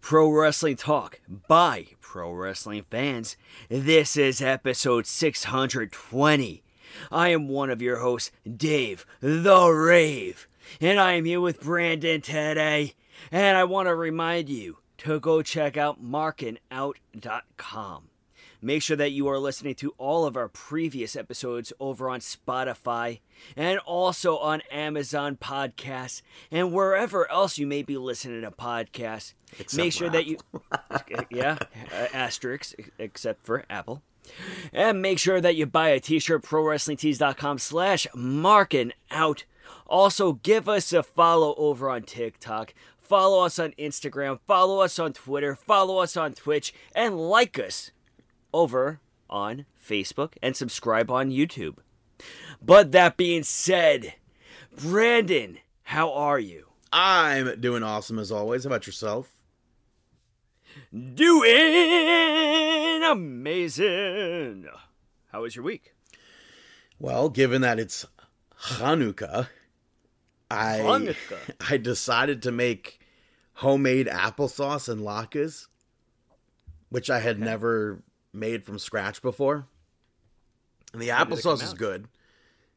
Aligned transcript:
Pro 0.00 0.30
Wrestling 0.30 0.76
Talk 0.76 1.20
by 1.48 1.86
Pro 2.00 2.32
Wrestling 2.32 2.84
fans. 2.90 3.36
This 3.68 4.16
is 4.16 4.40
episode 4.40 5.06
620. 5.06 6.62
I 7.10 7.28
am 7.28 7.48
one 7.48 7.70
of 7.70 7.82
your 7.82 7.98
hosts, 7.98 8.30
Dave 8.56 9.04
the 9.20 9.68
Rave, 9.68 10.48
and 10.80 10.98
I 10.98 11.12
am 11.12 11.24
here 11.24 11.40
with 11.40 11.60
Brandon 11.60 12.20
today. 12.20 12.94
And 13.30 13.56
I 13.56 13.64
want 13.64 13.88
to 13.88 13.94
remind 13.94 14.48
you 14.48 14.78
to 14.98 15.20
go 15.20 15.42
check 15.42 15.76
out 15.76 16.02
markingout.com. 16.02 18.08
Make 18.60 18.82
sure 18.82 18.96
that 18.96 19.12
you 19.12 19.28
are 19.28 19.38
listening 19.38 19.76
to 19.76 19.94
all 19.98 20.24
of 20.24 20.36
our 20.36 20.48
previous 20.48 21.14
episodes 21.14 21.72
over 21.78 22.10
on 22.10 22.18
Spotify 22.18 23.20
and 23.56 23.78
also 23.80 24.36
on 24.38 24.62
Amazon 24.70 25.36
Podcasts 25.36 26.22
and 26.50 26.72
wherever 26.72 27.30
else 27.30 27.56
you 27.56 27.66
may 27.68 27.82
be 27.82 27.96
listening 27.96 28.42
to 28.42 28.50
podcasts. 28.50 29.34
Except 29.58 29.76
Make 29.76 29.92
sure 29.92 30.10
that 30.10 30.26
you, 30.26 30.38
yeah, 31.30 31.58
uh, 31.92 32.06
asterisk, 32.12 32.74
except 32.98 33.44
for 33.44 33.64
Apple. 33.70 34.02
And 34.72 35.00
make 35.00 35.18
sure 35.18 35.40
that 35.40 35.56
you 35.56 35.64
buy 35.64 35.90
a 35.90 36.00
t-shirt, 36.00 36.42
prowrestlingtees.com 36.42 37.58
slash 37.58 38.06
marking 38.14 38.92
out. 39.10 39.44
Also, 39.86 40.32
give 40.32 40.68
us 40.68 40.92
a 40.92 41.02
follow 41.02 41.54
over 41.56 41.88
on 41.88 42.02
TikTok. 42.02 42.74
Follow 42.98 43.44
us 43.44 43.58
on 43.58 43.72
Instagram. 43.78 44.38
Follow 44.46 44.80
us 44.80 44.98
on 44.98 45.12
Twitter. 45.14 45.54
Follow 45.54 45.98
us 45.98 46.16
on 46.16 46.34
Twitch. 46.34 46.74
And 46.94 47.16
like 47.30 47.58
us 47.58 47.90
over 48.52 49.00
on 49.30 49.66
Facebook 49.82 50.34
and 50.42 50.56
subscribe 50.56 51.10
on 51.10 51.30
YouTube. 51.30 51.76
But 52.62 52.92
that 52.92 53.16
being 53.16 53.42
said, 53.42 54.14
Brandon, 54.76 55.58
how 55.82 56.12
are 56.12 56.38
you? 56.38 56.66
I'm 56.92 57.60
doing 57.60 57.82
awesome 57.82 58.18
as 58.18 58.32
always. 58.32 58.64
How 58.64 58.68
about 58.68 58.86
yourself? 58.86 59.30
Doing 60.92 61.52
amazing. 63.04 64.66
How 65.32 65.42
was 65.42 65.54
your 65.56 65.64
week? 65.64 65.94
Well, 66.98 67.28
given 67.28 67.60
that 67.62 67.78
it's 67.78 68.06
Hanukkah, 68.62 69.48
I 70.50 70.78
Hanukkah. 70.80 71.38
I 71.70 71.76
decided 71.76 72.42
to 72.42 72.52
make 72.52 73.00
homemade 73.54 74.06
applesauce 74.06 74.88
and 74.88 75.02
latkes, 75.02 75.66
which 76.88 77.10
I 77.10 77.20
had 77.20 77.38
never 77.38 78.02
made 78.38 78.64
from 78.64 78.78
scratch 78.78 79.20
before. 79.22 79.66
And 80.92 81.02
the 81.02 81.08
How 81.08 81.24
did 81.24 81.38
it 81.38 81.42
come 81.42 81.56
applesauce 81.56 81.62
is 81.62 81.74
good. 81.74 82.08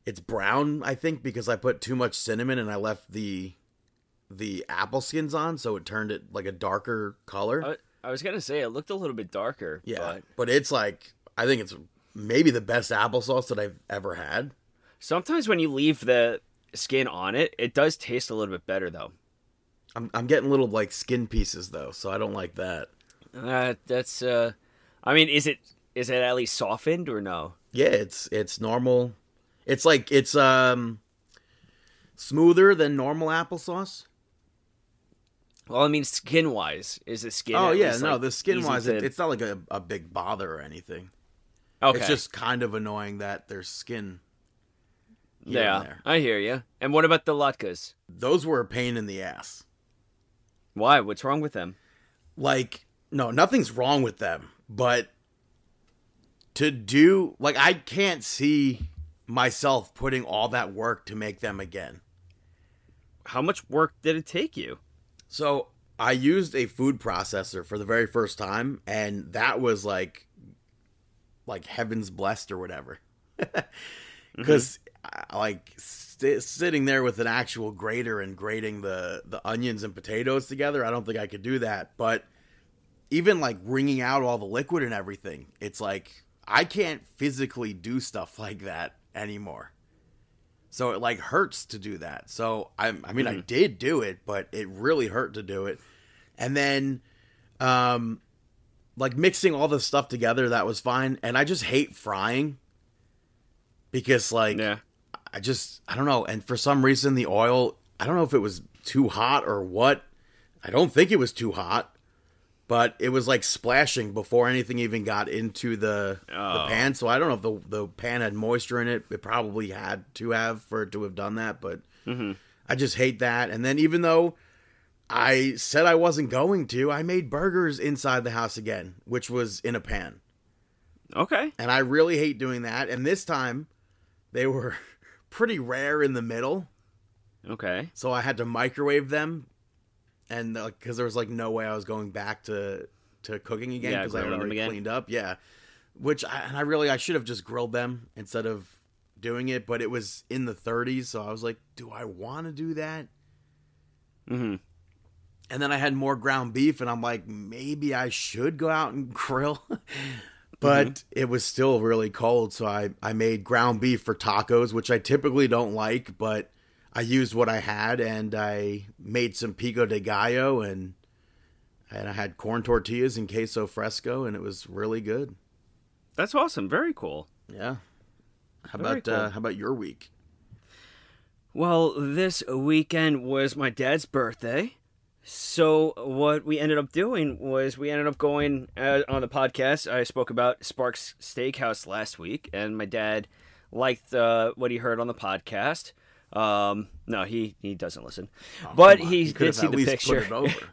It's 0.06 0.20
brown, 0.20 0.82
I 0.84 0.96
think, 0.96 1.22
because 1.24 1.48
I 1.48 1.56
put 1.56 1.80
too 1.80 1.96
much 1.96 2.16
cinnamon 2.16 2.58
and 2.60 2.72
I 2.72 2.76
left 2.76 3.12
the 3.12 3.54
the 4.30 4.66
apple 4.70 5.02
skins 5.02 5.34
on, 5.34 5.58
so 5.58 5.76
it 5.76 5.86
turned 5.86 6.10
it 6.12 6.34
like 6.34 6.46
a 6.46 6.52
darker 6.52 7.18
color. 7.26 7.78
I, 8.04 8.08
I 8.08 8.12
was 8.12 8.22
gonna 8.24 8.42
say 8.42 8.62
it 8.62 8.70
looked 8.70 8.90
a 8.90 8.96
little 8.96 9.16
bit 9.16 9.30
darker. 9.32 9.82
Yeah, 9.86 10.00
but 10.00 10.24
but 10.36 10.50
it's 10.50 10.72
like 10.72 11.14
I 11.38 11.46
think 11.46 11.62
it's 11.62 11.76
maybe 12.16 12.50
the 12.52 12.62
best 12.62 12.92
applesauce 12.92 13.48
that 13.50 13.60
I've 13.60 13.80
ever 13.90 14.16
had. 14.16 14.52
sometimes 15.00 15.48
when 15.48 15.60
you 15.60 15.70
leave 15.70 16.02
the 16.02 16.42
skin 16.74 17.08
on 17.08 17.36
it, 17.36 17.54
it 17.58 17.74
does 17.74 17.98
taste 17.98 18.30
a 18.30 18.36
little 18.36 18.54
bit 18.54 18.66
better 18.66 18.90
though. 18.90 19.12
I'm 19.96 20.10
I'm 20.14 20.28
getting 20.28 20.50
little 20.50 20.68
like 20.68 20.92
skin 20.92 21.28
pieces 21.28 21.70
though, 21.70 21.92
so 21.92 22.10
I 22.10 22.18
don't 22.18 22.34
like 22.34 22.56
that. 22.56 22.88
Uh, 23.36 23.76
that's 23.86 24.22
uh, 24.22 24.54
I 25.04 25.14
mean, 25.14 25.30
is 25.30 25.48
it 25.48 25.60
is 25.96 26.10
it 26.10 26.16
at 26.22 26.36
least 26.36 26.56
softened 26.56 27.10
or 27.10 27.22
no? 27.22 27.54
Yeah, 27.72 27.88
it's 27.88 28.28
it's 28.32 28.60
normal. 28.62 29.14
It's 29.66 29.86
like 29.86 30.12
it's 30.12 30.36
um 30.36 31.00
smoother 32.16 32.76
than 32.76 32.96
normal 32.96 33.30
applesauce. 33.30 34.06
Well, 35.68 35.84
I 35.84 35.88
mean, 35.88 36.04
skin 36.04 36.52
wise, 36.52 37.00
is 37.06 37.22
the 37.22 37.32
skin? 37.32 37.56
oh 37.56 37.72
yeah, 37.72 37.92
least, 37.92 38.04
no, 38.04 38.12
like, 38.14 38.22
the 38.22 38.32
skin 38.32 38.64
wise, 38.64 38.88
it, 38.88 39.00
to- 39.00 39.06
it's 39.06 39.18
not 39.18 39.30
like 39.30 39.42
a, 39.42 39.60
a 39.70 39.80
big 39.80 40.12
bother 40.14 40.56
or 40.56 40.60
anything. 40.62 41.12
okay. 41.82 41.98
It's 42.00 42.08
just 42.08 42.34
kind 42.34 42.62
of 42.64 42.74
annoying 42.74 43.20
that 43.20 43.48
there's 43.48 43.70
skin. 43.70 44.20
yeah, 45.46 45.80
there. 45.82 46.02
I 46.06 46.20
hear 46.20 46.38
you. 46.40 46.64
And 46.82 46.94
what 46.94 47.06
about 47.06 47.26
the 47.26 47.34
latkes? 47.34 47.94
Those 48.10 48.46
were 48.46 48.60
a 48.60 48.66
pain 48.66 48.98
in 48.98 49.06
the 49.06 49.22
ass. 49.22 49.64
Why? 50.74 51.00
What's 51.00 51.24
wrong 51.24 51.42
with 51.42 51.54
them? 51.54 51.76
like 52.38 52.86
no 53.12 53.30
nothing's 53.30 53.72
wrong 53.72 54.02
with 54.02 54.18
them 54.18 54.50
but 54.76 55.12
to 56.54 56.72
do 56.72 57.36
like 57.40 57.58
i 57.58 57.74
can't 57.74 58.24
see 58.24 58.90
myself 59.28 59.94
putting 59.94 60.24
all 60.24 60.50
that 60.50 60.74
work 60.74 61.06
to 61.06 61.16
make 61.16 61.40
them 61.40 61.60
again. 61.60 62.02
How 63.28 63.42
much 63.42 63.70
work 63.70 63.94
did 64.02 64.16
it 64.16 64.26
take 64.26 64.58
you? 64.58 64.80
so 65.28 65.68
i 65.98 66.12
used 66.12 66.54
a 66.56 66.66
food 66.66 67.00
processor 67.00 67.66
for 67.66 67.78
the 67.78 67.86
very 67.86 68.06
first 68.06 68.38
time 68.38 68.82
and 68.86 69.32
that 69.32 69.62
was 69.62 69.86
like 69.86 70.28
like 71.46 71.66
heaven's 71.66 72.10
blessed 72.10 72.52
or 72.52 72.58
whatever. 72.58 73.00
Mm-hmm. 74.32 74.44
Because 74.44 74.80
uh, 75.04 75.38
like 75.38 75.74
st- 75.76 76.42
sitting 76.42 76.86
there 76.86 77.04
with 77.04 77.20
an 77.20 77.28
actual 77.28 77.72
grater 77.72 78.22
and 78.22 78.38
grating 78.38 78.80
the 78.80 79.22
the 79.26 79.46
onions 79.46 79.84
and 79.84 79.94
potatoes 79.94 80.48
together 80.48 80.86
i 80.86 80.90
don't 80.90 81.06
think 81.06 81.18
i 81.18 81.28
could 81.28 81.42
do 81.42 81.60
that 81.60 81.92
but 81.98 82.24
even 83.12 83.40
like 83.40 83.58
wringing 83.64 84.02
out 84.02 84.24
all 84.24 84.38
the 84.38 84.46
liquid 84.46 84.84
and 84.84 84.94
everything 84.94 85.46
it's 85.60 85.80
like 85.80 86.24
i 86.48 86.64
can't 86.64 87.06
physically 87.18 87.74
do 87.74 88.00
stuff 88.00 88.40
like 88.40 88.60
that 88.60 88.96
anymore 89.14 89.72
so 90.70 90.92
it 90.92 91.02
like 91.02 91.20
hurts 91.20 91.66
to 91.66 91.78
do 91.78 91.98
that 91.98 92.30
so 92.30 92.72
i, 92.80 92.88
I 93.04 93.14
mean 93.14 93.28
i 93.28 93.42
did 93.42 93.78
do 93.78 94.02
it 94.02 94.20
but 94.26 94.48
it 94.52 94.68
really 94.70 95.08
hurt 95.08 95.34
to 95.36 95.44
do 95.44 95.66
it 95.68 95.80
and 96.38 96.56
then 96.58 97.02
um 97.60 98.22
like 98.98 99.16
mixing 99.16 99.54
all 99.54 99.68
the 99.68 99.80
stuff 99.80 100.08
together 100.08 100.50
that 100.50 100.66
was 100.66 100.80
fine 100.80 101.20
and 101.22 101.38
i 101.38 101.44
just 101.44 101.64
hate 101.64 101.96
frying 101.96 102.58
because 103.92 104.32
like 104.32 104.58
Yeah. 104.58 104.78
I 105.34 105.40
just 105.40 105.82
I 105.88 105.96
don't 105.96 106.06
know. 106.06 106.26
And 106.26 106.44
for 106.44 106.58
some 106.58 106.84
reason 106.84 107.16
the 107.16 107.28
oil 107.28 107.78
I 108.00 108.06
don't 108.06 108.16
know 108.16 108.24
if 108.24 108.34
it 108.34 108.40
was 108.40 108.62
too 108.84 109.08
hot 109.08 109.48
or 109.48 109.64
what. 109.64 110.04
I 110.64 110.70
don't 110.72 110.92
think 110.92 111.12
it 111.12 111.20
was 111.20 111.32
too 111.32 111.52
hot, 111.54 111.91
but 112.72 112.96
it 113.00 113.10
was 113.10 113.28
like 113.28 113.44
splashing 113.44 114.14
before 114.14 114.48
anything 114.48 114.80
even 114.80 115.04
got 115.04 115.28
into 115.28 115.76
the 115.76 116.22
Oh. 116.34 116.54
the 116.54 116.68
pan. 116.70 116.94
So 116.94 117.06
I 117.06 117.20
don't 117.20 117.28
know 117.28 117.36
if 117.60 117.66
the 117.68 117.80
the 117.82 117.88
pan 117.90 118.22
had 118.22 118.34
moisture 118.34 118.80
in 118.80 118.88
it. 118.88 119.04
It 119.10 119.22
probably 119.22 119.72
had 119.72 120.06
to 120.16 120.30
have 120.32 120.62
for 120.62 120.84
it 120.84 120.94
to 120.94 121.04
have 121.04 121.14
done 121.14 121.36
that, 121.36 121.60
but 121.60 121.82
Mhm. 122.08 122.38
I 122.70 122.76
just 122.76 122.96
hate 122.96 123.20
that. 123.20 123.50
And 123.50 123.66
then 123.66 123.78
even 123.78 124.04
though 124.04 124.38
I 125.10 125.56
said 125.58 125.86
I 125.86 125.96
wasn't 125.96 126.30
going 126.30 126.66
to, 126.68 126.90
I 126.90 127.04
made 127.04 127.30
burgers 127.30 127.78
inside 127.78 128.24
the 128.24 128.32
house 128.32 128.56
again, 128.56 128.96
which 129.04 129.30
was 129.30 129.60
in 129.60 129.76
a 129.76 129.82
pan. 129.82 130.22
Okay. 131.14 131.52
And 131.58 131.70
I 131.70 131.80
really 131.80 132.18
hate 132.18 132.38
doing 132.38 132.62
that. 132.62 132.88
And 132.88 133.06
this 133.06 133.26
time 133.26 133.68
they 134.32 134.48
were 134.48 134.78
pretty 135.30 135.60
rare 135.60 136.02
in 136.02 136.14
the 136.14 136.22
middle. 136.22 136.70
Okay. 137.50 137.90
So 137.94 138.14
I 138.14 138.22
had 138.22 138.38
to 138.38 138.46
microwave 138.46 139.10
them. 139.10 139.48
And 140.32 140.54
because 140.54 140.96
there 140.96 141.06
was 141.06 141.16
like 141.16 141.28
no 141.28 141.52
way 141.52 141.66
I 141.66 141.76
was 141.76 141.84
going 141.84 142.12
back 142.12 142.44
to, 142.44 142.88
to 143.24 143.40
cooking 143.40 143.74
again 143.74 143.92
Yeah, 143.92 144.00
because 144.00 144.16
I 144.16 144.24
had 144.24 144.32
already 144.32 144.66
cleaned 144.66 144.88
up. 144.88 145.10
Yeah. 145.10 145.36
Which 146.00 146.24
I, 146.24 146.40
and 146.48 146.56
I 146.56 146.62
really, 146.62 146.90
I 146.90 146.96
should 146.96 147.16
have 147.16 147.26
just 147.26 147.44
grilled 147.44 147.74
them 147.74 148.08
instead 148.16 148.46
of 148.46 148.66
doing 149.20 149.50
it. 149.50 149.68
But 149.68 149.82
it 149.82 149.92
was 149.92 150.24
in 150.30 150.46
the 150.46 150.54
30s. 150.54 151.08
So 151.08 151.22
I 151.22 151.32
was 151.32 151.44
like, 151.44 151.58
do 151.76 151.92
I 151.92 152.06
want 152.06 152.48
to 152.48 152.54
do 152.54 152.76
that? 152.76 153.08
Mm-hmm. 154.30 154.56
And 155.50 155.62
then 155.62 155.70
I 155.74 155.76
had 155.76 155.94
more 155.94 156.16
ground 156.16 156.54
beef, 156.54 156.80
and 156.80 156.90
I'm 156.90 157.02
like, 157.02 157.28
maybe 157.28 157.94
I 157.94 158.08
should 158.08 158.56
go 158.56 158.70
out 158.70 158.94
and 158.94 159.14
grill. 159.14 159.62
but 160.62 161.04
it 161.12 161.28
was 161.28 161.44
still 161.44 161.82
really 161.82 162.10
cold, 162.10 162.54
so 162.54 162.66
I, 162.66 162.92
I 163.04 163.12
made 163.12 163.44
ground 163.44 163.82
beef 163.82 164.02
for 164.02 164.16
tacos, 164.16 164.72
which 164.72 164.90
I 164.90 164.98
typically 164.98 165.50
don't 165.50 165.74
like, 165.74 166.18
but 166.18 166.52
I 166.94 167.02
used 167.02 167.34
what 167.34 167.50
I 167.50 167.60
had, 167.60 168.00
and 168.00 168.36
I 168.36 168.88
made 169.00 169.36
some 169.36 169.54
pico 169.54 169.86
de 169.86 170.00
gallo, 170.00 170.62
and 170.62 170.94
and 171.90 172.10
I 172.10 172.14
had 172.14 172.38
corn 172.38 172.64
tortillas 172.64 173.18
and 173.18 173.30
queso 173.30 173.68
fresco, 173.68 174.26
and 174.26 174.36
it 174.36 174.42
was 174.42 174.68
really 174.68 175.02
good. 175.02 175.36
That's 176.16 176.36
awesome. 176.36 176.68
Very 176.70 176.94
cool. 176.94 177.28
Yeah. 177.52 177.78
How 178.68 178.78
Very 178.78 179.00
about 179.00 179.08
uh, 179.08 179.30
how 179.32 179.38
about 179.38 179.56
your 179.56 179.74
week? 179.74 180.12
Well, 181.54 181.94
this 181.98 182.44
weekend 182.48 183.24
was 183.24 183.58
my 183.58 183.70
dad's 183.70 184.06
birthday, 184.06 184.76
So 185.24 185.94
what 185.98 186.46
we 186.46 186.60
ended 186.60 186.78
up 186.78 186.92
doing 186.92 187.40
was 187.40 187.78
we 187.78 187.90
ended 187.92 188.08
up 188.08 188.18
going 188.18 188.70
uh, 188.78 189.02
on 189.10 189.22
the 189.22 189.28
podcast. 189.28 189.92
I 189.92 190.04
spoke 190.04 190.30
about 190.30 190.64
Sparks 190.64 191.16
Steakhouse 191.20 191.86
last 191.86 192.18
week, 192.18 192.50
and 192.54 192.78
my 192.78 192.86
dad 192.86 193.28
liked 193.72 194.14
uh, 194.14 194.54
what 194.56 194.72
he 194.72 194.78
heard 194.78 195.00
on 195.00 195.08
the 195.08 195.14
podcast. 195.14 195.92
Um, 196.34 196.88
no, 197.08 197.24
he 197.24 197.56
he 197.62 197.76
doesn't 197.76 198.04
listen, 198.06 198.30
Oh, 198.66 198.72
but 198.76 199.00
on. 199.02 199.08
he 199.08 199.32
did 199.32 199.56
see 199.56 199.68
the 199.68 199.86
picture. 199.86 200.22
Put 200.22 200.26
it 200.26 200.32
over. 200.32 200.70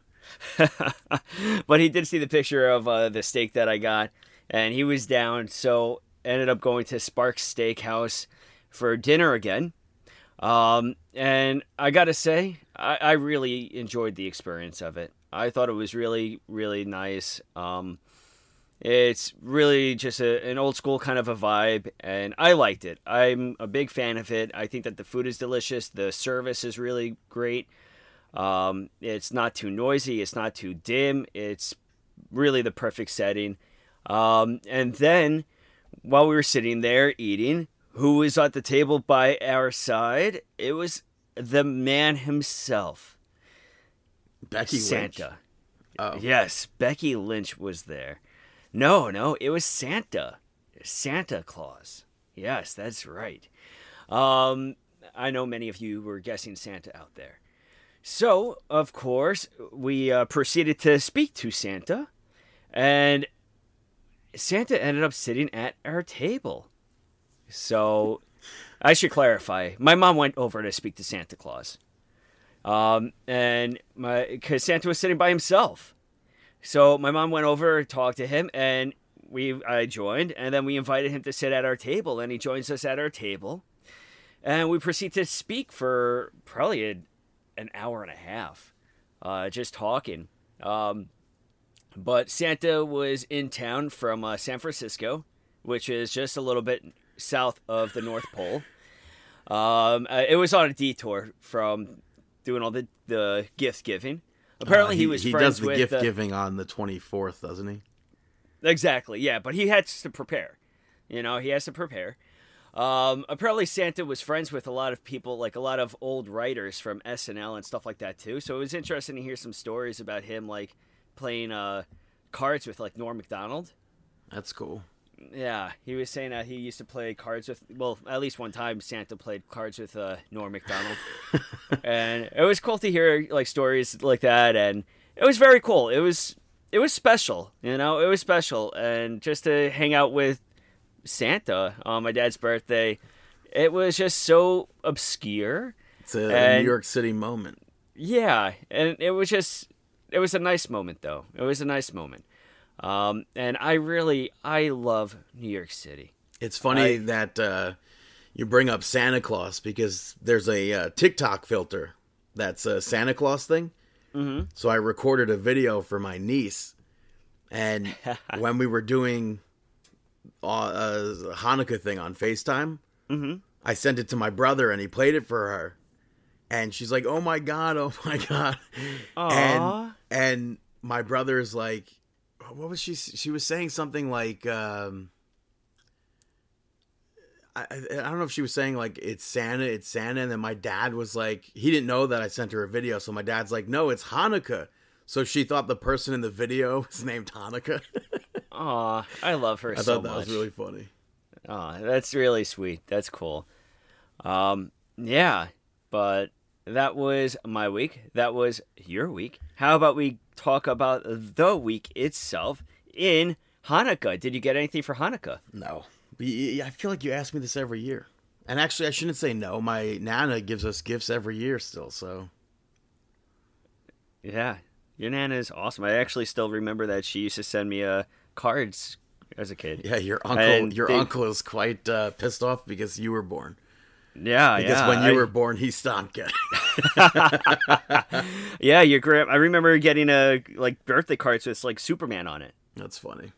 but 1.67 1.81
he 1.81 1.89
did 1.89 2.07
see 2.07 2.19
the 2.19 2.29
picture 2.29 2.69
of 2.69 2.87
uh, 2.87 3.09
the 3.09 3.23
steak 3.23 3.55
that 3.55 3.69
I 3.69 3.79
got, 3.79 4.11
and 4.51 4.75
he 4.75 4.85
was 4.85 5.07
down. 5.07 5.49
So 5.49 6.03
ended 6.25 6.49
up 6.49 6.61
going 6.61 6.85
to 6.87 7.01
Sparks 7.01 7.53
Steakhouse 7.53 8.27
for 8.71 8.97
dinner 8.97 9.35
again. 9.35 9.73
Um, 10.39 10.95
and 11.15 11.65
I 11.79 11.91
gotta 11.91 12.15
say, 12.15 12.59
I, 12.77 12.99
I 13.01 13.13
really 13.13 13.77
enjoyed 13.77 14.15
the 14.15 14.27
experience 14.27 14.81
of 14.81 14.97
it. 14.97 15.13
I 15.33 15.51
thought 15.51 15.69
it 15.69 15.73
was 15.73 15.95
really, 15.95 16.41
really 16.47 16.85
nice. 16.85 17.41
Um, 17.57 17.99
it's 18.81 19.33
really 19.43 19.95
just 19.95 20.21
a, 20.21 20.49
an 20.49 20.59
old 20.59 20.77
school 20.77 20.99
kind 20.99 21.19
of 21.19 21.29
a 21.29 21.35
vibe, 21.35 21.91
and 22.01 22.35
I 22.39 22.53
liked 22.53 22.85
it. 22.85 22.99
I'm 23.07 23.57
a 23.59 23.67
big 23.67 23.91
fan 23.91 24.17
of 24.17 24.31
it. 24.31 24.51
I 24.55 24.67
think 24.67 24.85
that 24.85 24.97
the 24.97 25.05
food 25.05 25.27
is 25.27 25.39
delicious. 25.39 25.89
The 25.89 26.13
service 26.13 26.63
is 26.65 26.79
really 26.79 27.17
great. 27.29 27.69
Um, 28.35 28.91
it's 29.01 29.33
not 29.33 29.55
too 29.55 29.71
noisy. 29.71 30.21
It's 30.23 30.35
not 30.37 30.55
too 30.55 30.75
dim. 30.75 31.27
It's 31.35 31.75
really 32.31 32.63
the 32.63 32.71
perfect 32.71 33.11
setting. 33.11 33.57
Um, 34.07 34.61
and 34.69 34.95
then 34.95 35.45
while 36.03 36.29
we 36.29 36.35
were 36.35 36.43
sitting 36.43 36.81
there 36.81 37.15
eating, 37.19 37.69
who 37.93 38.19
was 38.19 38.39
at 38.39 38.53
the 38.53 38.63
table 38.63 39.01
by 39.01 39.39
our 39.39 39.71
side? 39.73 40.43
It 40.57 40.73
was 40.75 41.03
the 41.35 41.65
man 41.65 42.17
himself, 42.17 43.17
Becky 44.49 44.77
Lynch. 44.77 44.87
Santa. 45.17 45.39
Oh, 45.99 46.17
Yes, 46.21 46.69
Becky 46.79 47.17
Lynch 47.17 47.59
was 47.59 47.83
there. 47.83 48.21
No, 48.79 49.11
no, 49.11 49.35
it 49.41 49.51
was 49.51 49.65
Santa. 49.65 50.37
Santa 50.85 51.43
Claus. 51.43 52.05
Yes, 52.37 52.75
that's 52.75 53.07
right. 53.07 53.49
Um, 54.09 54.77
I 55.17 55.33
know 55.33 55.45
many 55.45 55.69
of 55.69 55.79
you 55.79 56.01
were 56.01 56.21
guessing 56.21 56.55
Santa 56.55 56.97
out 56.97 57.17
there. 57.17 57.41
So, 58.05 58.59
of 58.71 58.93
course, 58.93 59.49
we 59.73 60.13
uh, 60.13 60.27
proceeded 60.27 60.79
to 60.79 61.01
speak 61.01 61.35
to 61.35 61.51
Santa, 61.51 62.07
and 62.73 63.27
Santa 64.37 64.81
ended 64.81 65.03
up 65.03 65.13
sitting 65.13 65.53
at 65.53 65.75
our 65.85 66.05
table. 66.05 66.69
So, 67.49 68.21
I 68.81 68.93
should 68.93 69.11
clarify. 69.11 69.73
My 69.81 69.97
mom 69.97 70.15
went 70.15 70.39
over 70.39 70.63
to 70.63 70.71
speak 70.71 70.95
to 70.95 71.05
Santa 71.05 71.35
Claus. 71.35 71.79
Um, 72.65 73.13
and 73.27 73.81
my 73.97 74.25
because 74.31 74.63
Santa 74.63 74.87
was 74.87 75.01
sitting 75.01 75.19
by 75.19 75.31
himself. 75.31 75.97
So 76.69 76.99
my 76.99 77.11
mom 77.11 77.31
went 77.31 77.47
over, 77.47 77.83
talked 77.83 78.19
to 78.19 78.27
him, 78.27 78.51
and 78.53 78.93
we 79.27 79.65
I 79.65 79.87
joined, 79.87 80.33
and 80.33 80.53
then 80.53 80.67
we 80.67 80.77
invited 80.77 81.11
him 81.11 81.23
to 81.23 81.33
sit 81.33 81.51
at 81.51 81.65
our 81.65 81.77
table, 81.77 82.21
and 82.21 82.31
he 82.31 82.37
joins 82.37 82.71
us 82.71 82.85
at 82.85 82.99
our 82.99 83.09
table, 83.09 83.65
and 84.43 84.69
we 84.69 84.79
proceed 84.79 85.15
to 85.15 85.25
speak 85.25 85.73
for 85.73 86.31
probably 86.45 86.85
a, 86.85 86.97
an 87.57 87.71
hour 87.73 88.03
and 88.03 88.13
a 88.13 88.17
half, 88.17 88.75
uh, 89.23 89.49
just 89.49 89.73
talking. 89.73 90.29
Um, 90.63 91.09
but 91.97 92.29
Santa 92.29 92.85
was 92.85 93.23
in 93.31 93.49
town 93.49 93.89
from 93.89 94.23
uh, 94.23 94.37
San 94.37 94.59
Francisco, 94.59 95.25
which 95.63 95.89
is 95.89 96.11
just 96.11 96.37
a 96.37 96.43
little 96.43 96.61
bit 96.61 96.85
south 97.17 97.61
of 97.67 97.95
the 97.95 98.03
North 98.03 98.27
Pole. 98.35 98.63
Um, 99.47 100.07
uh, 100.11 100.25
it 100.29 100.37
was 100.37 100.53
on 100.53 100.69
a 100.69 100.75
detour 100.75 101.31
from 101.41 102.03
doing 102.45 102.63
all 102.63 102.71
the, 102.71 102.87
the 103.07 103.47
gift 103.57 103.85
giving. 103.85 104.21
Apparently, 104.61 104.97
Uh, 104.97 104.99
he, 104.99 105.07
was 105.07 105.23
he 105.23 105.33
does 105.33 105.61
the 105.61 105.75
gift 105.75 105.93
uh, 105.93 106.01
giving 106.01 106.33
on 106.33 106.57
the 106.57 106.65
24th, 106.65 107.41
doesn't 107.41 107.69
he? 107.69 107.83
Exactly, 108.63 109.21
yeah, 109.21 109.39
but 109.39 109.55
he 109.55 109.69
has 109.69 110.03
to 110.03 110.11
prepare. 110.11 110.59
You 111.09 111.23
know, 111.23 111.39
he 111.39 111.51
has 111.51 111.65
to 111.67 111.73
prepare. 111.73 112.17
Um, 112.75 113.25
apparently, 113.29 113.67
Santa 113.67 114.05
was 114.05 114.21
friends 114.21 114.53
with 114.53 114.67
a 114.67 114.71
lot 114.71 114.93
of 114.93 115.03
people, 115.05 115.39
like 115.39 115.57
a 115.57 115.61
lot 115.61 115.79
of 115.79 115.97
old 116.01 116.29
writers 116.29 116.79
from 116.79 117.01
SNL 117.01 117.57
and 117.57 117.65
stuff 117.65 117.87
like 117.87 117.99
that 117.99 118.19
too. 118.19 118.41
So 118.41 118.57
it 118.57 118.59
was 118.59 118.75
interesting 118.75 119.17
to 119.17 119.23
hear 119.23 119.37
some 119.37 119.53
stories 119.53 120.01
about 120.01 120.25
him, 120.25 120.47
like 120.47 120.77
playing 121.17 121.51
uh, 121.51 121.85
cards 122.31 122.67
with 122.67 122.79
like 122.79 122.97
Norm 122.99 123.17
Macdonald. 123.17 123.73
That's 124.31 124.53
cool. 124.53 124.83
Yeah, 125.35 125.73
he 125.85 125.95
was 125.95 126.11
saying 126.11 126.31
that 126.31 126.47
he 126.47 126.57
used 126.57 126.79
to 126.79 126.85
play 126.85 127.13
cards 127.15 127.49
with. 127.49 127.61
Well, 127.77 127.99
at 128.09 128.21
least 128.21 128.39
one 128.39 128.53
time 128.53 128.81
Santa 128.81 129.17
played 129.17 129.47
cards 129.49 129.79
with 129.79 129.97
uh, 129.97 130.17
Norm 130.31 130.53
Macdonald, 130.53 130.97
and 131.85 132.29
it 132.35 132.43
was 132.45 132.61
cool 132.61 132.79
to 132.79 132.91
hear 132.91 133.27
like 133.31 133.47
stories 133.47 134.01
like 134.03 134.21
that, 134.21 134.57
and 134.57 134.85
it 135.17 135.25
was 135.25 135.37
very 135.39 135.61
cool. 135.61 135.89
It 135.89 135.99
was 135.99 136.37
it 136.73 136.79
was 136.79 136.93
special, 136.93 137.53
you 137.63 137.77
know, 137.77 137.99
it 138.01 138.07
was 138.07 138.21
special, 138.21 138.73
and 138.75 139.21
just 139.21 139.45
to 139.45 139.71
hang 139.71 139.93
out 139.95 140.13
with 140.13 140.41
Santa 141.05 141.75
on 141.85 142.03
my 142.03 142.13
dad's 142.13 142.37
birthday, 142.37 142.99
it 143.53 143.73
was 143.73 143.97
just 143.97 144.19
so 144.19 144.69
obscure. 144.85 145.75
It's 146.01 146.15
a 146.15 146.35
And- 146.35 146.65
New 146.65 146.71
York 146.71 146.85
City 146.85 147.13
moment. 147.13 147.59
Yeah, 147.95 148.53
and 148.71 148.97
it 149.01 149.11
was 149.11 149.29
just 149.29 149.69
it 150.11 150.21
was 150.21 150.33
a 150.35 150.39
nice 150.39 150.71
moment 150.71 151.03
though. 151.03 151.25
It 151.35 151.43
was 151.43 151.61
a 151.61 151.65
nice 151.65 151.93
moment. 151.93 152.25
Um, 152.81 153.25
and 153.35 153.57
I 153.61 153.75
really 153.75 154.31
I 154.45 154.69
love 154.69 155.17
New 155.35 155.49
York 155.51 155.71
City. 155.71 156.13
It's 156.41 156.57
funny 156.59 156.95
I- 156.95 156.99
that 156.99 157.39
uh, 157.39 157.73
you 158.35 158.47
bring 158.47 158.69
up 158.71 158.85
Santa 158.85 159.21
Claus 159.21 159.59
because 159.61 160.15
there's 160.23 160.49
a 160.49 160.73
uh, 160.73 160.91
TikTok 160.95 161.45
filter 161.47 161.95
that's 162.37 162.65
a 162.67 162.81
Santa 162.81 163.15
Claus 163.15 163.47
thing. 163.47 163.73
Mm-hmm. 164.15 164.45
So 164.55 164.69
I 164.69 164.77
recorded 164.77 165.29
a 165.31 165.37
video 165.37 165.81
for 165.83 165.99
my 165.99 166.19
niece, 166.19 166.75
and 167.51 167.95
when 168.39 168.59
we 168.59 168.67
were 168.67 168.81
doing 168.81 169.41
uh, 170.43 170.47
a 171.29 171.35
Hanukkah 171.35 171.81
thing 171.81 171.99
on 171.99 172.15
Facetime, 172.15 172.79
Mhm. 173.11 173.41
I 173.65 173.75
sent 173.75 173.99
it 173.99 174.09
to 174.11 174.17
my 174.17 174.31
brother, 174.31 174.71
and 174.71 174.81
he 174.81 174.87
played 174.89 175.15
it 175.15 175.27
for 175.27 175.49
her, 175.49 175.77
and 176.49 176.73
she's 176.73 176.93
like, 176.93 177.05
"Oh 177.07 177.21
my 177.21 177.39
god, 177.39 177.77
oh 177.77 177.93
my 178.05 178.17
god," 178.29 178.57
and 179.17 179.93
and 180.11 180.59
my 180.83 181.03
brother's 181.03 181.55
like, 181.55 181.98
what 182.55 182.69
was 182.69 182.81
she? 182.81 182.95
She 182.95 183.31
was 183.31 183.45
saying 183.45 183.71
something 183.71 184.11
like. 184.11 184.47
Um, 184.47 185.11
I, 187.57 187.67
I 187.91 187.95
don't 187.97 188.19
know 188.19 188.25
if 188.25 188.31
she 188.31 188.43
was 188.43 188.55
saying 188.55 188.77
like 188.77 188.99
it's 188.99 189.25
Santa, 189.25 189.65
it's 189.65 189.89
Santa, 189.89 190.21
and 190.21 190.31
then 190.31 190.41
my 190.41 190.55
dad 190.55 190.95
was 190.95 191.17
like, 191.17 191.51
he 191.55 191.71
didn't 191.71 191.87
know 191.87 192.07
that 192.07 192.23
I 192.23 192.29
sent 192.29 192.53
her 192.53 192.63
a 192.63 192.69
video, 192.69 192.99
so 192.99 193.11
my 193.11 193.23
dad's 193.23 193.51
like, 193.51 193.67
no, 193.69 193.91
it's 193.91 194.05
Hanukkah. 194.05 194.69
So 195.07 195.25
she 195.25 195.45
thought 195.45 195.67
the 195.69 195.77
person 195.77 196.15
in 196.15 196.21
the 196.21 196.31
video 196.31 196.81
was 196.89 197.05
named 197.05 197.33
Hanukkah. 197.33 197.81
Aw, 198.53 199.07
I 199.23 199.35
love 199.35 199.61
her 199.63 199.73
I 199.73 199.81
so 199.81 199.95
thought 199.95 200.03
that 200.05 200.11
much. 200.11 200.27
was 200.27 200.35
really 200.35 200.51
funny. 200.51 200.89
Aw, 201.49 201.79
that's 201.79 202.15
really 202.15 202.45
sweet. 202.45 202.83
That's 202.87 203.11
cool. 203.11 203.47
Um, 204.25 204.71
yeah, 204.97 205.49
but 205.91 206.31
that 206.67 206.95
was 206.95 207.37
my 207.47 207.69
week. 207.69 208.03
That 208.15 208.35
was 208.35 208.61
your 208.77 209.11
week. 209.11 209.41
How 209.57 209.75
about 209.75 209.97
we 209.97 210.19
talk 210.39 210.67
about 210.67 211.03
the 211.05 211.57
week 211.57 211.91
itself 211.95 212.63
in 212.95 213.37
Hanukkah? 213.67 214.19
Did 214.19 214.35
you 214.35 214.41
get 214.41 214.57
anything 214.57 214.83
for 214.83 214.95
Hanukkah? 214.95 215.41
No, 215.53 215.85
but 216.17 216.27
y- 216.27 216.57
y- 216.61 216.67
I 216.67 216.71
feel 216.71 216.91
like 216.91 217.05
you 217.05 217.13
ask 217.13 217.35
me 217.35 217.41
this 217.41 217.57
every 217.57 217.81
year, 217.81 218.07
and 218.47 218.59
actually, 218.61 218.87
I 218.87 218.91
shouldn't 218.91 219.17
say 219.17 219.35
no. 219.35 219.61
My 219.61 219.99
nana 220.01 220.41
gives 220.41 220.65
us 220.65 220.81
gifts 220.83 221.11
every 221.11 221.37
year 221.37 221.59
still, 221.59 221.91
so 221.91 222.29
Yeah, 224.23 224.57
your 224.97 225.11
nana 225.11 225.35
is 225.37 225.51
awesome. 225.51 225.85
I 225.85 225.93
actually 225.93 226.25
still 226.25 226.51
remember 226.51 226.87
that 226.87 227.05
she 227.05 227.21
used 227.21 227.37
to 227.37 227.43
send 227.43 227.69
me 227.71 227.83
uh, 227.85 228.05
cards 228.35 228.97
as 229.37 229.51
a 229.51 229.57
kid. 229.57 229.83
yeah, 229.85 229.97
your 229.97 230.21
uncle, 230.25 230.45
And 230.45 230.73
your 230.73 230.89
they- 230.89 230.95
uncle 230.99 231.25
is 231.25 231.43
quite 231.43 231.89
uh, 231.89 232.11
pissed 232.13 232.43
off 232.43 232.67
because 232.67 232.99
you 232.99 233.13
were 233.13 233.23
born. 233.23 233.57
Yeah, 234.23 234.57
Because 234.59 234.71
yeah. 234.79 234.89
when 234.89 235.03
you 235.03 235.11
I- 235.11 235.13
were 235.15 235.27
born, 235.27 235.57
he 235.57 235.71
stopped 235.71 236.15
getting. 236.15 236.35
yeah, 238.61 238.83
your 238.83 239.01
grand. 239.01 239.31
I 239.31 239.37
remember 239.37 239.77
getting 239.79 240.09
a 240.09 240.43
like 240.57 240.85
birthday 240.85 241.17
cards 241.17 241.47
with 241.47 241.63
like 241.65 241.79
Superman 241.79 242.27
on 242.27 242.43
it. 242.43 242.53
That's 242.77 242.99
funny. 242.99 243.33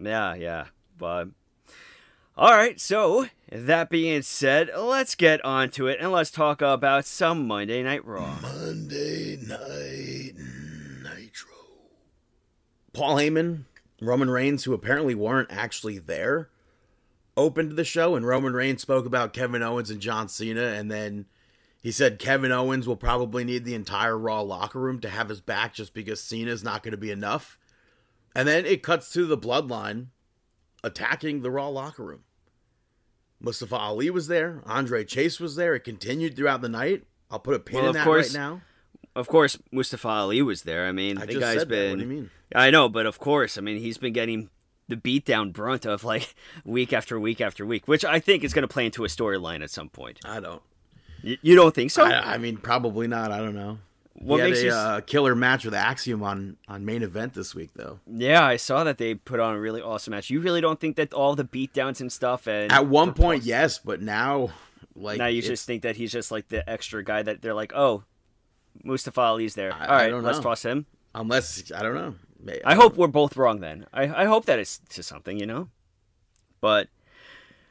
Yeah, 0.00 0.34
yeah. 0.34 0.66
But 0.98 1.28
all 2.36 2.50
right, 2.52 2.80
so 2.80 3.26
that 3.50 3.90
being 3.90 4.22
said, 4.22 4.70
let's 4.76 5.14
get 5.14 5.44
on 5.44 5.70
to 5.70 5.86
it 5.88 5.98
and 6.00 6.12
let's 6.12 6.30
talk 6.30 6.62
about 6.62 7.04
some 7.04 7.46
Monday 7.46 7.82
Night 7.82 8.04
Raw. 8.04 8.38
Monday 8.40 9.36
Night 9.36 10.32
Nitro. 11.02 11.50
Paul 12.92 13.16
Heyman, 13.16 13.64
Roman 14.00 14.30
Reigns, 14.30 14.64
who 14.64 14.72
apparently 14.74 15.14
weren't 15.14 15.48
actually 15.50 15.98
there, 15.98 16.48
opened 17.36 17.72
the 17.72 17.84
show, 17.84 18.14
and 18.14 18.26
Roman 18.26 18.52
Reigns 18.52 18.82
spoke 18.82 19.06
about 19.06 19.32
Kevin 19.32 19.62
Owens 19.62 19.90
and 19.90 20.00
John 20.00 20.28
Cena, 20.28 20.62
and 20.64 20.90
then 20.90 21.26
he 21.82 21.90
said 21.90 22.18
Kevin 22.18 22.52
Owens 22.52 22.86
will 22.86 22.96
probably 22.96 23.44
need 23.44 23.64
the 23.64 23.74
entire 23.74 24.16
Raw 24.18 24.40
locker 24.42 24.78
room 24.80 25.00
to 25.00 25.08
have 25.08 25.28
his 25.28 25.40
back 25.40 25.74
just 25.74 25.94
because 25.94 26.22
Cena's 26.22 26.62
not 26.62 26.82
going 26.82 26.92
to 26.92 26.98
be 26.98 27.10
enough. 27.10 27.58
And 28.34 28.46
then 28.48 28.64
it 28.66 28.82
cuts 28.82 29.12
to 29.12 29.26
the 29.26 29.36
bloodline 29.38 30.06
attacking 30.84 31.42
the 31.42 31.50
Raw 31.50 31.68
locker 31.68 32.04
room. 32.04 32.24
Mustafa 33.40 33.76
Ali 33.76 34.08
was 34.10 34.28
there. 34.28 34.62
Andre 34.66 35.04
Chase 35.04 35.40
was 35.40 35.56
there. 35.56 35.74
It 35.74 35.80
continued 35.80 36.36
throughout 36.36 36.60
the 36.62 36.68
night. 36.68 37.04
I'll 37.30 37.40
put 37.40 37.54
a 37.56 37.58
pin 37.58 37.76
Well, 37.76 37.84
in 37.84 37.88
of 37.90 37.94
that 37.94 38.04
course- 38.04 38.34
right 38.34 38.40
now. 38.40 38.60
of 39.16 39.26
course, 39.26 39.58
Mustafa 39.72 40.08
Ali 40.08 40.42
was 40.42 40.62
there. 40.62 40.86
I 40.86 40.92
mean, 40.92 41.18
I 41.18 41.26
the 41.26 41.40
guy's 41.40 41.58
said 41.58 41.60
that. 41.62 41.68
been. 41.68 41.90
What 41.90 41.98
do 41.98 42.04
you 42.04 42.08
mean? 42.22 42.30
I 42.54 42.70
know, 42.70 42.88
but 42.88 43.06
of 43.06 43.18
course, 43.18 43.58
I 43.58 43.60
mean, 43.60 43.78
he's 43.78 43.98
been 43.98 44.12
getting 44.12 44.50
the 44.88 44.96
beatdown 44.96 45.52
brunt 45.52 45.86
of 45.86 46.04
like 46.04 46.34
week 46.64 46.92
after 46.92 47.18
week 47.18 47.40
after 47.40 47.64
week, 47.64 47.86
which 47.88 48.04
I 48.04 48.18
think 48.20 48.44
is 48.44 48.52
going 48.52 48.62
to 48.62 48.68
play 48.68 48.86
into 48.86 49.04
a 49.04 49.08
storyline 49.08 49.62
at 49.62 49.70
some 49.70 49.88
point. 49.88 50.20
I 50.24 50.40
don't. 50.40 50.62
Y- 51.24 51.38
you 51.42 51.54
don't 51.54 51.74
think 51.74 51.90
so? 51.90 52.04
I, 52.04 52.34
I 52.34 52.38
mean, 52.38 52.56
probably 52.56 53.06
not. 53.06 53.30
I 53.32 53.38
don't 53.38 53.54
know. 53.54 53.78
What 54.14 54.38
he 54.38 54.42
makes 54.50 54.60
a 54.60 54.64
you 54.66 54.72
uh, 54.72 55.00
killer 55.00 55.34
match 55.34 55.64
with 55.64 55.72
Axiom 55.74 56.22
on 56.22 56.56
on 56.68 56.84
main 56.84 57.02
event 57.02 57.32
this 57.34 57.54
week, 57.54 57.70
though. 57.74 57.98
yeah, 58.06 58.44
I 58.44 58.56
saw 58.56 58.84
that 58.84 58.98
they 58.98 59.14
put 59.14 59.40
on 59.40 59.54
a 59.54 59.60
really 59.60 59.80
awesome 59.80 60.10
match. 60.12 60.28
You 60.30 60.40
really 60.40 60.60
don't 60.60 60.78
think 60.78 60.96
that 60.96 61.12
all 61.14 61.34
the 61.34 61.44
beatdowns 61.44 62.00
and 62.00 62.12
stuff 62.12 62.46
and 62.46 62.70
At 62.70 62.86
one 62.86 63.14
point, 63.14 63.42
yes, 63.44 63.78
but 63.78 64.02
now, 64.02 64.50
like, 64.94 65.18
now 65.18 65.26
you 65.26 65.38
it's- 65.38 65.48
just 65.50 65.66
think 65.66 65.82
that 65.82 65.96
he's 65.96 66.12
just 66.12 66.30
like 66.30 66.48
the 66.48 66.68
extra 66.68 67.02
guy 67.02 67.22
that 67.22 67.40
they're 67.40 67.54
like, 67.54 67.72
oh, 67.74 68.04
Mustafa 68.84 69.20
Ali's 69.20 69.54
there. 69.54 69.72
I- 69.72 70.04
All 70.04 70.10
don't 70.10 70.22
let's 70.24 70.38
know. 70.38 70.42
toss 70.44 70.62
him. 70.62 70.86
unless 71.14 71.72
I 71.74 71.82
don't 71.82 71.94
know. 71.94 72.14
I 72.64 72.74
hope 72.74 72.96
we're 72.96 73.06
both 73.06 73.36
wrong 73.36 73.60
then. 73.60 73.86
I, 73.92 74.22
I 74.22 74.24
hope 74.24 74.46
that 74.46 74.58
it's 74.58 74.78
to 74.90 75.02
something, 75.02 75.38
you 75.38 75.46
know? 75.46 75.68
But 76.60 76.88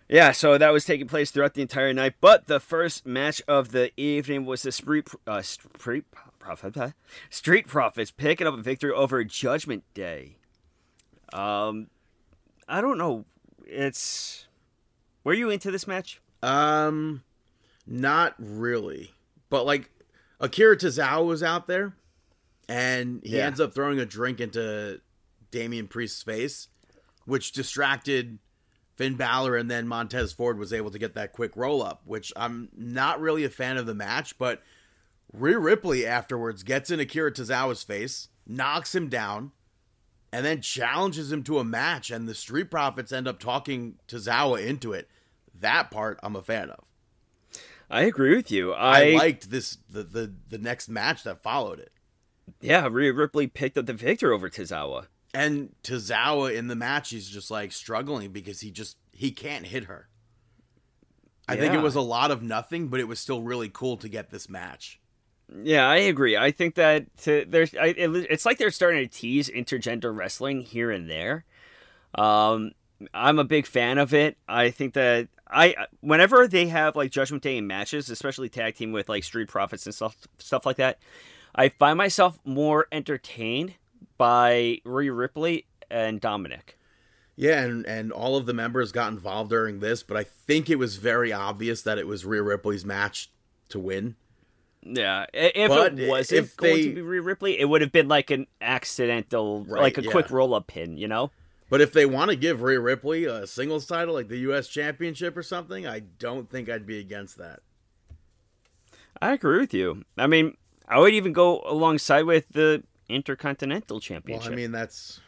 yeah, 0.07 0.31
so 0.31 0.57
that 0.57 0.73
was 0.73 0.85
taking 0.85 1.07
place 1.07 1.31
throughout 1.31 1.53
the 1.53 1.61
entire 1.61 1.93
night. 1.93 2.15
But 2.21 2.47
the 2.47 2.59
first 2.59 3.05
match 3.05 3.41
of 3.47 3.71
the 3.71 3.91
evening 3.97 4.45
was 4.45 4.63
the 4.63 4.71
Street 4.71 5.07
uh, 5.25 5.41
Street 5.41 6.05
Profit 6.39 6.93
Street 7.29 7.67
Profits 7.67 8.11
picking 8.11 8.47
up 8.47 8.53
a 8.53 8.61
victory 8.61 8.91
over 8.91 9.23
Judgment 9.23 9.83
Day. 9.93 10.37
Um, 11.33 11.87
I 12.67 12.81
don't 12.81 12.97
know. 12.97 13.25
It's 13.65 14.47
were 15.23 15.33
you 15.33 15.49
into 15.49 15.71
this 15.71 15.87
match? 15.87 16.19
Um, 16.41 17.23
not 17.85 18.35
really. 18.37 19.13
But 19.49 19.65
like, 19.65 19.89
Akira 20.39 20.77
Tozawa 20.77 21.25
was 21.25 21.43
out 21.43 21.67
there, 21.67 21.93
and 22.71 23.21
he 23.23 23.37
Yeah. 23.37 23.47
ends 23.47 23.59
up 23.59 23.73
throwing 23.73 23.99
a 23.99 24.05
drink 24.05 24.39
into 24.39 25.01
Damian 25.51 25.87
Priest's 25.87 26.23
face, 26.23 26.69
which 27.25 27.51
distracted 27.51 28.39
Finn 28.95 29.15
Balor, 29.15 29.57
and 29.57 29.69
then 29.69 29.87
Montez 29.87 30.31
Ford 30.31 30.57
was 30.57 30.71
able 30.71 30.91
to 30.91 30.99
get 30.99 31.13
that 31.15 31.33
quick 31.33 31.55
roll 31.55 31.83
up. 31.83 32.01
Which 32.05 32.31
I'm 32.35 32.69
not 32.73 33.19
really 33.19 33.43
a 33.43 33.49
fan 33.49 33.77
of 33.77 33.85
the 33.85 33.95
match, 33.95 34.37
but 34.37 34.61
Rhea 35.33 35.59
Ripley 35.59 36.05
afterwards 36.05 36.63
gets 36.63 36.89
in 36.91 36.99
Akira 36.99 37.31
Tozawa's 37.31 37.83
face, 37.83 38.29
knocks 38.47 38.95
him 38.95 39.09
down. 39.09 39.51
And 40.33 40.45
then 40.45 40.61
challenges 40.61 41.29
him 41.29 41.43
to 41.43 41.59
a 41.59 41.63
match, 41.65 42.09
and 42.09 42.25
the 42.25 42.33
Street 42.33 42.71
Profits 42.71 43.11
end 43.11 43.27
up 43.27 43.37
talking 43.37 43.97
Tozawa 44.07 44.65
into 44.65 44.93
it. 44.93 45.09
That 45.53 45.91
part 45.91 46.21
I'm 46.23 46.37
a 46.37 46.41
fan 46.41 46.69
of. 46.69 46.85
I 47.89 48.03
agree 48.03 48.33
with 48.37 48.49
you. 48.49 48.71
I, 48.71 49.09
I, 49.09 49.11
liked 49.15 49.49
this 49.49 49.77
the, 49.89 50.03
the 50.03 50.33
the 50.47 50.57
next 50.57 50.87
match 50.87 51.23
that 51.23 51.43
followed 51.43 51.79
it. 51.79 51.91
Yeah, 52.59 52.87
Rhea 52.89 53.13
Ripley 53.13 53.47
picked 53.47 53.77
up 53.77 53.85
the 53.85 53.93
victory 53.93 54.33
over 54.33 54.49
Tozawa. 54.49 55.07
And 55.33 55.73
Tozawa 55.83 56.53
in 56.53 56.67
the 56.67 56.75
match 56.75 57.11
he's 57.11 57.29
just 57.29 57.49
like 57.49 57.71
struggling 57.71 58.31
because 58.31 58.59
he 58.61 58.71
just 58.71 58.97
he 59.13 59.31
can't 59.31 59.65
hit 59.65 59.85
her. 59.85 60.09
I 61.47 61.57
think 61.57 61.73
it 61.73 61.81
was 61.81 61.95
a 61.95 62.01
lot 62.01 62.31
of 62.31 62.41
nothing, 62.41 62.87
but 62.87 62.99
it 62.99 63.07
was 63.07 63.19
still 63.19 63.41
really 63.41 63.69
cool 63.69 63.97
to 63.97 64.07
get 64.07 64.29
this 64.29 64.47
match. 64.47 65.01
Yeah, 65.63 65.87
I 65.87 65.97
agree. 65.97 66.37
I 66.37 66.51
think 66.51 66.75
that 66.75 67.05
to, 67.23 67.45
there's 67.47 67.75
I, 67.75 67.87
it, 67.87 68.09
it's 68.29 68.45
like 68.45 68.57
they're 68.57 68.71
starting 68.71 69.07
to 69.07 69.13
tease 69.13 69.49
intergender 69.49 70.15
wrestling 70.15 70.61
here 70.61 70.91
and 70.91 71.09
there. 71.09 71.43
Um, 72.15 72.71
I'm 73.13 73.39
a 73.39 73.43
big 73.43 73.65
fan 73.65 73.97
of 73.97 74.13
it. 74.13 74.37
I 74.47 74.69
think 74.69 74.93
that 74.93 75.27
I 75.49 75.75
whenever 75.99 76.47
they 76.47 76.67
have 76.67 76.95
like 76.95 77.11
Judgment 77.11 77.43
Day 77.43 77.59
matches, 77.59 78.09
especially 78.09 78.47
tag 78.47 78.75
team 78.75 78.91
with 78.93 79.09
like 79.09 79.23
Street 79.23 79.49
Profits 79.49 79.85
and 79.85 79.93
stuff 79.93 80.15
stuff 80.37 80.65
like 80.65 80.77
that, 80.77 80.99
I 81.55 81.69
find 81.69 81.97
myself 81.97 82.39
more 82.45 82.87
entertained 82.91 83.75
by 84.17 84.79
Rhea 84.85 85.11
Ripley 85.13 85.65
and 85.89 86.21
Dominic. 86.21 86.77
Yeah, 87.35 87.63
and 87.63 87.85
and 87.85 88.11
all 88.11 88.35
of 88.37 88.45
the 88.45 88.53
members 88.53 88.91
got 88.91 89.11
involved 89.11 89.49
during 89.49 89.79
this, 89.79 90.03
but 90.03 90.15
I 90.17 90.23
think 90.23 90.69
it 90.69 90.75
was 90.77 90.97
very 90.97 91.33
obvious 91.33 91.81
that 91.83 91.97
it 91.97 92.05
was 92.07 92.25
Rhea 92.25 92.43
Ripley's 92.43 92.85
match 92.85 93.31
to 93.69 93.79
win. 93.79 94.15
Yeah, 94.83 95.25
if 95.33 95.69
But 95.69 95.99
it 95.99 96.09
wasn't 96.09 96.39
if 96.39 96.57
going 96.57 96.75
they- 96.75 96.87
to 96.89 96.95
be 96.95 97.01
Rhea 97.01 97.21
Ripley, 97.21 97.59
it 97.59 97.65
would 97.65 97.81
have 97.81 97.91
been 97.91 98.07
like 98.07 98.31
an 98.31 98.47
accidental, 98.61 99.63
Right, 99.65 99.81
like 99.81 99.97
a 99.97 100.03
quick 100.03 100.29
roll 100.31 100.53
up 100.53 100.67
pin, 100.67 100.97
you 100.97 101.07
know. 101.07 101.31
But 101.69 101.81
if 101.81 101.93
they 101.93 102.05
want 102.05 102.31
to 102.31 102.35
give 102.35 102.61
Rhea 102.61 102.79
Ripley 102.79 103.25
a 103.25 103.47
singles 103.47 103.85
title 103.85 104.13
like 104.13 104.27
the 104.27 104.39
US 104.39 104.67
championship 104.67 105.37
or 105.37 105.43
something, 105.43 105.87
I 105.87 105.99
don't 105.99 106.49
think 106.49 106.67
I'd 106.69 106.85
be 106.85 106.99
against 106.99 107.37
that. 107.37 107.61
I 109.21 109.33
agree 109.33 109.59
with 109.59 109.73
you. 109.73 110.03
I 110.17 110.27
mean, 110.27 110.57
I 110.91 110.99
would 110.99 111.13
even 111.13 111.31
go 111.31 111.61
alongside 111.65 112.23
with 112.23 112.49
the 112.49 112.83
Intercontinental 113.07 113.99
Championship. 113.99 114.45
Well. 114.45 114.53
I 114.53 114.55
mean 114.55 114.71
that's 114.71 115.21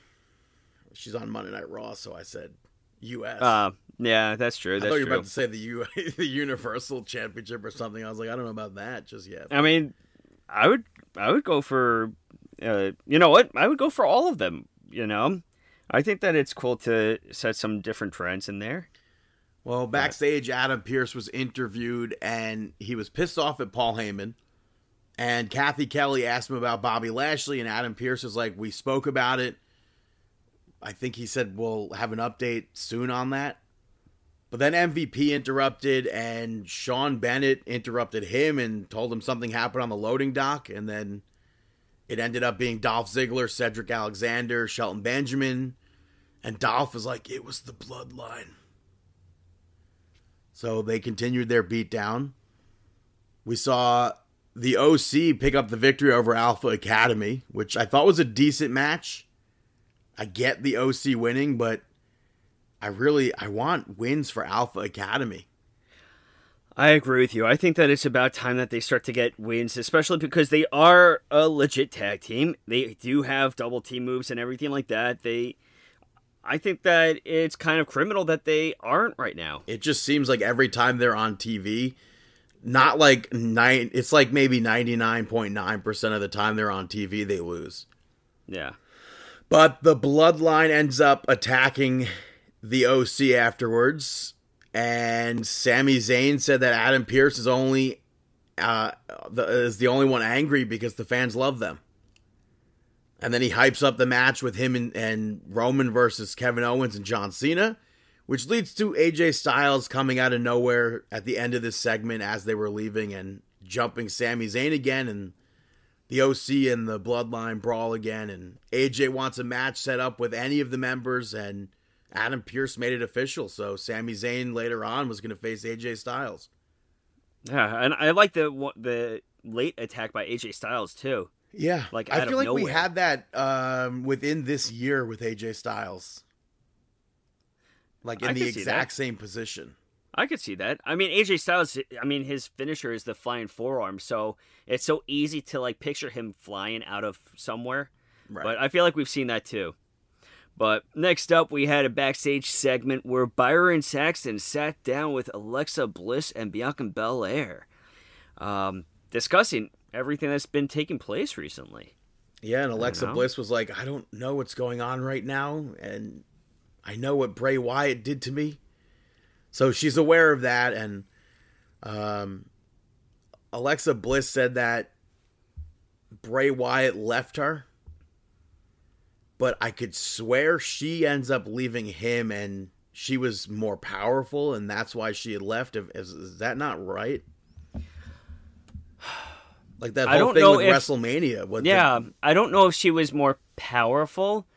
she's 0.93 1.15
on 1.15 1.29
Monday 1.29 1.51
Night 1.51 1.69
Raw, 1.69 1.93
so 1.93 2.13
I 2.13 2.23
said 2.23 2.51
US. 2.99 3.41
uh, 3.41 3.71
yeah, 3.99 4.35
that's 4.35 4.57
true. 4.57 4.77
I 4.77 4.79
thought 4.79 4.95
you 4.95 5.05
were 5.05 5.13
about 5.13 5.25
to 5.25 5.29
say 5.29 5.45
the 5.45 5.57
U 5.57 5.85
the 6.17 6.25
Universal 6.25 7.03
Championship 7.03 7.63
or 7.63 7.71
something. 7.71 8.03
I 8.03 8.09
was 8.09 8.19
like, 8.19 8.29
I 8.29 8.35
don't 8.35 8.45
know 8.45 8.51
about 8.51 8.75
that 8.75 9.05
just 9.05 9.27
yet. 9.27 9.47
I 9.51 9.61
mean, 9.61 9.93
I 10.49 10.67
would, 10.67 10.83
I 11.15 11.31
would 11.31 11.43
go 11.43 11.61
for, 11.61 12.11
uh, 12.61 12.91
you 13.05 13.19
know 13.19 13.29
what? 13.29 13.51
I 13.55 13.67
would 13.67 13.77
go 13.77 13.89
for 13.89 14.05
all 14.05 14.27
of 14.27 14.37
them. 14.37 14.67
You 14.91 15.07
know, 15.07 15.41
I 15.89 16.01
think 16.01 16.21
that 16.21 16.35
it's 16.35 16.53
cool 16.53 16.75
to 16.77 17.19
set 17.31 17.55
some 17.55 17.81
different 17.81 18.13
trends 18.13 18.49
in 18.49 18.59
there. 18.59 18.89
Well, 19.63 19.87
backstage, 19.87 20.49
Adam 20.49 20.81
Pearce 20.81 21.15
was 21.15 21.29
interviewed 21.29 22.15
and 22.21 22.73
he 22.79 22.95
was 22.95 23.09
pissed 23.09 23.39
off 23.39 23.61
at 23.61 23.71
Paul 23.71 23.95
Heyman. 23.95 24.33
And 25.17 25.49
Cathy 25.49 25.85
Kelley 25.85 26.25
asked 26.25 26.49
him 26.49 26.55
about 26.55 26.81
Bobby 26.81 27.09
Lashley, 27.11 27.59
and 27.59 27.69
Adam 27.69 27.93
Pearce 27.93 28.23
was 28.23 28.35
like, 28.35 28.53
We 28.57 28.71
spoke 28.71 29.05
about 29.07 29.39
it. 29.39 29.57
I 30.81 30.91
think 30.91 31.15
he 31.15 31.25
said 31.25 31.55
we'll 31.55 31.93
have 31.93 32.11
an 32.11 32.19
update 32.19 32.65
soon 32.73 33.09
on 33.09 33.29
that. 33.29 33.59
But 34.49 34.59
then 34.59 34.73
MVP 34.73 35.31
interrupted, 35.31 36.07
and 36.07 36.69
Sean 36.69 37.17
Bennett 37.17 37.63
interrupted 37.65 38.25
him 38.25 38.59
and 38.59 38.87
told 38.89 39.11
him 39.11 39.21
something 39.21 39.49
happened 39.49 39.81
on 39.81 39.89
the 39.89 39.95
loading 39.95 40.33
dock. 40.33 40.69
And 40.69 40.87
then 40.87 41.23
it 42.07 42.19
ended 42.19 42.43
up 42.43 42.59
being 42.59 42.79
Dolph 42.79 43.09
Ziggler, 43.11 43.49
Cedric 43.49 43.89
Alexander, 43.89 44.67
Shelton 44.67 45.01
Benjamin. 45.01 45.75
And 46.43 46.59
Dolph 46.59 46.93
was 46.93 47.05
like, 47.05 47.29
It 47.29 47.45
was 47.45 47.61
the 47.61 47.73
bloodline. 47.73 48.49
So 50.51 50.81
they 50.81 50.99
continued 50.99 51.49
their 51.49 51.63
beatdown. 51.63 52.33
We 53.45 53.55
saw 53.55 54.11
the 54.55 54.77
OC 54.77 55.39
pick 55.39 55.55
up 55.55 55.69
the 55.69 55.77
victory 55.77 56.11
over 56.11 56.35
Alpha 56.35 56.67
Academy, 56.67 57.43
which 57.51 57.75
I 57.75 57.85
thought 57.85 58.05
was 58.05 58.19
a 58.19 58.25
decent 58.25 58.71
match. 58.71 59.27
I 60.17 60.25
get 60.25 60.61
the 60.63 60.77
OC 60.77 61.15
winning, 61.15 61.57
but 61.57 61.81
I 62.81 62.87
really 62.87 63.33
I 63.37 63.47
want 63.47 63.97
wins 63.97 64.29
for 64.29 64.45
Alpha 64.45 64.81
Academy. 64.81 65.47
I 66.75 66.89
agree 66.89 67.21
with 67.21 67.35
you. 67.35 67.45
I 67.45 67.55
think 67.55 67.75
that 67.77 67.89
it's 67.89 68.05
about 68.05 68.33
time 68.33 68.57
that 68.57 68.71
they 68.71 68.79
start 68.79 69.03
to 69.05 69.11
get 69.11 69.39
wins, 69.39 69.77
especially 69.77 70.17
because 70.17 70.49
they 70.49 70.65
are 70.71 71.21
a 71.29 71.47
legit 71.47 71.91
tag 71.91 72.21
team. 72.21 72.55
They 72.67 72.95
do 72.99 73.21
have 73.21 73.55
double 73.55 73.79
team 73.79 74.05
moves 74.05 74.31
and 74.31 74.39
everything 74.39 74.71
like 74.71 74.87
that. 74.87 75.21
They, 75.21 75.55
I 76.43 76.57
think 76.57 76.81
that 76.81 77.19
it's 77.25 77.55
kind 77.55 77.79
of 77.79 77.85
criminal 77.85 78.25
that 78.25 78.45
they 78.45 78.73
aren't 78.79 79.13
right 79.19 79.35
now. 79.35 79.61
It 79.67 79.81
just 79.81 80.01
seems 80.01 80.27
like 80.27 80.41
every 80.41 80.67
time 80.67 80.97
they're 80.97 81.15
on 81.15 81.37
TV, 81.37 81.93
not 82.63 82.97
like 82.97 83.31
nine 83.33 83.91
it's 83.93 84.11
like 84.11 84.31
maybe 84.31 84.61
99.9% 84.61 86.13
of 86.13 86.21
the 86.21 86.27
time 86.27 86.55
they're 86.55 86.71
on 86.71 86.87
TV 86.87 87.27
they 87.27 87.39
lose. 87.39 87.85
Yeah. 88.47 88.71
But 89.49 89.83
the 89.83 89.95
bloodline 89.95 90.69
ends 90.69 90.99
up 90.99 91.25
attacking 91.27 92.07
the 92.61 92.85
OC 92.85 93.35
afterwards, 93.35 94.33
and 94.73 95.45
Sami 95.45 95.97
Zayn 95.97 96.41
said 96.41 96.61
that 96.61 96.73
Adam 96.73 97.05
Pearce 97.05 97.37
is 97.37 97.47
only 97.47 98.01
uh, 98.57 98.91
the, 99.29 99.43
is 99.43 99.77
the 99.77 99.87
only 99.87 100.05
one 100.05 100.21
angry 100.21 100.63
because 100.63 100.95
the 100.95 101.05
fans 101.05 101.35
love 101.35 101.59
them. 101.59 101.79
And 103.21 103.33
then 103.33 103.41
he 103.41 103.51
hypes 103.51 103.81
up 103.81 103.97
the 103.97 104.05
match 104.05 104.43
with 104.43 104.55
him 104.55 104.75
and, 104.75 104.95
and 104.95 105.41
Roman 105.47 105.91
versus 105.91 106.35
Kevin 106.35 106.63
Owens 106.63 106.95
and 106.95 107.05
John 107.05 107.31
Cena, 107.31 107.77
which 108.25 108.47
leads 108.47 108.73
to 108.75 108.93
AJ 108.93 109.35
Styles 109.35 109.87
coming 109.87 110.19
out 110.19 110.33
of 110.33 110.41
nowhere 110.41 111.03
at 111.11 111.25
the 111.25 111.37
end 111.37 111.53
of 111.53 111.61
this 111.61 111.75
segment 111.75 112.21
as 112.21 112.45
they 112.45 112.55
were 112.55 112.69
leaving 112.69 113.13
and 113.13 113.41
jumping 113.63 114.09
Sami 114.09 114.47
Zayn 114.47 114.73
again 114.73 115.07
and 115.07 115.33
the 116.09 116.21
OC 116.21 116.71
and 116.71 116.87
the 116.87 116.99
Bloodline 116.99 117.61
brawl 117.61 117.93
again, 117.93 118.29
and 118.29 118.57
AJ 118.71 119.09
wants 119.09 119.39
a 119.39 119.43
match 119.43 119.77
set 119.77 119.99
up 119.99 120.19
with 120.19 120.33
any 120.33 120.59
of 120.59 120.69
the 120.69 120.77
members, 120.77 121.33
and 121.33 121.69
Adam 122.11 122.41
Pearce 122.41 122.77
made 122.77 122.93
it 122.93 123.01
official. 123.01 123.49
So 123.49 123.75
Sami 123.75 124.13
Zayn 124.13 124.53
later 124.53 124.85
on 124.85 125.09
was 125.09 125.21
going 125.21 125.31
to 125.31 125.35
face 125.35 125.65
AJ 125.65 125.97
Styles. 125.97 126.49
Yeah, 127.45 127.83
and 127.83 127.93
I 127.93 128.11
like 128.11 128.33
the 128.33 128.71
the 128.75 129.21
late 129.43 129.75
attack 129.77 130.13
by 130.13 130.25
AJ 130.25 130.53
Styles 130.53 130.93
too. 130.93 131.29
Yeah, 131.55 131.85
Like, 131.91 132.11
I 132.11 132.25
feel 132.25 132.37
like 132.37 132.51
we 132.51 132.65
had 132.65 132.95
that 132.95 133.27
um, 133.33 134.03
within 134.03 134.43
this 134.43 134.71
year 134.71 135.05
with 135.05 135.21
AJ 135.21 135.55
Styles, 135.55 136.23
like 138.03 138.23
I 138.23 138.29
in 138.29 138.35
the 138.35 138.47
exact 138.47 138.91
same 138.91 139.15
position. 139.15 139.75
I 140.15 140.27
could 140.27 140.39
see 140.39 140.55
that. 140.55 140.79
I 140.85 140.95
mean, 140.95 141.09
AJ 141.11 141.39
Styles. 141.39 141.77
I 141.99 142.05
mean, 142.05 142.23
his 142.23 142.47
finisher 142.47 142.91
is 142.91 143.03
the 143.03 143.15
flying 143.15 143.47
forearm, 143.47 143.99
so 143.99 144.37
it's 144.67 144.85
so 144.85 145.03
easy 145.07 145.41
to 145.41 145.59
like 145.59 145.79
picture 145.79 146.09
him 146.09 146.35
flying 146.37 146.83
out 146.85 147.03
of 147.03 147.19
somewhere. 147.35 147.89
Right. 148.29 148.43
But 148.43 148.57
I 148.59 148.67
feel 148.67 148.83
like 148.83 148.95
we've 148.95 149.09
seen 149.09 149.27
that 149.27 149.45
too. 149.45 149.75
But 150.55 150.83
next 150.93 151.31
up, 151.31 151.51
we 151.51 151.65
had 151.65 151.85
a 151.85 151.89
backstage 151.89 152.51
segment 152.51 153.05
where 153.05 153.25
Byron 153.25 153.81
Saxton 153.81 154.37
sat 154.37 154.81
down 154.83 155.13
with 155.13 155.29
Alexa 155.33 155.87
Bliss 155.87 156.31
and 156.31 156.51
Bianca 156.51 156.83
Belair, 156.83 157.65
um, 158.37 158.85
discussing 159.09 159.71
everything 159.93 160.29
that's 160.29 160.45
been 160.45 160.67
taking 160.67 160.99
place 160.99 161.37
recently. 161.37 161.95
Yeah, 162.43 162.63
and 162.63 162.71
Alexa. 162.71 163.07
Bliss 163.07 163.35
was 163.35 163.49
like, 163.49 163.75
I 163.75 163.83
don't 163.83 164.05
know 164.13 164.35
what's 164.35 164.53
going 164.53 164.79
on 164.79 165.01
right 165.01 165.25
now, 165.25 165.65
and 165.79 166.23
I 166.85 166.95
know 166.95 167.15
what 167.15 167.35
Bray 167.35 167.57
Wyatt 167.57 168.03
did 168.03 168.21
to 168.23 168.31
me. 168.31 168.59
So 169.51 169.71
she's 169.71 169.97
aware 169.97 170.31
of 170.31 170.41
that, 170.41 170.73
and 170.73 171.03
um, 171.83 172.45
Alexa 173.51 173.93
Bliss 173.93 174.27
said 174.29 174.55
that 174.55 174.91
Bray 176.21 176.49
Wyatt 176.49 176.95
left 176.95 177.37
her, 177.37 177.65
but 179.37 179.55
I 179.61 179.69
could 179.71 179.93
swear 179.93 180.57
she 180.57 181.05
ends 181.05 181.29
up 181.29 181.47
leaving 181.47 181.85
him, 181.85 182.31
and 182.31 182.69
she 182.91 183.15
was 183.15 183.47
more 183.47 183.77
powerful, 183.77 184.53
and 184.55 184.67
that's 184.69 184.95
why 184.95 185.11
she 185.11 185.33
had 185.33 185.41
left. 185.43 185.75
Is, 185.75 186.09
is 186.09 186.37
that 186.39 186.57
not 186.57 186.83
right? 186.83 187.23
Like 189.79 189.95
that 189.95 190.07
I 190.07 190.17
whole 190.17 190.33
don't 190.33 190.35
thing 190.35 190.57
with 190.57 190.67
if- 190.67 190.73
WrestleMania. 190.75 191.49
The- 191.49 191.67
Yeah, 191.69 191.99
I 192.21 192.33
don't 192.33 192.51
know 192.53 192.67
if 192.67 192.73
she 192.75 192.89
was 192.89 193.11
more 193.11 193.37
powerful, 193.57 194.47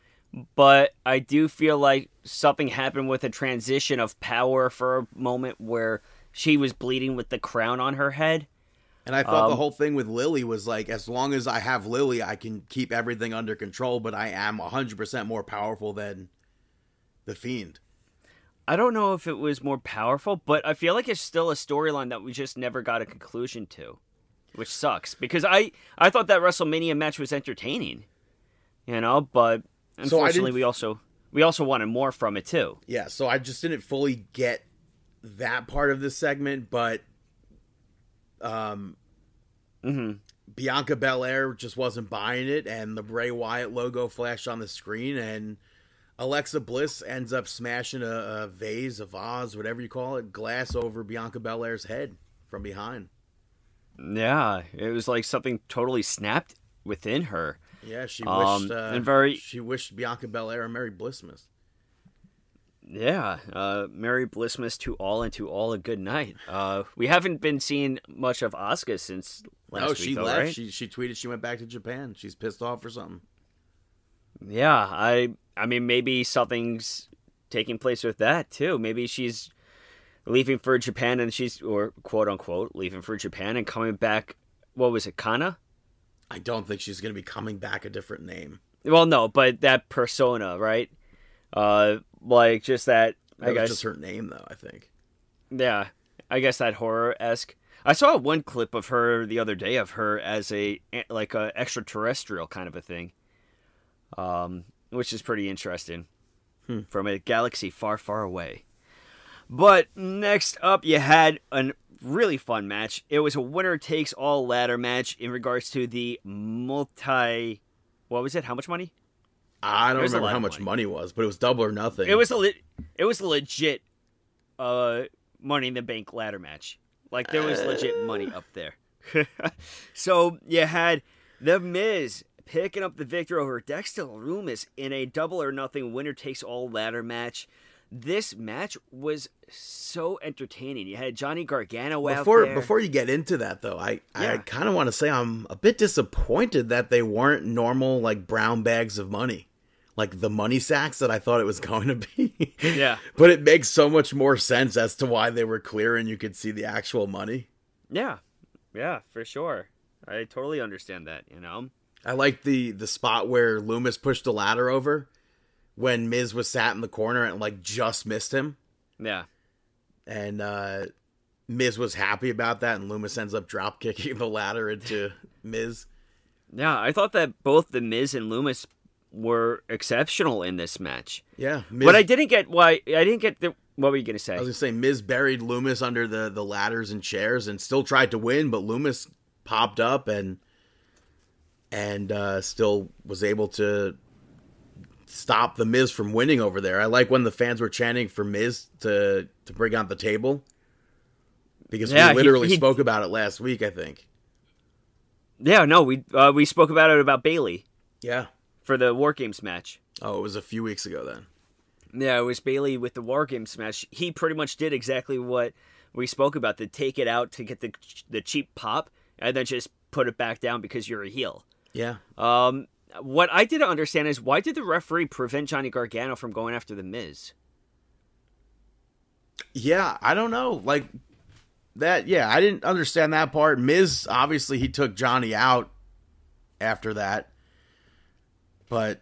but 0.55 0.91
I 1.05 1.19
do 1.19 1.49
feel 1.49 1.77
like 1.77 2.09
something 2.27 2.67
happened 2.69 3.09
with 3.09 3.23
a 3.23 3.29
transition 3.29 3.99
of 3.99 4.19
power 4.19 4.69
for 4.69 4.97
a 4.99 5.07
moment 5.15 5.59
where 5.59 6.01
she 6.31 6.57
was 6.57 6.73
bleeding 6.73 7.15
with 7.15 7.29
the 7.29 7.39
crown 7.39 7.79
on 7.79 7.95
her 7.95 8.11
head. 8.11 8.47
And 9.05 9.15
I 9.15 9.23
thought 9.23 9.47
the 9.47 9.53
Um, 9.53 9.57
whole 9.57 9.71
thing 9.71 9.95
with 9.95 10.07
Lily 10.07 10.43
was 10.43 10.67
like, 10.67 10.89
as 10.89 11.07
long 11.07 11.33
as 11.33 11.47
I 11.47 11.59
have 11.59 11.85
Lily, 11.85 12.21
I 12.21 12.35
can 12.35 12.63
keep 12.67 12.91
everything 12.91 13.33
under 13.33 13.55
control, 13.55 13.99
but 14.01 14.13
I 14.13 14.27
am 14.27 14.59
100% 14.59 15.25
more 15.27 15.43
powerful 15.43 15.93
than 15.93 16.27
the 17.25 17.33
Fiend. 17.35 17.79
I 18.67 18.75
don't 18.75 18.93
know 18.93 19.13
if 19.13 19.25
it 19.27 19.37
was 19.37 19.63
more 19.63 19.77
powerful, 19.77 20.41
but 20.45 20.65
I 20.67 20.73
feel 20.73 20.93
like 20.93 21.07
it's 21.07 21.21
still 21.21 21.49
a 21.49 21.53
storyline 21.55 22.09
that 22.09 22.21
we 22.21 22.33
just 22.33 22.57
never 22.57 22.81
got 22.81 23.01
a 23.01 23.05
conclusion 23.05 23.65
to, 23.67 23.97
which 24.55 24.67
sucks 24.67 25.15
because 25.15 25.45
I 25.45 25.71
I 25.97 26.09
thought 26.09 26.27
that 26.27 26.41
WrestleMania 26.41 26.97
match 26.97 27.17
was 27.17 27.31
entertaining, 27.31 28.03
you 28.85 28.99
know, 28.99 29.21
but 29.21 29.63
unfortunately 29.97 30.49
didn't- 30.49 30.55
we 30.55 30.63
also 30.63 30.99
we 31.31 31.41
also 31.41 31.63
wanted 31.63 31.87
more 31.87 32.11
from 32.11 32.37
it 32.37 32.45
too. 32.45 32.77
Yeah, 32.87 33.07
so 33.07 33.27
I 33.27 33.37
just 33.37 33.61
didn't 33.61 33.81
fully 33.81 34.25
get 34.33 34.63
that 35.23 35.67
part 35.67 35.91
of 35.91 35.99
the 35.99 36.09
segment, 36.09 36.69
but 36.69 37.01
um, 38.41 38.95
hmm 39.83 40.13
Bianca 40.55 40.95
Belair 40.95 41.53
just 41.53 41.77
wasn't 41.77 42.09
buying 42.09 42.47
it, 42.47 42.67
and 42.67 42.97
the 42.97 43.03
Bray 43.03 43.31
Wyatt 43.31 43.73
logo 43.73 44.07
flashed 44.07 44.47
on 44.47 44.59
the 44.59 44.67
screen, 44.67 45.17
and 45.17 45.57
Alexa 46.17 46.61
Bliss 46.61 47.03
ends 47.05 47.31
up 47.31 47.47
smashing 47.47 48.01
a, 48.01 48.05
a 48.05 48.47
vase, 48.47 48.99
a 48.99 49.05
vase, 49.05 49.55
whatever 49.55 49.81
you 49.81 49.89
call 49.89 50.17
it, 50.17 50.31
glass 50.31 50.75
over 50.75 51.03
Bianca 51.03 51.39
Belair's 51.39 51.83
head 51.83 52.15
from 52.49 52.63
behind. 52.63 53.09
Yeah, 53.99 54.63
it 54.73 54.89
was 54.89 55.07
like 55.07 55.25
something 55.25 55.59
totally 55.69 56.01
snapped 56.01 56.55
within 56.83 57.23
her. 57.23 57.59
Yeah, 57.87 58.05
she 58.05 58.23
Um, 58.23 58.61
wished 58.63 58.71
uh, 58.71 58.91
and 58.93 59.03
very- 59.05 59.35
she 59.37 59.59
wished 59.59 59.95
Bianca 59.95 60.27
Belair 60.27 60.63
a 60.63 60.69
Merry 60.69 60.91
Blissmas. 60.91 61.47
Yeah, 62.89 63.39
uh, 63.51 63.87
Merry 63.91 64.25
Blissmas 64.25 64.77
to 64.79 64.95
all 64.95 65.21
and 65.21 65.33
to 65.33 65.49
all 65.49 65.73
a 65.73 65.77
good 65.77 65.99
night. 65.99 66.35
Uh, 66.47 66.83
we 66.95 67.07
haven't 67.07 67.41
been 67.41 67.59
seeing 67.59 67.99
much 68.07 68.41
of 68.41 68.53
Asuka 68.53 68.97
since 68.97 69.43
last 69.69 69.81
No, 69.81 69.87
week, 69.89 69.97
she 69.97 70.15
though, 70.15 70.23
left. 70.23 70.39
right? 70.39 70.53
She 70.53 70.71
she 70.71 70.87
tweeted 70.87 71.17
she 71.17 71.27
went 71.27 71.41
back 71.41 71.59
to 71.59 71.65
Japan. 71.65 72.13
She's 72.15 72.33
pissed 72.35 72.61
off 72.61 72.85
or 72.85 72.89
something. 72.89 73.21
Yeah, 74.47 74.73
I 74.89 75.33
I 75.57 75.65
mean 75.65 75.85
maybe 75.85 76.23
something's 76.23 77.09
taking 77.49 77.77
place 77.77 78.03
with 78.05 78.19
that 78.19 78.51
too. 78.51 78.79
Maybe 78.79 79.05
she's 79.05 79.49
leaving 80.25 80.59
for 80.59 80.77
Japan 80.77 81.19
and 81.19 81.33
she's 81.33 81.61
or 81.61 81.91
quote 82.03 82.29
unquote 82.29 82.71
leaving 82.73 83.01
for 83.01 83.17
Japan 83.17 83.57
and 83.57 83.67
coming 83.67 83.95
back. 83.95 84.37
What 84.75 84.91
was 84.93 85.05
it, 85.07 85.17
Kana? 85.17 85.57
I 86.29 86.39
don't 86.39 86.67
think 86.67 86.81
she's 86.81 86.99
going 87.01 87.13
to 87.13 87.19
be 87.19 87.23
coming 87.23 87.57
back 87.57 87.85
a 87.85 87.89
different 87.89 88.25
name. 88.25 88.59
Well, 88.83 89.05
no, 89.05 89.27
but 89.27 89.61
that 89.61 89.89
persona, 89.89 90.57
right? 90.57 90.89
Uh, 91.53 91.97
like 92.21 92.63
just 92.63 92.85
that. 92.87 93.15
That 93.39 93.49
I 93.49 93.53
guess 93.53 93.69
just 93.69 93.83
her 93.83 93.95
name, 93.95 94.27
though. 94.29 94.43
I 94.47 94.53
think. 94.55 94.89
Yeah, 95.49 95.87
I 96.29 96.39
guess 96.39 96.57
that 96.57 96.75
horror 96.75 97.15
esque. 97.19 97.55
I 97.85 97.93
saw 97.93 98.17
one 98.17 98.43
clip 98.43 98.73
of 98.73 98.87
her 98.87 99.25
the 99.25 99.39
other 99.39 99.55
day 99.55 99.77
of 99.77 99.91
her 99.91 100.19
as 100.19 100.51
a 100.51 100.79
like 101.09 101.33
a 101.33 101.51
extraterrestrial 101.55 102.47
kind 102.47 102.67
of 102.67 102.75
a 102.75 102.81
thing, 102.81 103.13
um, 104.17 104.65
which 104.89 105.13
is 105.13 105.21
pretty 105.21 105.49
interesting 105.49 106.05
Hmm. 106.65 106.81
from 106.89 107.07
a 107.07 107.17
galaxy 107.17 107.69
far, 107.69 107.97
far 107.97 108.23
away. 108.23 108.65
But 109.49 109.87
next 109.95 110.57
up, 110.61 110.83
you 110.83 110.99
had 110.99 111.39
a 111.51 111.71
really 112.01 112.37
fun 112.37 112.67
match. 112.67 113.03
It 113.09 113.19
was 113.19 113.35
a 113.35 113.41
winner 113.41 113.77
takes 113.77 114.13
all 114.13 114.45
ladder 114.45 114.77
match 114.77 115.15
in 115.19 115.31
regards 115.31 115.69
to 115.71 115.87
the 115.87 116.19
multi. 116.23 117.61
What 118.07 118.23
was 118.23 118.35
it? 118.35 118.45
How 118.45 118.55
much 118.55 118.67
money? 118.67 118.91
I 119.63 119.93
don't 119.93 120.03
remember 120.03 120.27
how 120.27 120.39
much 120.39 120.59
money. 120.59 120.83
money 120.83 120.85
was, 120.85 121.13
but 121.13 121.23
it 121.23 121.27
was 121.27 121.37
double 121.37 121.63
or 121.63 121.71
nothing. 121.71 122.07
It 122.07 122.15
was 122.15 122.29
a 122.31 122.37
le- 122.37 122.51
it 122.95 123.05
was 123.05 123.19
a 123.19 123.27
legit 123.27 123.81
uh 124.59 125.03
money 125.41 125.67
in 125.67 125.73
the 125.73 125.81
bank 125.81 126.13
ladder 126.13 126.39
match. 126.39 126.79
Like 127.11 127.31
there 127.31 127.43
was 127.43 127.61
legit 127.63 128.05
money 128.05 128.31
up 128.33 128.43
there. 128.53 128.75
so 129.93 130.37
you 130.45 130.65
had 130.65 131.01
the 131.39 131.59
Miz 131.59 132.23
picking 132.45 132.83
up 132.83 132.97
the 132.97 133.05
victory 133.05 133.39
over 133.39 133.59
Dexter 133.59 134.03
Lumis 134.03 134.65
in 134.75 134.93
a 134.93 135.05
double 135.05 135.41
or 135.41 135.51
nothing 135.51 135.93
winner 135.93 136.13
takes 136.13 136.43
all 136.43 136.69
ladder 136.69 137.03
match. 137.03 137.47
This 137.89 138.35
match 138.35 138.77
was 138.91 139.29
so 139.49 140.19
entertaining. 140.21 140.87
You 140.87 140.97
had 140.97 141.15
Johnny 141.15 141.45
Gargano 141.45 142.05
out 142.09 142.17
before 142.17 142.45
there. 142.45 142.53
before 142.55 142.79
you 142.79 142.89
get 142.89 143.09
into 143.09 143.37
that 143.37 143.61
though. 143.61 143.77
I 143.79 144.01
I 144.13 144.37
kind 144.39 144.67
of 144.67 144.75
want 144.75 144.87
to 144.87 144.91
say 144.91 145.09
I'm 145.09 145.47
a 145.49 145.55
bit 145.55 145.77
disappointed 145.77 146.69
that 146.69 146.89
they 146.89 147.01
weren't 147.01 147.45
normal 147.45 148.01
like 148.01 148.27
brown 148.27 148.61
bags 148.61 148.97
of 148.97 149.09
money, 149.09 149.47
like 149.95 150.19
the 150.19 150.29
money 150.29 150.59
sacks 150.59 150.99
that 150.99 151.09
I 151.09 151.17
thought 151.19 151.39
it 151.39 151.45
was 151.45 151.59
going 151.71 151.87
to 151.87 151.95
be. 151.95 152.55
Yeah. 152.61 152.97
but 153.15 153.29
it 153.29 153.41
makes 153.41 153.69
so 153.69 153.89
much 153.89 154.13
more 154.13 154.35
sense 154.35 154.75
as 154.75 154.93
to 154.95 155.05
why 155.05 155.29
they 155.29 155.45
were 155.45 155.59
clear 155.59 155.95
and 155.95 156.09
you 156.09 156.17
could 156.17 156.35
see 156.35 156.51
the 156.51 156.65
actual 156.65 157.07
money. 157.07 157.47
yeah, 157.89 158.17
yeah, 158.73 158.99
for 159.13 159.23
sure. 159.23 159.69
I 160.05 160.25
totally 160.25 160.59
understand 160.59 161.07
that. 161.07 161.23
You 161.33 161.39
know. 161.39 161.69
I 162.05 162.11
like 162.11 162.43
the 162.43 162.71
the 162.71 162.87
spot 162.87 163.29
where 163.29 163.61
Lumis 163.61 164.01
pushed 164.01 164.25
the 164.25 164.33
ladder 164.33 164.69
over 164.69 165.07
when 165.77 166.09
Miz 166.09 166.33
was 166.33 166.49
sat 166.49 166.75
in 166.75 166.81
the 166.81 166.87
corner 166.89 167.23
and 167.23 167.39
like 167.39 167.61
just 167.61 168.05
missed 168.05 168.33
him. 168.33 168.57
Yeah. 168.99 169.23
and 170.05 170.41
uh 170.41 170.87
Miz 171.47 171.77
was 171.77 171.93
happy 171.93 172.29
about 172.29 172.59
that, 172.59 172.75
and 172.81 172.91
Lumis 172.91 173.17
ends 173.17 173.33
up 173.33 173.47
drop 173.47 173.79
kicking 173.79 174.17
the 174.17 174.27
ladder 174.27 174.69
into 174.69 175.11
Miz. 175.43 175.85
Yeah, 176.51 176.77
I 176.77 176.91
thought 176.91 177.13
that 177.13 177.41
both 177.43 177.69
the 177.69 177.79
Miz 177.79 178.13
and 178.13 178.29
Lumis 178.29 178.65
were 179.13 179.63
exceptional 179.69 180.43
in 180.43 180.57
this 180.57 180.77
match. 180.79 181.23
Yeah, 181.37 181.61
Miz, 181.69 181.85
But 181.85 181.95
I 181.95 182.03
didn't 182.03 182.27
get 182.27 182.49
why 182.49 182.81
I 182.87 183.03
didn't 183.05 183.21
get 183.21 183.39
the 183.39 183.55
what 183.77 183.91
were 183.91 183.97
you 183.97 184.03
gonna 184.03 184.19
say? 184.19 184.33
I 184.33 184.39
was 184.39 184.47
gonna 184.47 184.53
say 184.55 184.71
Miz 184.71 185.01
buried 185.01 185.39
Lumis 185.39 185.81
under 185.85 186.05
the 186.07 186.29
the 186.29 186.43
ladders 186.43 186.91
and 186.91 187.01
chairs, 187.03 187.47
and 187.47 187.61
still 187.61 187.83
tried 187.83 188.11
to 188.11 188.17
win, 188.17 188.49
but 188.49 188.63
Lumis 188.63 189.07
popped 189.45 189.79
up 189.79 190.07
and 190.09 190.39
and 191.71 192.11
uh 192.11 192.41
still 192.41 192.89
was 193.05 193.23
able 193.23 193.47
to 193.49 193.95
stop 195.07 195.55
the 195.55 195.65
Miz 195.65 195.89
from 195.91 196.13
winning 196.13 196.39
over 196.39 196.61
there. 196.61 196.79
I 196.79 196.85
like 196.85 197.09
when 197.09 197.23
the 197.23 197.31
fans 197.31 197.59
were 197.61 197.69
chanting 197.69 198.07
for 198.07 198.23
Miz 198.23 198.67
to 198.81 199.27
to 199.45 199.53
bring 199.53 199.73
out 199.75 199.89
the 199.89 199.95
table 199.95 200.43
because 201.69 201.91
Yeah, 201.91 202.07
we 202.07 202.11
he- 202.11 202.15
literally 202.17 202.47
he- 202.49 202.55
spoke 202.55 202.79
about 202.79 203.03
it 203.03 203.07
last 203.07 203.39
week. 203.39 203.61
I 203.61 203.69
think. 203.69 204.07
yeah, 205.39 205.65
no, 205.65 205.83
we 205.83 206.03
uh, 206.13 206.31
we 206.33 206.45
spoke 206.45 206.69
about 206.69 206.89
it 206.91 206.99
about 206.99 207.23
Bayley 207.23 207.65
Yeah. 208.01 208.27
for 208.63 208.77
the 208.77 208.93
War 208.93 209.13
Games 209.13 209.41
match. 209.43 209.79
Oh, 210.01 210.19
it 210.19 210.21
was 210.21 210.35
a 210.35 210.41
few 210.41 210.63
weeks 210.63 210.85
ago 210.85 211.03
then. 211.05 211.25
Yeah, 211.93 212.17
it 212.19 212.23
was 212.23 212.39
Bayley 212.39 212.77
with 212.77 212.93
the 212.93 213.01
War 213.01 213.25
Games 213.25 213.57
match. 213.57 213.85
He 213.91 214.11
pretty 214.11 214.35
much 214.35 214.57
did 214.57 214.73
exactly 214.73 215.17
what 215.17 215.53
we 215.93 216.05
spoke 216.05 216.35
about: 216.35 216.57
to 216.57 216.67
take 216.67 216.99
it 216.99 217.07
out 217.07 217.31
to 217.33 217.43
get 217.43 217.61
the 217.61 217.71
the 218.09 218.21
cheap 218.21 218.53
pop, 218.55 218.89
and 219.19 219.35
then 219.35 219.45
just 219.45 219.69
put 219.91 220.07
it 220.07 220.17
back 220.17 220.39
down 220.39 220.61
because 220.61 220.87
you're 220.89 221.03
a 221.03 221.09
heel. 221.09 221.45
Yeah. 221.73 221.95
Um, 222.17 222.67
what 223.01 223.29
I 223.31 223.45
didn't 223.45 223.69
understand 223.69 224.07
is 224.07 224.21
why 224.21 224.39
did 224.39 224.55
the 224.55 224.63
referee 224.63 225.07
prevent 225.07 225.49
Johnny 225.49 225.69
Gargano 225.69 226.15
from 226.15 226.31
going 226.31 226.55
after 226.55 226.75
the 226.75 226.83
Miz? 226.83 227.33
Yeah, 229.53 229.97
I 230.01 230.13
don't 230.13 230.31
know. 230.31 230.61
Like 230.63 230.85
that, 231.75 232.07
yeah, 232.07 232.29
I 232.29 232.41
didn't 232.41 232.63
understand 232.63 233.13
that 233.13 233.31
part. 233.31 233.59
Miz, 233.59 234.07
obviously, 234.09 234.59
he 234.59 234.69
took 234.69 234.95
Johnny 234.95 235.33
out 235.33 235.69
after 236.59 236.93
that, 236.95 237.29
but 238.69 239.01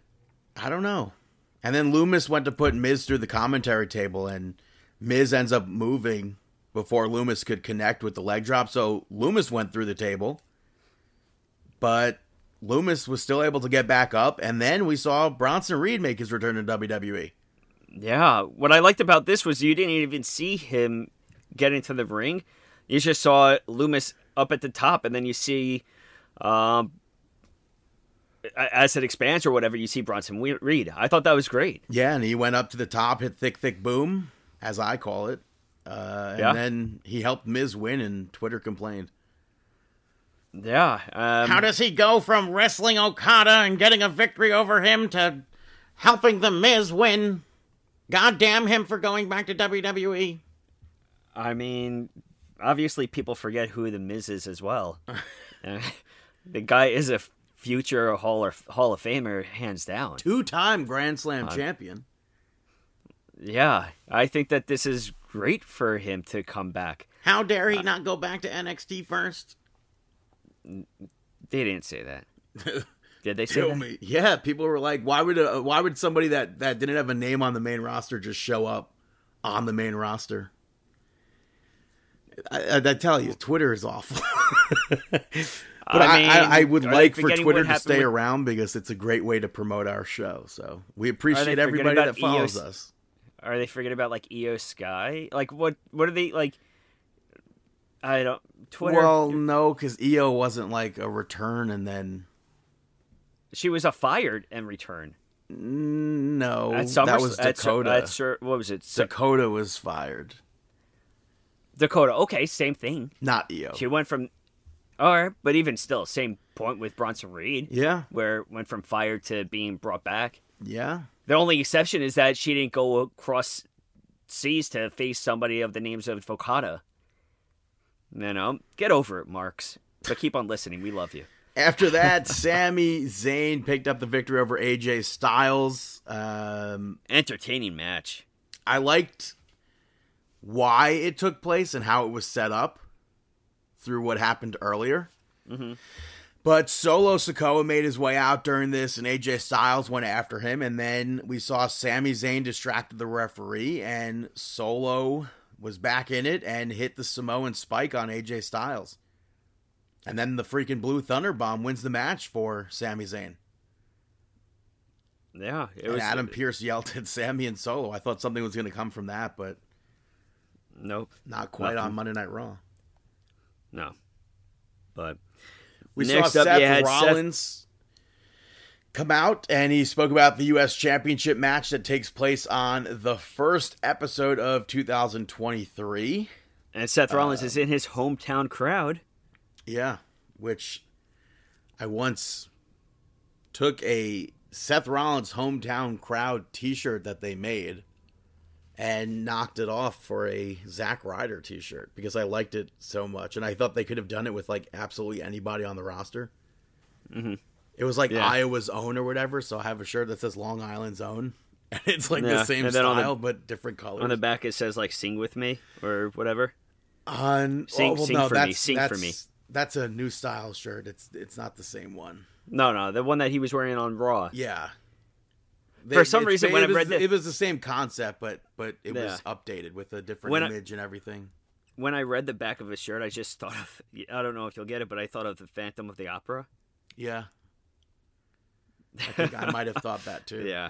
I 0.55 0.69
don't 0.69 0.84
know. 0.84 1.13
And 1.63 1.73
then 1.73 1.91
Lumis 1.91 2.29
went 2.29 2.45
to 2.45 2.51
put 2.51 2.75
Miz 2.75 3.05
through 3.05 3.17
the 3.19 3.27
commentary 3.27 3.88
table, 3.88 4.27
and 4.27 4.55
Miz 4.99 5.34
ends 5.34 5.51
up 5.51 5.67
moving 5.67 6.38
before 6.73 7.08
Lumis 7.08 7.45
could 7.45 7.63
connect 7.63 8.03
with 8.03 8.15
the 8.15 8.21
leg 8.21 8.45
drop. 8.45 8.69
So 8.69 9.05
Lumis 9.12 9.49
went 9.49 9.73
through 9.73 9.86
the 9.86 9.95
table, 9.95 10.41
but 11.79 12.19
Lumis 12.65 13.08
was 13.08 13.21
still 13.21 13.43
able 13.43 13.60
to 13.60 13.69
get 13.69 13.88
back 13.88 14.13
up. 14.13 14.39
And 14.41 14.62
then 14.62 14.86
we 14.86 14.95
saw 14.95 15.30
Bronson 15.30 15.80
Reed 15.80 16.01
make 16.01 16.19
his 16.19 16.32
return 16.32 16.56
to 16.56 16.63
WWE. 16.78 17.32
Yeah, 17.89 18.41
what 18.41 18.71
I 18.71 18.80
liked 18.80 18.99
about 18.99 19.25
this 19.25 19.45
was 19.45 19.62
you 19.63 19.75
didn't 19.75 19.91
even 19.91 20.23
see 20.23 20.58
him 20.58 21.10
get 21.56 21.71
into 21.73 21.93
the 21.93 22.06
ring. 22.06 22.43
You 22.88 22.99
just 22.99 23.21
saw 23.21 23.58
Lumis 23.67 24.13
up 24.36 24.51
at 24.51 24.62
the 24.62 24.69
top, 24.69 25.06
and 25.06 25.15
then 25.15 25.25
you 25.25 25.34
see, 25.34 25.84
um, 26.41 26.91
as 28.58 28.95
it 28.95 29.04
expands 29.04 29.45
or 29.45 29.51
whatever, 29.51 29.75
you 29.78 29.88
see 29.88 30.01
Bronson 30.01 30.39
Reed. 30.41 30.91
I 30.95 31.08
thought 31.08 31.23
that 31.23 31.32
was 31.34 31.47
great. 31.47 31.84
Yeah, 31.89 32.13
and 32.13 32.23
he 32.23 32.36
went 32.36 32.56
up 32.56 32.69
to 32.71 32.78
the 32.78 32.86
top, 32.86 33.21
hit 33.21 33.38
thick, 33.38 33.58
thick 33.58 33.82
boom, 33.82 34.32
as 34.62 34.78
I 34.78 34.97
call 34.97 35.28
it. 35.28 35.39
Uh, 35.88 36.28
and 36.32 36.39
Yeah. 36.39 36.54
then 36.54 36.99
he 37.04 37.21
helped 37.21 37.47
Miz 37.47 37.75
win, 37.75 38.01
and 38.01 38.32
Twitter 38.34 38.60
complained. 38.60 39.10
Yeah. 40.63 41.01
Um, 41.13 41.49
How 41.49 41.59
does 41.59 41.77
he 41.77 41.91
go 41.91 42.19
from 42.19 42.49
wrestling 42.49 42.97
Okada 42.97 43.49
and 43.51 43.77
getting 43.77 44.01
a 44.01 44.09
victory 44.09 44.53
over 44.53 44.81
him 44.81 45.09
to 45.09 45.41
helping 45.95 46.39
the 46.39 46.51
Miz 46.51 46.93
win? 46.93 47.43
God 48.09 48.37
damn 48.37 48.67
him 48.67 48.85
for 48.85 48.97
going 48.97 49.27
back 49.29 49.47
to. 49.47 49.55
WWE. 49.55 50.39
I 51.35 51.53
mean, 51.53 52.09
obviously 52.61 53.07
people 53.07 53.35
forget 53.35 53.69
who 53.69 53.89
the 53.91 53.99
Miz 53.99 54.29
is 54.29 54.47
as 54.47 54.61
well. 54.61 54.99
Uh, 55.63 55.81
the 56.45 56.61
guy 56.61 56.85
is 56.85 57.09
a 57.09 57.17
future 57.55 58.15
Hall 58.17 58.45
of 58.45 58.63
Hall 58.69 58.93
of 58.93 59.01
Famer, 59.01 59.43
hands 59.43 59.83
down. 59.83 60.17
Two 60.17 60.43
time 60.43 60.85
Grand 60.85 61.19
Slam 61.19 61.47
champion. 61.47 62.05
Yeah, 63.41 63.87
I 64.07 64.27
think 64.27 64.49
that 64.49 64.67
this 64.67 64.85
is 64.85 65.11
great 65.31 65.63
for 65.63 65.97
him 65.97 66.21
to 66.23 66.43
come 66.43 66.69
back. 66.69 67.07
How 67.23 67.41
dare 67.41 67.71
he 67.71 67.81
not 67.81 68.03
go 68.03 68.15
back 68.15 68.41
to 68.41 68.47
NXT 68.49 69.07
first? 69.07 69.55
They 70.65 71.63
didn't 71.63 71.86
say 71.86 72.04
that. 72.04 72.25
Did 73.23 73.38
they 73.38 73.45
say 73.47 73.67
that? 73.67 73.78
me. 73.78 73.97
Yeah, 74.01 74.36
people 74.36 74.65
were 74.65 74.80
like, 74.80 75.01
why 75.01 75.21
would 75.21 75.39
uh, 75.39 75.60
why 75.60 75.82
would 75.82 75.97
somebody 75.97 76.30
that 76.30 76.60
that 76.60 76.78
didn't 76.78 76.95
have 76.95 77.10
a 77.10 77.15
name 77.15 77.41
on 77.41 77.54
the 77.54 77.60
main 77.60 77.82
roster 77.82 78.19
just 78.19 78.39
show 78.39 78.65
up 78.67 78.91
on 79.43 79.65
the 79.65 79.73
main 79.73 79.95
roster? 79.95 80.51
I, 82.51 82.62
I, 82.62 82.78
I 82.78 82.93
tell 82.93 83.19
you, 83.19 83.34
Twitter 83.34 83.73
is 83.73 83.84
awful. 83.84 84.21
but 84.89 85.21
I, 85.88 86.21
mean, 86.21 86.30
I, 86.30 86.60
I 86.60 86.63
would 86.65 86.84
like 86.84 87.15
for 87.15 87.30
Twitter 87.36 87.63
to 87.63 87.80
stay 87.80 87.97
with- 87.97 88.06
around 88.06 88.45
because 88.45 88.75
it's 88.75 88.89
a 88.89 88.95
great 88.95 89.25
way 89.25 89.39
to 89.39 89.47
promote 89.47 89.88
our 89.88 90.04
show. 90.04 90.45
So 90.47 90.84
we 90.95 91.10
appreciate 91.10 91.58
everybody 91.58 91.95
that 91.95 92.17
follows 92.17 92.56
EOS? 92.56 92.63
us. 92.63 92.93
Are 93.41 93.58
they 93.58 93.67
forgetting 93.67 93.93
about 93.93 94.12
like 94.12 94.28
Iyo 94.30 94.60
Sky? 94.60 95.30
Like 95.32 95.51
what? 95.51 95.75
What 95.91 96.10
are 96.10 96.12
they 96.13 96.32
like? 96.32 96.56
I 98.04 98.23
don't. 98.23 98.41
Twitter. 98.71 98.97
Well, 98.97 99.32
no, 99.32 99.73
because 99.73 99.97
Iyo 99.97 100.36
wasn't 100.36 100.69
like 100.69 100.97
a 100.97 101.10
return 101.10 101.69
and 101.69 101.88
then 101.88 102.25
she 103.54 103.69
was 103.69 103.86
a 103.86 103.91
fired 103.91 104.47
and 104.51 104.67
return 104.67 105.15
mm, 105.51 105.56
no, 105.58 106.73
at 106.73 106.89
Summer. 106.89 107.12
that 107.12 107.21
was 107.21 107.39
at 107.39 107.58
Su- 107.58 107.63
Dakota. 107.84 107.91
At, 108.36 108.41
what 108.41 108.58
was 108.58 108.71
it? 108.71 108.82
Dakota 108.95 109.49
was 109.49 109.78
fired, 109.78 110.36
Dakota. 111.78 112.13
Okay, 112.13 112.45
same 112.45 112.75
thing. 112.75 113.12
not 113.21 113.49
Iyo. 113.49 113.75
She 113.75 113.88
went 113.88 114.08
from. 114.08 114.30
All 114.97 115.12
right, 115.12 115.32
but 115.43 115.56
even 115.56 115.75
still, 115.75 116.06
same 116.06 116.38
point 116.56 116.80
with 116.80 116.95
Bronson 116.95 117.32
Reed, 117.32 117.67
Yeah, 117.69 118.04
where 118.12 118.45
went 118.49 118.69
from 118.69 118.82
fired 118.82 119.23
to 119.25 119.43
being 119.45 119.75
brought 119.78 120.04
back. 120.04 120.41
yeah. 120.63 121.01
The 121.28 121.34
only 121.34 121.60
exception 121.60 122.01
is 122.04 122.15
that 122.15 122.38
she 122.38 122.54
didn't 122.54 122.71
go 122.71 122.99
across 122.99 123.63
seas 124.28 124.69
to 124.69 124.89
face 124.91 125.17
somebody 125.19 125.62
of 125.62 125.73
the 125.73 125.80
names 125.80 126.08
of 126.08 126.30
Okada. 126.30 126.84
You 128.15 128.34
know, 128.34 128.60
get 128.78 128.91
over 128.91 129.19
it, 129.19 129.28
Marks. 129.28 129.78
But 130.08 130.17
keep 130.17 130.36
on 130.36 130.47
listening. 130.47 130.82
We 130.82 130.91
love 130.91 131.13
you. 131.13 131.25
After 131.58 131.89
that, 131.91 132.28
Sami 132.30 133.06
Zayn 133.06 133.65
picked 133.65 133.88
up 133.88 133.99
the 133.99 134.06
victory 134.06 134.39
over 134.39 134.58
AJ 134.58 135.06
Styles. 135.06 136.01
Um, 136.08 136.99
Entertaining 137.10 137.75
match. 137.75 138.25
I 138.65 138.78
liked 138.78 139.36
why 140.41 140.89
it 140.89 141.17
took 141.17 141.41
place 141.41 141.73
and 141.73 141.84
how 141.84 142.06
it 142.06 142.12
was 142.12 142.25
set 142.25 142.51
up 142.51 142.80
through 143.80 144.01
what 144.01 144.17
happened 144.17 144.58
earlier. 144.62 145.10
But 146.43 146.69
Solo 146.69 147.17
Sikoa 147.17 147.65
made 147.65 147.84
his 147.86 147.97
way 147.99 148.15
out 148.17 148.43
during 148.43 148.71
this, 148.71 148.97
and 148.97 149.08
AJ 149.08 149.41
Styles 149.41 149.89
went 149.89 150.06
after 150.06 150.39
him. 150.39 150.62
And 150.62 150.80
then 150.80 151.21
we 151.25 151.39
saw 151.39 151.67
Sami 151.67 152.12
Zayn 152.12 152.43
distracted 152.43 152.97
the 152.99 153.08
referee, 153.08 153.82
and 153.82 154.30
Solo 154.36 155.28
was 155.59 155.77
back 155.77 156.11
in 156.11 156.25
it 156.25 156.43
and 156.43 156.71
hit 156.71 156.95
the 156.95 157.03
Samoan 157.03 157.53
spike 157.53 157.95
on 157.95 158.09
AJ 158.09 158.43
Styles. 158.43 158.97
And 160.05 160.19
then 160.19 160.35
the 160.35 160.43
freaking 160.43 160.81
Blue 160.81 161.01
Thunder 161.01 161.33
Bomb 161.33 161.63
wins 161.63 161.81
the 161.81 161.89
match 161.89 162.27
for 162.27 162.67
Sami 162.69 163.05
Zayn. 163.05 163.35
Yeah, 165.33 165.67
it 165.75 165.85
And 165.85 165.93
was 165.93 166.01
Adam 166.01 166.27
Pearce 166.27 166.61
yelled 166.61 166.93
at 166.95 167.07
Sami 167.07 167.45
and 167.47 167.57
Solo. 167.57 167.91
I 167.91 167.99
thought 167.99 168.21
something 168.21 168.41
was 168.43 168.55
going 168.55 168.65
to 168.65 168.71
come 168.71 168.91
from 168.91 169.07
that, 169.07 169.35
but 169.35 169.57
Nope, 170.81 171.11
not 171.25 171.51
quite 171.51 171.75
Nothing. 171.75 171.87
on 171.89 171.93
Monday 171.95 172.11
Night 172.13 172.29
Raw. 172.29 172.57
no. 173.71 173.91
But 174.93 175.17
We 175.95 176.05
Next 176.05 176.31
saw 176.33 176.41
up, 176.41 176.45
Seth 176.47 176.61
had 176.61 176.85
Seth- 176.85 177.03
Rollins 177.03 177.64
come 178.95 179.12
out 179.12 179.45
and 179.49 179.71
he 179.71 179.86
spoke 179.86 180.10
about 180.12 180.38
the 180.38 180.45
U.S. 180.45 180.75
Championship 180.75 181.38
match 181.38 181.69
that 181.71 181.84
takes 181.84 182.10
place 182.10 182.47
on 182.47 182.88
the 182.89 183.17
first 183.17 183.75
episode 183.84 184.39
of 184.39 184.67
2023. 184.67 186.29
and 186.73 186.89
Seth 186.89 187.13
Rollins 187.13 187.43
is 187.43 187.58
in 187.58 187.67
his 187.67 187.88
hometown 187.88 188.49
crowd. 188.49 189.01
Yeah, 189.65 189.97
which 190.38 190.84
I 191.79 191.86
once 191.88 192.49
took 193.53 193.81
a 193.84 194.29
Seth 194.51 194.88
Rollins 194.88 195.34
hometown 195.34 195.99
crowd 195.99 196.45
T-shirt 196.53 197.03
that 197.03 197.21
they 197.21 197.36
made 197.36 197.84
and 198.77 199.23
knocked 199.25 199.58
it 199.60 199.69
off 199.69 200.03
for 200.03 200.27
a 200.27 200.58
Zack 200.67 201.03
Ryder 201.05 201.41
T-shirt 201.41 201.91
because 201.95 202.15
I 202.15 202.23
liked 202.23 202.55
it 202.55 202.71
so 202.79 203.08
much, 203.08 203.36
and 203.38 203.45
I 203.45 203.53
thought 203.53 203.73
they 203.75 203.84
could 203.86 203.97
have 203.97 204.08
done 204.08 204.27
it 204.27 204.34
with 204.34 204.49
like 204.49 204.67
absolutely 204.73 205.21
anybody 205.21 205.63
on 205.63 205.75
the 205.75 205.84
roster. 205.84 206.29
Mhm. 207.13 207.39
It 207.77 207.83
was 207.83 207.97
like 207.97 208.11
Yeah. 208.11 208.25
Iowa's 208.25 208.69
own 208.69 208.97
or 208.97 209.03
whatever, 209.03 209.41
so 209.41 209.59
I 209.59 209.63
have 209.63 209.81
a 209.81 209.85
shirt 209.85 210.07
that 210.07 210.19
says 210.19 210.38
Long 210.38 210.61
Island's 210.61 211.01
own, 211.01 211.33
and 211.71 211.81
it's 211.85 212.09
like 212.09 212.23
Yeah, 212.23 212.35
the 212.38 212.45
same 212.45 212.65
on 212.65 212.71
the- 212.71 212.79
style 212.79 213.15
but 213.15 213.47
different 213.47 213.77
colors. 213.77 214.03
On 214.03 214.09
the 214.09 214.17
back 214.17 214.45
it 214.45 214.53
says 214.53 214.77
like 214.77 214.91
"Sing 214.91 215.17
with 215.17 215.35
me" 215.35 215.59
or 215.83 216.11
whatever. 216.15 216.53
On 217.07 217.63
oh, 217.63 217.65
Sing- 217.67 217.91
oh, 217.91 217.93
well, 217.95 218.05
sing 218.05 218.15
no, 218.17 218.27
for 218.29 218.35
me, 218.45 218.53
sing 218.53 218.79
for 218.88 218.97
me. 218.97 219.13
That's 219.49 219.75
a 219.75 219.88
new 219.88 220.09
style 220.09 220.53
shirt. 220.53 220.88
It's 220.88 221.09
it's 221.13 221.38
not 221.38 221.55
the 221.57 221.63
same 221.63 221.95
one. 221.95 222.25
No, 222.47 222.71
no, 222.73 222.91
the 222.91 223.03
one 223.03 223.17
that 223.19 223.31
he 223.31 223.39
was 223.39 223.53
wearing 223.53 223.77
on 223.77 223.97
Raw. 223.97 224.29
Yeah. 224.31 224.69
For 225.91 226.03
some 226.05 226.25
reason, 226.25 226.51
when 226.51 226.63
I 226.63 226.67
read 226.67 226.88
the- 226.88 226.99
it 227.01 227.11
was 227.11 227.25
the 227.25 227.31
same 227.33 227.59
concept, 227.59 228.19
but 228.19 228.39
but 228.57 228.77
it 228.83 228.95
was 228.95 229.21
updated 229.21 229.73
with 229.73 229.93
a 229.93 230.01
different 230.01 230.31
When 230.31 230.43
I- 230.43 230.47
image 230.47 230.71
and 230.71 230.81
everything. 230.81 231.29
When 231.75 231.93
I 231.93 232.03
read 232.03 232.25
the 232.25 232.33
back 232.33 232.61
of 232.61 232.69
his 232.69 232.79
shirt, 232.79 233.01
I 233.03 233.09
just 233.09 233.38
thought 233.39 233.51
of 233.55 233.81
I 234.11 234.21
don't 234.21 234.33
know 234.33 234.47
if 234.47 234.55
you'll 234.57 234.65
get 234.65 234.81
it, 234.81 234.89
but 234.89 234.97
I 234.97 235.05
thought 235.07 235.25
of 235.25 235.38
the 235.38 235.45
Phantom 235.47 235.89
of 235.89 235.97
the 235.97 236.07
Opera. 236.07 236.47
Yeah, 236.95 237.25
I 238.99 239.12
think 239.12 239.38
I 239.38 239.49
might 239.51 239.67
have 239.67 239.77
thought 239.77 240.05
that 240.05 240.25
too. 240.27 240.43
Yeah. 240.45 240.69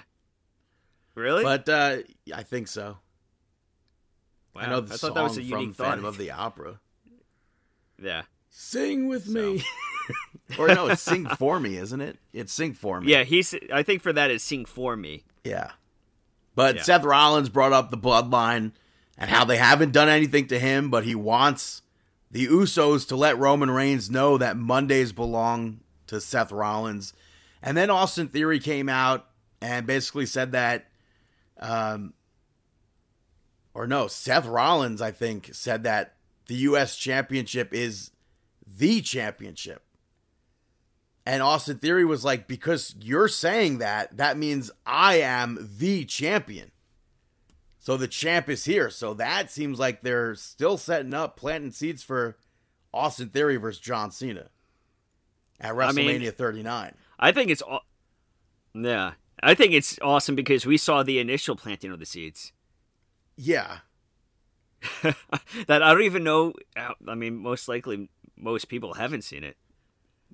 Really? 1.16 1.44
but 1.44 1.68
uh, 1.70 1.98
I 2.34 2.44
think 2.44 2.68
so. 2.68 2.98
I 4.56 4.68
know 4.68 4.82
the 4.82 4.94
I 4.94 4.98
song 4.98 5.10
thought 5.10 5.16
that 5.16 5.24
was 5.24 5.38
a 5.38 5.50
from 5.50 5.74
thought. 5.74 5.86
Phantom 5.88 6.06
of 6.06 6.18
the 6.18 6.32
Opera. 6.32 6.80
yeah. 8.02 8.24
Sing 8.50 9.08
with 9.10 9.28
me, 9.28 9.62
or 10.58 10.70
no, 10.70 10.88
it's 10.88 11.02
sing 11.02 11.26
for 11.26 11.60
me, 11.60 11.76
isn't 11.76 12.00
it? 12.00 12.18
It's 12.32 12.54
sing 12.54 12.74
for 12.74 13.02
me. 13.02 13.12
Yeah, 13.12 13.24
he's. 13.24 13.54
I 13.74 13.84
think 13.84 14.02
for 14.02 14.14
that 14.14 14.32
is 14.32 14.44
"Sing 14.44 14.64
for 14.64 14.96
Me." 14.96 15.24
Yeah. 15.44 15.72
But 16.56 16.76
Yeah. 16.78 16.82
Seth 16.84 17.04
Rollins 17.04 17.50
brought 17.50 17.74
up 17.74 17.92
the 17.92 17.98
bloodline 17.98 18.72
and 19.18 19.30
how 19.30 19.44
they 19.44 19.58
haven't 19.58 19.92
done 19.92 20.08
anything 20.08 20.48
to 20.48 20.58
him, 20.60 20.90
but 20.90 21.04
he 21.04 21.16
wants 21.16 21.82
the 22.32 22.48
Usos 22.48 23.06
to 23.10 23.18
let 23.18 23.38
Roman 23.38 23.70
Reigns 23.72 24.10
know 24.10 24.38
that 24.38 24.56
Mondays 24.56 25.12
belong 25.12 25.82
to 26.08 26.22
Seth 26.22 26.54
Rollins. 26.54 27.12
And 27.66 27.76
then 27.76 27.90
Austin 27.90 28.28
Theory 28.28 28.60
came 28.60 28.88
out 28.88 29.28
and 29.60 29.88
basically 29.88 30.28
said 30.28 30.52
that, 30.52 30.86
um, 31.60 32.14
or 33.74 33.88
no, 33.88 34.08
Seth 34.08 34.46
Rollins, 34.46 35.02
I 35.02 35.10
think, 35.12 35.50
said 35.54 35.84
that 35.84 36.14
the 36.46 36.56
U.S. 36.56 36.96
Championship 36.96 37.74
is 37.74 38.12
the 38.68 39.02
championship. 39.02 39.82
And 41.26 41.42
Austin 41.42 41.80
Theory 41.80 42.06
was 42.06 42.24
like, 42.24 42.48
because 42.48 42.96
you're 43.02 43.28
saying 43.28 43.80
that, 43.80 44.16
that 44.18 44.38
means 44.38 44.70
I 44.86 45.16
am 45.22 45.58
the 45.78 46.06
champion. 46.06 46.72
So 47.80 47.98
the 47.98 48.08
champ 48.08 48.48
is 48.48 48.66
here. 48.66 48.92
So 48.92 49.16
that 49.16 49.50
seems 49.50 49.80
like 49.80 50.02
they're 50.04 50.36
still 50.36 50.78
setting 50.78 51.16
up, 51.16 51.36
planting 51.36 51.72
seeds 51.72 52.04
for 52.04 52.38
Austin 52.94 53.30
Theory 53.30 53.58
versus 53.58 53.82
John 53.82 54.12
Cena 54.12 54.50
at 55.60 55.76
I 55.76 55.92
mean- 55.94 56.22
WrestleMania 56.22 56.34
39. 56.34 56.94
I 57.20 57.32
think 57.32 57.50
it's. 57.52 57.62
aw- 57.62 57.80
Yeah, 58.74 59.14
I 59.42 59.54
think 59.56 59.74
it's 59.74 59.98
awesome 60.02 60.36
because 60.36 60.66
we 60.66 60.78
saw 60.78 61.04
the 61.04 61.20
initial 61.20 61.56
planting 61.56 61.92
of 61.92 62.00
the 62.00 62.06
seeds. 62.06 62.52
Yeah. 63.38 63.80
that 65.02 65.82
I 65.84 65.92
don't 65.94 66.04
even 66.04 66.24
know. 66.24 66.54
I 67.08 67.16
mean, 67.16 67.38
most 67.38 67.68
likely, 67.68 68.10
most 68.38 68.70
people 68.70 68.94
haven't 68.96 69.24
seen 69.24 69.44
it. 69.44 69.58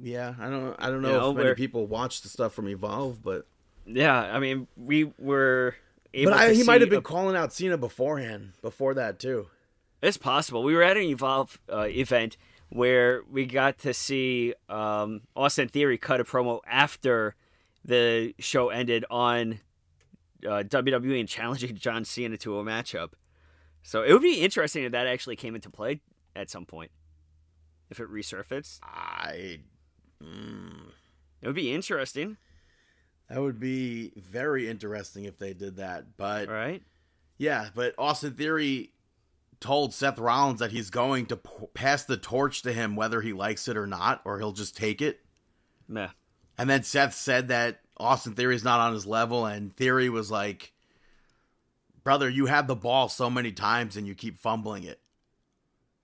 Yeah, 0.01 0.35
I 0.39 0.49
don't. 0.49 0.75
I 0.79 0.89
don't 0.89 1.01
know, 1.01 1.09
You 1.11 1.17
know, 1.17 1.29
if 1.31 1.35
many 1.37 1.45
where- 1.47 1.55
people 1.55 1.87
watch 1.87 2.21
the 2.21 2.29
stuff 2.29 2.53
from 2.53 2.67
Evolve, 2.67 3.21
but 3.23 3.45
Yeah, 3.85 4.15
I 4.19 4.39
mean, 4.39 4.67
we 4.75 5.11
were 5.17 5.75
but 6.13 6.33
I, 6.33 6.53
he 6.53 6.63
might 6.63 6.81
have 6.81 6.89
been 6.89 6.99
a- 6.99 7.03
calling 7.03 7.35
out 7.35 7.53
Cena 7.53 7.77
beforehand, 7.77 8.53
before 8.61 8.93
that 8.95 9.19
too. 9.19 9.47
It's 10.01 10.17
possible. 10.17 10.63
We 10.63 10.73
were 10.73 10.81
at 10.83 10.97
an 10.97 11.03
Evolve 11.03 11.59
uh, 11.71 11.81
event 11.87 12.35
where 12.71 13.21
we 13.29 13.45
got 13.45 13.77
to 13.79 13.93
see 13.93 14.53
um, 14.69 15.21
Austin 15.35 15.67
Theory 15.67 15.97
cut 15.97 16.21
a 16.21 16.23
promo 16.23 16.61
after 16.65 17.35
the 17.83 18.33
show 18.39 18.69
ended 18.69 19.03
on 19.11 19.59
uh, 20.45 20.63
WWE 20.63 21.19
and 21.19 21.27
challenging 21.27 21.75
John 21.79 22.05
Cena 22.05 22.37
to 22.37 22.59
a 22.59 22.63
matchup. 22.63 23.11
So 23.83 24.03
it 24.03 24.13
would 24.13 24.21
be 24.21 24.41
interesting 24.41 24.83
if 24.85 24.93
that 24.93 25.05
actually 25.05 25.35
came 25.35 25.53
into 25.53 25.69
play 25.69 25.99
at 26.33 26.49
some 26.49 26.65
point. 26.65 26.91
If 27.89 27.99
it 27.99 28.09
resurfaced, 28.09 28.79
I. 28.83 29.59
Mm, 30.23 30.91
it 31.41 31.47
would 31.47 31.55
be 31.55 31.73
interesting, 31.73 32.37
that 33.27 33.41
would 33.41 33.59
be 33.59 34.13
very 34.15 34.69
interesting 34.69 35.25
if 35.25 35.37
they 35.37 35.53
did 35.53 35.75
that. 35.77 36.15
But 36.15 36.47
right? 36.47 36.83
yeah, 37.37 37.67
but 37.75 37.95
Austin 37.97 38.35
Theory 38.35 38.93
told 39.61 39.93
Seth 39.93 40.19
Rollins 40.19 40.59
that 40.59 40.71
he's 40.71 40.89
going 40.89 41.27
to 41.27 41.37
p- 41.37 41.49
pass 41.73 42.03
the 42.03 42.17
torch 42.17 42.63
to 42.63 42.73
him 42.73 42.95
whether 42.95 43.21
he 43.21 43.31
likes 43.31 43.67
it 43.67 43.77
or 43.77 43.87
not, 43.87 44.21
or 44.25 44.39
he'll 44.39 44.51
just 44.51 44.75
take 44.75 45.01
it. 45.01 45.21
Meh. 45.87 46.09
And 46.57 46.69
then 46.69 46.83
Seth 46.83 47.13
said 47.13 47.47
that 47.47 47.79
Austin 47.97 48.33
Theory's 48.33 48.63
not 48.63 48.79
on 48.79 48.93
his 48.93 49.05
level, 49.05 49.45
and 49.45 49.73
Theory 49.75 50.09
was 50.09 50.29
like, 50.29 50.73
Brother, 52.03 52.29
you 52.29 52.47
had 52.47 52.67
the 52.67 52.75
ball 52.75 53.07
so 53.07 53.29
many 53.29 53.51
times 53.51 53.95
and 53.95 54.07
you 54.07 54.15
keep 54.15 54.39
fumbling 54.39 54.83
it. 54.83 54.99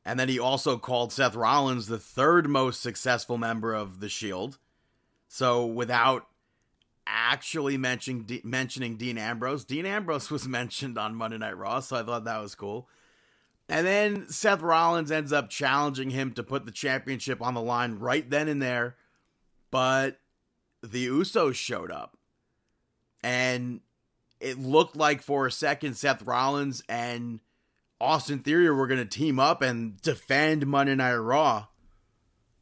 And 0.06 0.20
then 0.20 0.30
he 0.30 0.40
also 0.40 0.78
called 0.78 1.12
Seth 1.12 1.36
Rollins 1.36 1.88
the 1.88 1.98
third 1.98 2.48
most 2.48 2.82
successful 2.82 3.38
member 3.38 3.74
of 3.74 4.00
the 4.00 4.08
Shield. 4.08 4.60
So 5.28 5.66
without 5.66 6.28
actually 7.08 7.78
mentioning 7.78 8.42
mentioning 8.44 8.96
Dean 8.98 9.18
Ambrose, 9.18 9.66
Dean 9.66 9.86
Ambrose 9.86 10.30
was 10.32 10.48
mentioned 10.48 10.98
on 10.98 11.16
Monday 11.16 11.40
Night 11.40 11.58
Raw, 11.58 11.80
so 11.80 11.98
I 11.98 12.04
thought 12.04 12.26
that 12.26 12.42
was 12.42 12.56
cool. 12.56 12.88
And 13.70 13.86
then 13.86 14.30
Seth 14.30 14.62
Rollins 14.62 15.12
ends 15.12 15.34
up 15.34 15.50
challenging 15.50 16.10
him 16.10 16.32
to 16.34 16.44
put 16.44 16.66
the 16.66 16.72
championship 16.72 17.42
on 17.42 17.54
the 17.54 17.62
line 17.62 18.00
right 18.00 18.28
then 18.30 18.48
and 18.48 18.62
there. 18.62 18.96
But 19.72 20.20
the 20.82 21.08
Usos 21.08 21.56
showed 21.56 21.92
up. 21.92 22.18
And 23.24 23.82
it 24.40 24.58
looked 24.58 24.96
like 24.96 25.22
for 25.22 25.46
a 25.46 25.52
second 25.52 25.96
Seth 25.96 26.22
Rollins 26.22 26.84
and 26.88 27.42
Austin 28.00 28.40
Theory 28.40 28.70
were 28.72 28.88
going 28.88 29.00
to 29.00 29.06
team 29.06 29.40
up 29.40 29.62
and 29.62 30.00
defend 30.02 30.68
Monday 30.68 30.96
Night 30.96 31.16
Raw. 31.16 31.68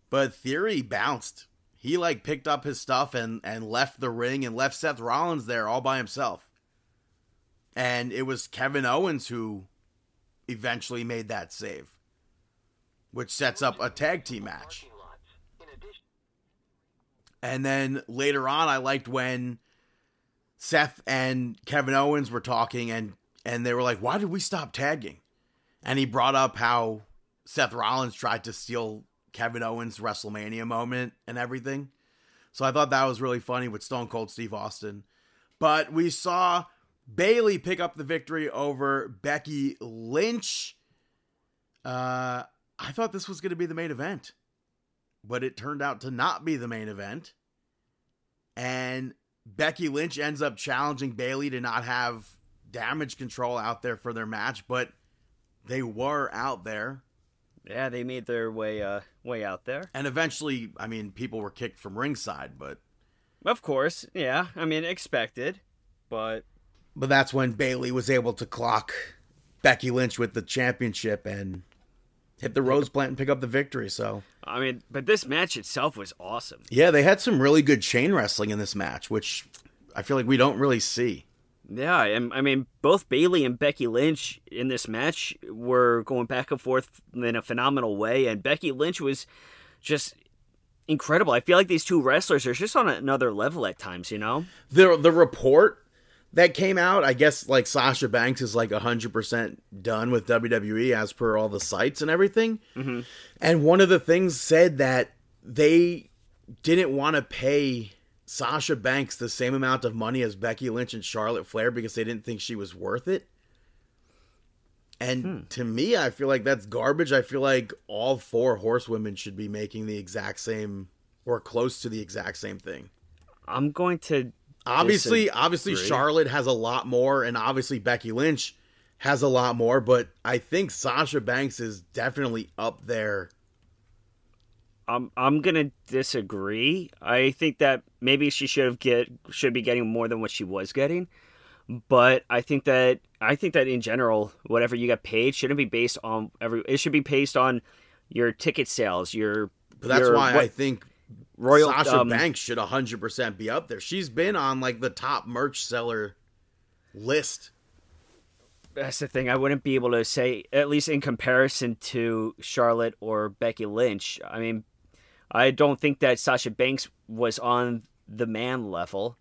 But 0.09 0.33
Theory 0.33 0.81
bounced. 0.81 1.47
He 1.75 1.97
like 1.97 2.23
picked 2.23 2.47
up 2.47 2.63
his 2.63 2.81
stuff 2.81 3.13
and 3.13 3.41
and 3.43 3.69
left 3.69 3.99
the 3.99 4.09
ring 4.09 4.43
and 4.43 4.55
left 4.55 4.75
Seth 4.75 4.99
Rollins 4.99 5.45
there 5.45 5.67
all 5.67 5.81
by 5.81 5.97
himself. 5.97 6.49
And 7.75 8.11
it 8.11 8.23
was 8.23 8.47
Kevin 8.47 8.85
Owens 8.85 9.27
who 9.27 9.65
eventually 10.47 11.03
made 11.03 11.27
that 11.29 11.51
save, 11.51 11.89
which 13.11 13.31
sets 13.31 13.61
up 13.61 13.77
a 13.79 13.89
tag 13.89 14.25
team 14.25 14.45
match. 14.45 14.85
And 17.41 17.63
then 17.63 18.01
later 18.07 18.49
on, 18.49 18.67
I 18.67 18.77
liked 18.77 19.07
when 19.07 19.59
Seth 20.57 21.01
and 21.05 21.57
Kevin 21.65 21.93
Owens 21.93 22.31
were 22.31 22.41
talking, 22.41 22.89
and 22.89 23.13
and 23.45 23.65
they 23.65 23.73
were 23.73 23.83
like, 23.83 23.99
"Why 23.99 24.17
did 24.17 24.29
we 24.29 24.39
stop 24.39 24.73
tagging?" 24.73 25.19
And 25.83 25.99
he 25.99 26.05
brought 26.05 26.33
up 26.33 26.57
how 26.57 27.03
Seth 27.45 27.73
Rollins 27.73 28.15
tried 28.15 28.43
to 28.45 28.53
steal 28.53 29.03
Kevin 29.31 29.61
Owens' 29.61 29.99
WrestleMania 29.99 30.65
moment 30.65 31.13
and 31.27 31.37
everything. 31.37 31.89
So 32.51 32.65
I 32.65 32.71
thought 32.71 32.89
that 32.89 33.05
was 33.05 33.21
really 33.21 33.39
funny 33.39 33.67
with 33.67 33.83
Stone 33.83 34.07
Cold 34.07 34.31
Steve 34.31 34.53
Austin. 34.53 35.03
But 35.59 35.93
we 35.93 36.09
saw 36.09 36.65
Bayley 37.13 37.57
pick 37.57 37.79
up 37.79 37.95
the 37.95 38.03
victory 38.03 38.49
over 38.49 39.07
Becky 39.07 39.77
Lynch. 39.79 40.77
Uh, 41.83 42.43
I 42.79 42.91
thought 42.91 43.13
this 43.13 43.29
was 43.29 43.41
going 43.41 43.51
to 43.51 43.55
be 43.55 43.67
the 43.67 43.75
main 43.75 43.91
event, 43.91 44.33
but 45.23 45.43
it 45.43 45.55
turned 45.55 45.81
out 45.81 46.01
to 46.01 46.11
not 46.11 46.43
be 46.43 46.55
the 46.55 46.67
main 46.67 46.89
event. 46.89 47.33
And 48.57 49.13
Becky 49.45 49.89
Lynch 49.89 50.17
ends 50.17 50.41
up 50.41 50.57
challenging 50.57 51.11
Bayley 51.11 51.49
to 51.51 51.61
not 51.61 51.83
have 51.83 52.27
damage 52.71 53.17
control 53.17 53.57
out 53.57 53.81
there 53.81 53.97
for 53.97 54.13
their 54.13 54.25
match, 54.25 54.67
but 54.67 54.89
they 55.65 55.83
were 55.83 56.29
out 56.33 56.63
there. 56.63 57.03
Yeah, 57.67 57.89
they 57.89 58.03
made 58.03 58.25
their 58.25 58.51
way 58.51 58.81
uh, 58.81 59.01
way 59.23 59.43
out 59.43 59.65
there. 59.65 59.89
And 59.93 60.05
eventually, 60.07 60.71
I 60.77 60.87
mean, 60.87 61.11
people 61.11 61.39
were 61.41 61.51
kicked 61.51 61.79
from 61.79 61.97
ringside, 61.97 62.57
but 62.57 62.79
Of 63.45 63.61
course, 63.61 64.05
yeah. 64.13 64.47
I 64.55 64.65
mean, 64.65 64.83
expected, 64.83 65.61
but 66.09 66.43
but 66.95 67.09
that's 67.09 67.33
when 67.33 67.51
Bayley 67.53 67.91
was 67.91 68.09
able 68.09 68.33
to 68.33 68.45
clock 68.45 68.93
Becky 69.61 69.91
Lynch 69.91 70.17
with 70.19 70.33
the 70.33 70.41
championship 70.41 71.25
and 71.25 71.63
hit 72.39 72.53
the 72.53 72.61
rose 72.61 72.89
plant 72.89 73.09
and 73.09 73.17
pick 73.17 73.29
up 73.29 73.41
the 73.41 73.47
victory. 73.47 73.89
So 73.89 74.23
I 74.43 74.59
mean, 74.59 74.83
but 74.89 75.05
this 75.05 75.25
match 75.25 75.57
itself 75.57 75.97
was 75.97 76.13
awesome. 76.19 76.61
yeah, 76.69 76.91
they 76.91 77.03
had 77.03 77.19
some 77.21 77.41
really 77.41 77.61
good 77.61 77.81
chain 77.81 78.13
wrestling 78.13 78.49
in 78.49 78.59
this 78.59 78.75
match, 78.75 79.09
which 79.09 79.47
I 79.95 80.01
feel 80.01 80.17
like 80.17 80.27
we 80.27 80.37
don't 80.37 80.59
really 80.59 80.79
see. 80.79 81.25
Yeah, 81.67 82.03
and 82.03 82.31
I 82.31 82.41
mean, 82.41 82.67
both 82.81 83.09
Bayley 83.09 83.43
and 83.43 83.57
Becky 83.57 83.87
Lynch 83.87 84.39
in 84.51 84.67
this 84.67 84.87
match 84.87 85.35
were 85.49 86.03
going 86.03 86.27
back 86.27 86.51
and 86.51 86.61
forth 86.61 87.01
in 87.13 87.35
a 87.35 87.41
phenomenal 87.41 87.97
way, 87.97 88.27
and 88.27 88.43
Becky 88.43 88.71
Lynch 88.71 89.01
was 89.01 89.25
just 89.81 90.13
incredible. 90.87 91.33
I 91.33 91.39
feel 91.39 91.57
like 91.57 91.67
these 91.67 91.85
two 91.85 92.01
wrestlers 92.01 92.45
are 92.45 92.53
just 92.53 92.75
on 92.75 92.87
another 92.87 93.33
level 93.33 93.65
at 93.65 93.79
times, 93.79 94.11
you 94.11 94.19
know? 94.19 94.45
the 94.69 94.95
The 94.95 95.11
report 95.11 95.84
that 96.35 96.53
came 96.53 96.77
out, 96.77 97.03
I 97.03 97.13
guess, 97.13 97.49
like 97.49 97.65
Sasha 97.65 98.07
Banks 98.07 98.41
is 98.41 98.55
like 98.55 98.71
hundred 98.71 99.11
percent 99.11 99.63
done 99.81 100.11
with 100.11 100.27
WWE 100.27 100.91
as 100.95 101.11
per 101.13 101.37
all 101.37 101.49
the 101.49 101.59
sites 101.59 102.01
and 102.01 102.11
everything. 102.11 102.59
Mm-hmm. 102.75 103.01
And 103.41 103.63
one 103.63 103.81
of 103.81 103.89
the 103.89 103.99
things 103.99 104.39
said 104.39 104.77
that 104.77 105.11
they 105.43 106.09
didn't 106.61 106.95
want 106.95 107.15
to 107.15 107.21
pay 107.21 107.93
Sasha 108.25 108.75
Banks 108.75 109.15
the 109.15 109.29
same 109.29 109.53
amount 109.53 109.85
of 109.85 109.95
money 109.95 110.21
as 110.21 110.35
Becky 110.35 110.69
Lynch 110.69 110.93
and 110.93 111.03
Charlotte 111.03 111.47
Flair 111.47 111.71
because 111.71 111.95
they 111.95 112.03
didn't 112.03 112.25
think 112.25 112.41
she 112.41 112.55
was 112.55 112.75
worth 112.75 113.07
it. 113.07 113.27
And 114.99 115.49
to 115.49 115.65
me, 115.65 115.97
I 115.97 116.09
feel 116.09 116.29
like 116.29 116.45
that's 116.45 116.65
garbage. 116.65 117.11
I 117.11 117.21
feel 117.21 117.41
like 117.41 117.73
all 117.87 118.17
four 118.17 118.55
horsewomen 118.57 119.15
should 119.15 119.35
be 119.35 119.49
making 119.49 119.87
the 119.87 119.97
exact 119.97 120.39
same 120.39 120.87
or 121.25 121.41
close 121.41 121.81
to 121.81 121.89
the 121.89 121.99
exact 121.99 122.37
same 122.37 122.59
thing. 122.59 122.89
I'm 123.45 123.71
going 123.71 123.99
to 123.99 124.31
Obviously, 124.65 125.29
obviously. 125.29 125.75
Charlotte 125.75 126.27
has 126.27 126.47
a 126.47 126.51
lot 126.51 126.87
more 126.87 127.23
and 127.23 127.37
obviously 127.37 127.79
Becky 127.79 128.11
Lynch 128.11 128.55
has 128.97 129.21
a 129.21 129.27
lot 129.27 129.55
more, 129.55 129.81
but 129.81 130.07
I 130.23 130.37
think 130.37 130.71
Sasha 130.71 131.21
Banks 131.21 131.59
is 131.59 131.81
definitely 131.81 132.49
up 132.57 132.85
there. 132.85 133.29
I'm 134.87 135.11
I'm 135.17 135.41
gonna 135.41 135.71
disagree. 135.87 136.91
I 137.01 137.31
think 137.31 137.57
that 137.57 137.83
maybe 138.01 138.29
she 138.29 138.47
should 138.47 138.65
have 138.65 138.79
get 138.79 139.11
should 139.31 139.53
be 139.53 139.61
getting 139.61 139.87
more 139.87 140.07
than 140.07 140.21
what 140.21 140.29
she 140.31 140.43
was 140.43 140.71
getting, 140.71 141.07
but 141.89 142.23
I 142.29 142.41
think 142.41 142.65
that 142.65 142.99
I 143.19 143.35
think 143.35 143.53
that 143.55 143.67
in 143.67 143.81
general, 143.81 144.31
whatever 144.45 144.75
you 144.75 144.85
get 144.87 145.01
paid 145.03 145.33
shouldn't 145.33 145.57
be 145.57 145.65
based 145.65 145.97
on 146.03 146.31
every. 146.39 146.63
It 146.67 146.77
should 146.77 146.91
be 146.91 146.99
based 146.99 147.35
on 147.35 147.61
your 148.09 148.31
ticket 148.31 148.67
sales, 148.67 149.13
your. 149.13 149.49
But 149.79 149.89
that's 149.89 149.99
your- 150.01 150.13
why 150.15 150.35
what- 150.35 150.43
I 150.43 150.47
think 150.47 150.85
Royal 151.37 151.69
Sasha 151.69 152.01
um, 152.01 152.09
Banks 152.09 152.39
should 152.39 152.57
100% 152.57 153.37
be 153.37 153.49
up 153.49 153.67
there. 153.67 153.79
She's 153.79 154.09
been 154.09 154.35
on 154.35 154.59
like 154.59 154.79
the 154.79 154.89
top 154.89 155.27
merch 155.27 155.65
seller 155.65 156.15
list. 156.93 157.51
That's 158.73 158.99
the 158.99 159.07
thing. 159.07 159.29
I 159.29 159.35
wouldn't 159.35 159.63
be 159.63 159.75
able 159.75 159.91
to 159.91 160.03
say, 160.03 160.43
at 160.51 160.69
least 160.69 160.89
in 160.89 160.99
comparison 161.01 161.77
to 161.81 162.35
Charlotte 162.39 162.95
or 162.99 163.29
Becky 163.29 163.65
Lynch. 163.65 164.19
I 164.29 164.39
mean, 164.39 164.63
I 165.31 165.51
don't 165.51 165.79
think 165.79 165.99
that 165.99 166.19
Sasha 166.19 166.51
Banks 166.51 166.89
was 167.07 167.39
on 167.39 167.83
the 168.07 168.25
man 168.25 168.71
level 168.71 169.17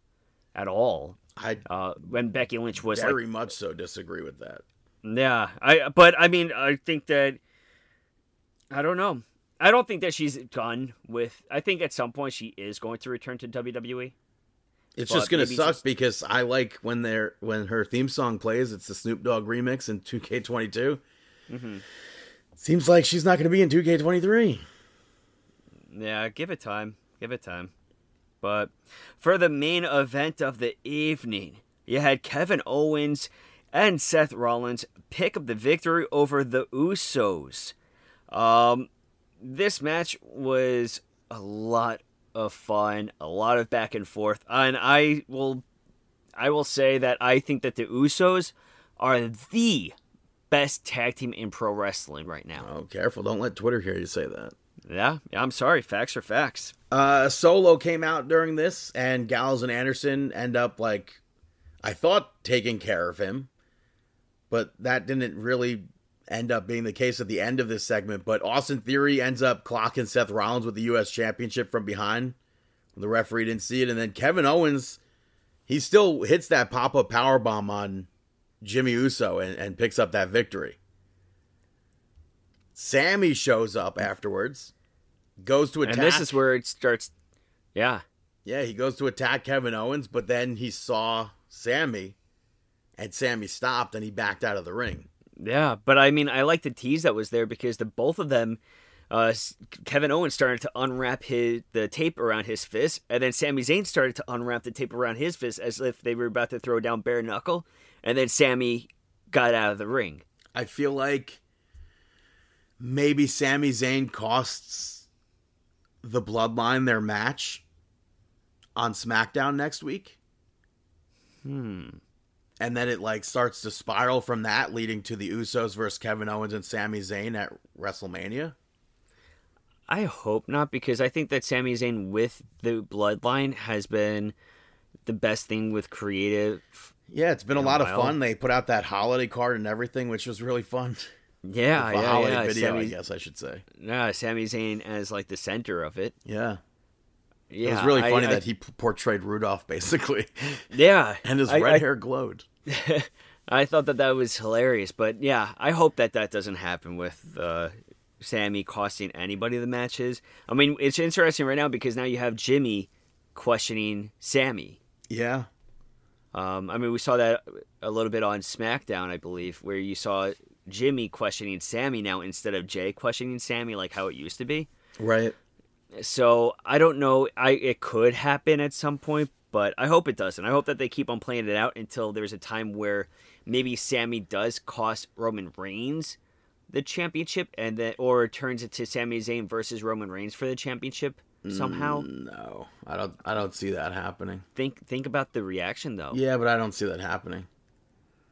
at 0.55 0.68
all. 0.68 1.16
I 1.37 1.59
Uh, 1.68 1.94
when 2.09 2.31
Becky 2.31 2.59
Lynch 2.59 2.85
was 2.85 3.00
like 3.00 3.09
very 3.09 3.27
much 3.27 3.53
so 3.53 3.72
disagree 3.72 4.22
with 4.22 4.38
that. 4.38 4.62
Yeah, 5.03 5.50
I 5.61 5.88
but 5.88 6.14
I 6.16 6.29
mean 6.29 6.53
I 6.53 6.77
think 6.77 7.07
that 7.07 7.38
I 8.70 8.83
don't 8.83 8.96
know. 8.96 9.22
I 9.61 9.71
don't 9.71 9.87
think 9.87 10.01
that 10.03 10.12
she's 10.14 10.37
done 10.37 10.95
with. 11.07 11.43
I 11.51 11.61
think 11.61 11.81
at 11.81 11.93
some 11.93 12.12
point 12.12 12.33
she 12.33 12.55
is 12.57 12.79
going 12.79 12.99
to 12.99 13.11
return 13.11 13.38
to 13.38 13.49
WWE. 13.49 14.12
It's 14.97 15.11
just 15.12 15.29
gonna 15.31 15.47
suck 15.47 15.69
just- 15.69 15.85
because 15.85 16.23
I 16.23 16.43
like 16.43 16.75
when 16.83 17.03
they're 17.03 17.35
when 17.40 17.67
her 17.67 17.85
theme 17.85 18.09
song 18.09 18.38
plays. 18.38 18.73
It's 18.73 18.87
the 18.87 18.95
Snoop 18.95 19.23
Dogg 19.23 19.47
remix 19.47 19.88
in 19.88 20.01
2K22. 20.01 21.01
Mm-hmm. 21.51 21.79
Seems 22.57 22.88
like 22.88 23.05
she's 23.05 23.25
not 23.25 23.38
gonna 23.38 23.51
be 23.51 23.62
in 23.62 23.69
2K23. 23.69 24.61
Yeah, 25.97 26.29
give 26.29 26.51
it 26.51 26.61
time. 26.61 26.97
Give 27.21 27.33
it 27.33 27.43
time. 27.43 27.71
But 28.40 28.71
for 29.19 29.38
the 29.38 29.49
main 29.49 29.85
event 29.85 30.40
of 30.43 30.59
the 30.59 30.77
evening, 30.85 31.59
you 31.87 32.01
had 32.01 32.23
Kevin 32.23 32.61
Owens 32.67 33.31
and 33.73 34.01
Seth 34.01 34.33
Rollins 34.33 34.85
pick 35.11 35.37
up 35.37 35.47
the 35.47 35.55
victory 35.55 36.07
over 36.12 36.45
the 36.45 36.67
Usos. 36.67 37.73
Um, 38.29 38.88
this 39.44 39.83
match 39.83 40.16
was 40.22 41.00
a 41.30 41.38
lot 41.38 42.02
of 42.35 42.52
fun, 42.52 43.12
a 43.20 43.26
lot 43.26 43.59
of 43.59 43.70
back 43.70 43.94
and 43.94 44.09
forth, 44.09 44.40
and 44.48 44.76
I 44.80 45.24
will, 45.28 45.62
I 46.35 46.50
will 46.50 46.64
say 46.64 46.98
that 46.98 47.18
I 47.20 47.38
think 47.38 47.62
that 47.62 47.76
the 47.76 47.87
Usos 47.87 48.52
are 48.98 49.20
the 49.20 49.92
best 50.50 50.85
tag 50.85 51.16
team 51.16 51.33
in 51.33 51.50
pro 51.50 51.72
wrestling 51.72 52.26
right 52.26 52.46
now. 52.46 52.66
Oh, 52.68 52.83
careful! 52.83 53.22
Don't 53.22 53.38
let 53.40 53.54
Twitter 53.54 53.80
hear 53.80 53.96
you 53.98 54.07
say 54.07 54.26
that. 54.26 54.54
Yeah, 54.88 55.18
yeah 55.30 55.42
I'm 55.42 55.50
sorry. 55.50 55.83
Facts 55.83 56.16
are 56.16 56.22
facts. 56.22 56.72
Uh, 56.90 57.28
Solo 57.28 57.76
came 57.76 58.02
out 58.04 58.28
during 58.28 58.57
this, 58.57 58.90
and 58.94 59.28
Gallows 59.28 59.62
and 59.62 59.72
Anderson 59.72 60.33
end 60.33 60.57
up 60.57 60.80
like, 60.80 61.20
I 61.83 61.92
thought 61.92 62.42
taking 62.44 62.78
care 62.78 63.09
of 63.09 63.18
him, 63.18 63.48
but 64.50 64.72
that 64.78 65.07
didn't 65.07 65.38
really 65.38 65.85
end 66.29 66.51
up 66.51 66.67
being 66.67 66.85
the 66.85 66.93
case 66.93 67.21
at 67.21 67.29
the 67.29 67.41
end 67.41 67.61
of 67.61 67.69
this 67.69 67.85
segment. 67.85 68.25
But 68.25 68.43
Austin 68.43 68.81
Theory 68.81 69.21
ends 69.21 69.43
up 69.43 69.65
clocking 69.65 70.07
Seth 70.07 70.31
Rollins 70.31 70.67
with 70.67 70.75
the 70.75 70.83
U.S. 70.83 71.11
Championship 71.11 71.71
from 71.71 71.85
behind. 71.85 72.35
The 72.97 73.09
referee 73.09 73.47
didn't 73.47 73.63
see 73.63 73.83
it, 73.83 73.89
and 73.89 73.99
then 73.99 74.13
Kevin 74.13 74.47
Owens, 74.47 75.01
he 75.65 75.81
still 75.81 76.23
hits 76.23 76.47
that 76.49 76.71
pop 76.71 76.95
up 76.95 77.11
power 77.11 77.41
bomb 77.41 77.69
on 77.69 78.07
Jimmy 78.63 78.93
Uso 78.93 79.41
and, 79.41 79.57
and 79.57 79.79
picks 79.79 79.99
up 79.99 80.13
that 80.13 80.29
victory. 80.29 80.79
Sami 82.73 83.35
shows 83.35 83.75
up 83.77 84.01
afterwards, 84.01 84.75
goes 85.45 85.71
to 85.73 85.83
attack. 85.83 85.97
And 85.97 86.07
this 86.07 86.21
is 86.21 86.33
where 86.33 86.55
it 86.55 86.67
starts. 86.67 87.11
Yeah. 87.75 88.01
Yeah, 88.45 88.63
he 88.63 88.75
goes 88.75 88.97
to 88.97 89.07
attack 89.07 89.45
Kevin 89.45 89.75
Owens, 89.75 90.07
but 90.07 90.27
then 90.27 90.57
he 90.57 90.71
saw 90.71 91.31
Sami, 91.49 92.17
and 92.99 93.15
Sami 93.15 93.47
stopped 93.47 93.95
and 93.95 94.05
he 94.05 94.11
backed 94.11 94.45
out 94.45 94.57
of 94.57 94.65
the 94.65 94.75
ring. 94.75 95.09
Yeah, 95.42 95.77
but 95.85 95.99
I 95.99 96.11
mean, 96.11 96.29
I 96.29 96.42
like 96.42 96.62
the 96.62 96.70
tease 96.70 97.03
that 97.03 97.14
was 97.14 97.31
there 97.31 97.47
because 97.47 97.77
the 97.77 97.85
both 97.85 98.18
of 98.18 98.29
them, 98.29 98.59
uh, 99.11 99.33
Kevin 99.85 100.11
Owens 100.11 100.35
started 100.35 100.61
to 100.62 100.70
unwrap 100.75 101.25
his 101.25 101.62
the 101.73 101.88
tape 101.88 102.18
around 102.18 102.47
his 102.47 102.64
fist, 102.64 103.01
and 103.09 103.23
then 103.23 103.33
Sami 103.33 103.62
Zayn 103.62 103.87
started 103.87 104.16
to 104.16 104.25
unwrap 104.29 104.62
the 104.62 104.70
tape 104.70 104.94
around 104.94 105.16
his 105.16 105.37
fist 105.37 105.59
as 105.59 105.81
if 105.81 106.01
they 106.01 106.14
were 106.14 106.27
about 106.27 106.51
to 106.51 106.61
throw 106.61 106.81
down 106.81 107.01
bare 107.01 107.23
knuckle, 107.23 107.66
and 108.03 108.16
then 108.16 108.29
Sami 108.29 108.88
got 109.31 109.55
out 109.55 109.73
of 109.73 109.79
the 109.79 109.88
ring. 109.88 110.23
I 110.55 110.64
feel 110.64 110.92
like 110.92 111.40
maybe 112.79 113.27
Sami 113.27 113.70
Zayn 113.70 114.11
costs 114.11 115.09
the 116.03 116.23
Bloodline 116.23 116.87
their 116.87 117.01
match 117.01 117.64
on 118.77 118.92
SmackDown 118.92 119.57
next 119.57 119.83
week. 119.83 120.18
Hmm. 121.42 121.88
And 122.61 122.77
then 122.77 122.88
it 122.88 123.01
like 123.01 123.25
starts 123.25 123.62
to 123.62 123.71
spiral 123.71 124.21
from 124.21 124.43
that, 124.43 124.73
leading 124.73 125.03
to 125.03 125.17
the 125.17 125.31
Usos 125.31 125.75
versus 125.75 125.99
Kevin 125.99 126.29
Owens 126.29 126.53
and 126.53 126.64
Sami 126.64 127.01
Zayn 127.01 127.37
at 127.37 127.53
WrestleMania. 127.79 128.55
I 129.88 130.05
hope 130.05 130.49
not, 130.49 130.71
because 130.71 131.01
I 131.01 131.09
think 131.09 131.31
that 131.31 131.45
Sami 131.45 131.75
Zayn 131.75 132.11
with 132.11 132.43
the 132.62 132.83
Bloodline 132.83 133.55
has 133.55 133.87
been 133.87 134.33
the 135.05 135.12
best 135.12 135.47
thing 135.47 135.73
with 135.73 135.90
creative. 135.90 136.62
Yeah, 137.12 137.33
it's 137.33 137.45
been 137.45 137.57
a 137.57 137.62
lot 137.62 137.81
of 137.81 137.88
fun. 137.88 138.19
They 138.19 138.35
put 138.35 138.51
out 138.51 138.69
that 138.69 138.85
holiday 138.85 139.27
card 139.27 139.57
and 139.57 139.67
everything, 139.67 140.09
which 140.09 140.27
was 140.27 140.40
really 140.43 140.62
fun. 140.62 140.97
Yeah, 141.47 141.93
yeah, 141.93 142.07
holiday 142.07 142.33
yeah. 142.33 142.47
video, 142.47 142.69
Sami, 142.69 142.81
I 142.81 142.85
guess 142.85 143.11
I 143.11 143.19
should 143.19 143.37
say. 143.37 143.62
yeah, 143.79 144.12
Sami 144.12 144.45
Zayn 144.45 144.81
as 144.81 145.12
like 145.12 145.29
the 145.29 145.37
center 145.37 145.83
of 145.83 145.99
it. 145.99 146.14
Yeah. 146.25 146.57
Yeah, 147.55 147.69
it 147.71 147.75
was 147.77 147.85
really 147.85 148.03
funny 148.03 148.27
I- 148.27 148.31
that 148.35 148.45
he 148.45 148.55
portrayed 148.55 149.23
Rudolph 149.23 149.67
basically, 149.77 150.27
yeah, 150.71 151.17
and 151.25 151.38
his 151.40 151.51
I- 151.51 151.61
red 151.61 151.81
hair 151.81 151.95
glowed. 151.97 152.45
I 153.49 153.67
thought 153.67 153.85
that 153.87 153.99
that 153.99 154.14
was 154.17 154.38
hilarious, 154.38 154.90
but 154.93 155.23
yeah, 155.23 155.53
I 155.59 155.71
hope 155.73 155.97
that 155.97 156.14
that 156.14 156.31
doesn't 156.31 156.55
happen 156.55 156.97
with 156.97 157.37
uh, 157.38 157.69
Sami 158.21 158.64
costing 158.64 159.11
anybody 159.11 159.59
the 159.59 159.67
matches. 159.67 160.23
I 160.49 160.55
mean, 160.55 160.77
it's 160.81 160.99
interesting 160.99 161.45
right 161.45 161.55
now 161.57 161.69
because 161.69 161.95
now 161.95 162.05
you 162.05 162.17
have 162.17 162.37
Jimmy 162.37 162.88
questioning 163.35 164.12
Sami. 164.19 164.81
Yeah, 165.11 165.45
Um, 166.35 166.71
I 166.71 166.79
mean, 166.79 166.90
we 166.90 166.99
saw 166.99 167.19
that 167.19 167.43
a 167.83 167.90
little 167.90 168.09
bit 168.11 168.23
on 168.23 168.40
SmackDown, 168.40 169.11
I 169.11 169.19
believe, 169.19 169.59
where 169.59 169.77
you 169.77 169.95
saw 169.95 170.33
Jimmy 170.69 171.09
questioning 171.11 171.61
Sami 171.61 172.01
now 172.01 172.23
instead 172.23 172.55
of 172.55 172.67
Jay 172.67 172.93
questioning 172.93 173.38
Sami, 173.38 173.75
like 173.77 173.93
how 173.93 174.07
it 174.09 174.14
used 174.17 174.38
to 174.38 174.47
be. 174.47 174.69
right. 174.99 175.35
So 176.02 176.54
I 176.64 176.78
don't 176.78 176.98
know. 176.98 177.28
I 177.37 177.50
it 177.52 177.80
could 177.80 178.14
happen 178.14 178.61
at 178.61 178.72
some 178.72 178.98
point, 178.98 179.30
but 179.52 179.74
I 179.78 179.87
hope 179.87 180.09
it 180.09 180.16
doesn't. 180.16 180.44
I 180.44 180.50
hope 180.50 180.66
that 180.66 180.78
they 180.78 180.88
keep 180.88 181.09
on 181.11 181.20
playing 181.20 181.48
it 181.48 181.57
out 181.57 181.76
until 181.76 182.12
there's 182.12 182.33
a 182.33 182.38
time 182.38 182.72
where 182.72 183.09
maybe 183.46 183.76
Sami 183.76 184.20
does 184.20 184.59
cost 184.59 185.09
Roman 185.16 185.52
Reigns 185.57 186.18
the 186.74 186.83
championship, 186.83 187.48
and 187.57 187.76
then 187.76 187.94
or 187.98 188.26
turns 188.26 188.62
it 188.62 188.72
to 188.72 188.85
Sami 188.85 189.20
Zayn 189.20 189.48
versus 189.48 189.83
Roman 189.83 190.11
Reigns 190.11 190.35
for 190.35 190.46
the 190.46 190.57
championship 190.57 191.20
somehow. 191.48 192.02
Mm, 192.02 192.26
no, 192.26 192.66
I 192.87 192.96
don't. 192.96 193.14
I 193.24 193.35
don't 193.35 193.54
see 193.54 193.70
that 193.70 193.92
happening. 193.92 194.42
Think 194.54 194.85
think 194.87 195.07
about 195.07 195.33
the 195.33 195.42
reaction 195.42 195.96
though. 195.96 196.12
Yeah, 196.14 196.37
but 196.37 196.48
I 196.48 196.57
don't 196.57 196.72
see 196.72 196.87
that 196.87 197.00
happening. 197.00 197.46